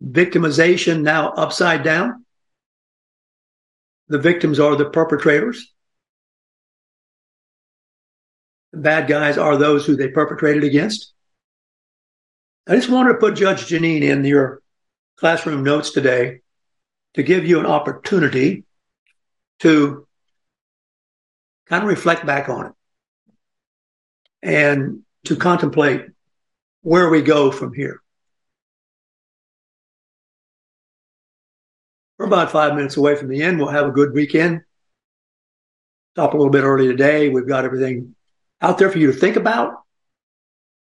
victimization 0.03 1.01
now 1.01 1.29
upside 1.31 1.83
down. 1.83 2.25
The 4.07 4.19
victims 4.19 4.59
are 4.59 4.75
the 4.75 4.89
perpetrators. 4.89 5.73
The 8.71 8.79
bad 8.79 9.07
guys 9.07 9.37
are 9.37 9.57
those 9.57 9.85
who 9.85 9.95
they 9.95 10.09
perpetrated 10.09 10.63
against. 10.63 11.14
I 12.67 12.75
just 12.75 12.89
wanted 12.89 13.13
to 13.13 13.19
put 13.19 13.35
Judge 13.35 13.67
Jeanine 13.67 14.01
in 14.01 14.25
your 14.25 14.61
classroom 15.17 15.63
notes 15.63 15.91
today 15.91 16.41
to 17.13 17.21
give 17.21 17.45
you 17.45 17.59
an 17.59 17.67
opportunity 17.67 18.63
to 19.59 20.07
kind 21.67 21.83
of 21.83 21.89
reflect 21.89 22.25
back 22.25 22.49
on 22.49 22.67
it 22.67 22.71
and 24.41 25.03
to 25.25 25.35
contemplate 25.35 26.07
where 26.81 27.09
we 27.09 27.21
go 27.21 27.51
from 27.51 27.71
here. 27.73 28.01
We're 32.17 32.25
about 32.25 32.51
five 32.51 32.75
minutes 32.75 32.97
away 32.97 33.15
from 33.15 33.27
the 33.27 33.43
end. 33.43 33.59
We'll 33.59 33.67
have 33.67 33.87
a 33.87 33.91
good 33.91 34.11
weekend. 34.13 34.61
Stop 36.15 36.33
a 36.33 36.37
little 36.37 36.51
bit 36.51 36.63
early 36.63 36.87
today. 36.87 37.29
We've 37.29 37.47
got 37.47 37.65
everything 37.65 38.15
out 38.59 38.79
there 38.79 38.89
for 38.89 38.97
you 38.97 39.11
to 39.11 39.17
think 39.17 39.35
about 39.35 39.83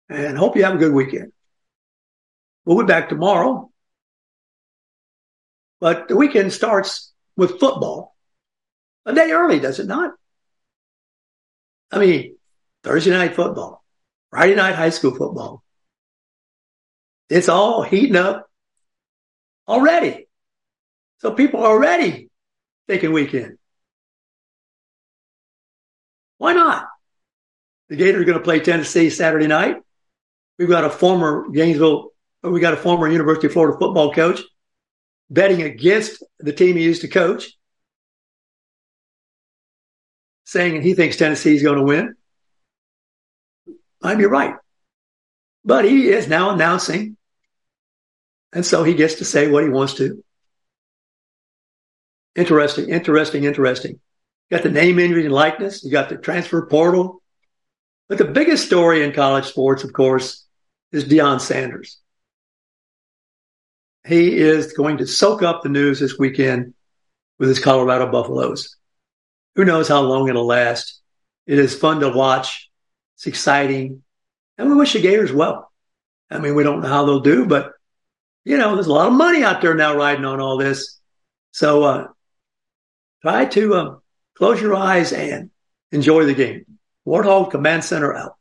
and 0.09 0.37
hope 0.37 0.55
you 0.55 0.63
have 0.63 0.75
a 0.75 0.79
good 0.79 0.93
weekend. 0.93 1.31
We'll 2.65 2.79
be 2.79 2.85
back 2.85 3.09
tomorrow. 3.09 3.69
But 5.79 6.07
the 6.07 6.15
weekend 6.15 6.53
starts 6.53 7.11
with 7.35 7.59
football 7.59 8.15
a 9.05 9.13
day 9.13 9.31
early, 9.31 9.59
does 9.59 9.79
it 9.79 9.87
not? 9.87 10.13
I 11.91 11.99
mean, 11.99 12.37
Thursday 12.83 13.11
night 13.11 13.35
football, 13.35 13.83
Friday 14.29 14.55
night 14.55 14.75
high 14.75 14.91
school 14.91 15.11
football. 15.11 15.63
It's 17.29 17.49
all 17.49 17.81
heating 17.81 18.15
up 18.15 18.47
already. 19.67 20.27
So 21.19 21.31
people 21.31 21.61
are 21.61 21.71
already 21.71 22.29
thinking 22.87 23.13
weekend. 23.13 23.57
Why 26.37 26.53
not? 26.53 26.87
The 27.89 27.95
Gators 27.95 28.21
are 28.21 28.25
going 28.25 28.37
to 28.37 28.43
play 28.43 28.59
Tennessee 28.59 29.09
Saturday 29.09 29.47
night. 29.47 29.77
We've 30.57 30.69
got 30.69 30.85
a 30.85 30.89
former 30.89 31.49
Gainesville, 31.49 32.11
we 32.43 32.59
got 32.59 32.73
a 32.73 32.77
former 32.77 33.07
University 33.07 33.47
of 33.47 33.53
Florida 33.53 33.77
football 33.77 34.13
coach 34.13 34.41
betting 35.29 35.61
against 35.61 36.23
the 36.39 36.51
team 36.51 36.75
he 36.75 36.83
used 36.83 37.01
to 37.01 37.07
coach, 37.07 37.57
saying 40.45 40.81
he 40.81 40.93
thinks 40.93 41.15
Tennessee 41.15 41.55
is 41.55 41.63
going 41.63 41.77
to 41.77 41.83
win. 41.83 42.15
i 44.03 44.09
might 44.09 44.17
be 44.17 44.25
right. 44.25 44.55
But 45.63 45.85
he 45.85 46.09
is 46.09 46.27
now 46.27 46.49
announcing. 46.49 47.15
And 48.51 48.65
so 48.65 48.83
he 48.83 48.95
gets 48.95 49.15
to 49.15 49.25
say 49.25 49.49
what 49.49 49.63
he 49.63 49.69
wants 49.69 49.93
to. 49.95 50.23
Interesting, 52.35 52.89
interesting, 52.89 53.43
interesting. 53.45 53.99
Got 54.49 54.63
the 54.63 54.69
name, 54.69 54.99
image, 54.99 55.23
and 55.23 55.33
likeness. 55.33 55.83
You 55.83 55.91
got 55.91 56.09
the 56.09 56.17
transfer 56.17 56.65
portal. 56.65 57.21
But 58.09 58.17
the 58.17 58.25
biggest 58.25 58.65
story 58.65 59.03
in 59.03 59.13
college 59.13 59.45
sports, 59.45 59.85
of 59.85 59.93
course, 59.93 60.45
is 60.91 61.05
Deion 61.05 61.39
Sanders. 61.39 62.00
He 64.05 64.37
is 64.37 64.73
going 64.73 64.97
to 64.97 65.07
soak 65.07 65.43
up 65.43 65.61
the 65.61 65.69
news 65.69 65.99
this 65.99 66.17
weekend 66.17 66.73
with 67.37 67.49
his 67.49 67.59
Colorado 67.59 68.11
Buffaloes. 68.11 68.77
Who 69.55 69.65
knows 69.65 69.87
how 69.87 70.01
long 70.01 70.29
it'll 70.29 70.45
last? 70.45 71.01
It 71.45 71.59
is 71.59 71.77
fun 71.77 71.99
to 71.99 72.09
watch. 72.09 72.69
It's 73.15 73.27
exciting. 73.27 74.03
And 74.57 74.69
we 74.69 74.75
wish 74.75 74.93
the 74.93 75.01
Gators 75.01 75.31
well. 75.31 75.71
I 76.29 76.39
mean, 76.39 76.55
we 76.55 76.63
don't 76.63 76.81
know 76.81 76.87
how 76.87 77.05
they'll 77.05 77.19
do, 77.19 77.45
but 77.45 77.73
you 78.43 78.57
know, 78.57 78.73
there's 78.73 78.87
a 78.87 78.93
lot 78.93 79.07
of 79.07 79.13
money 79.13 79.43
out 79.43 79.61
there 79.61 79.75
now 79.75 79.95
riding 79.95 80.25
on 80.25 80.39
all 80.39 80.57
this. 80.57 80.99
So, 81.51 81.83
uh, 81.83 82.07
try 83.21 83.45
to 83.45 83.73
uh, 83.75 83.95
close 84.35 84.61
your 84.61 84.75
eyes 84.75 85.13
and 85.13 85.51
enjoy 85.91 86.25
the 86.25 86.33
game. 86.33 86.65
Warthog 87.05 87.51
Command 87.51 87.83
Center 87.83 88.15
out. 88.15 88.37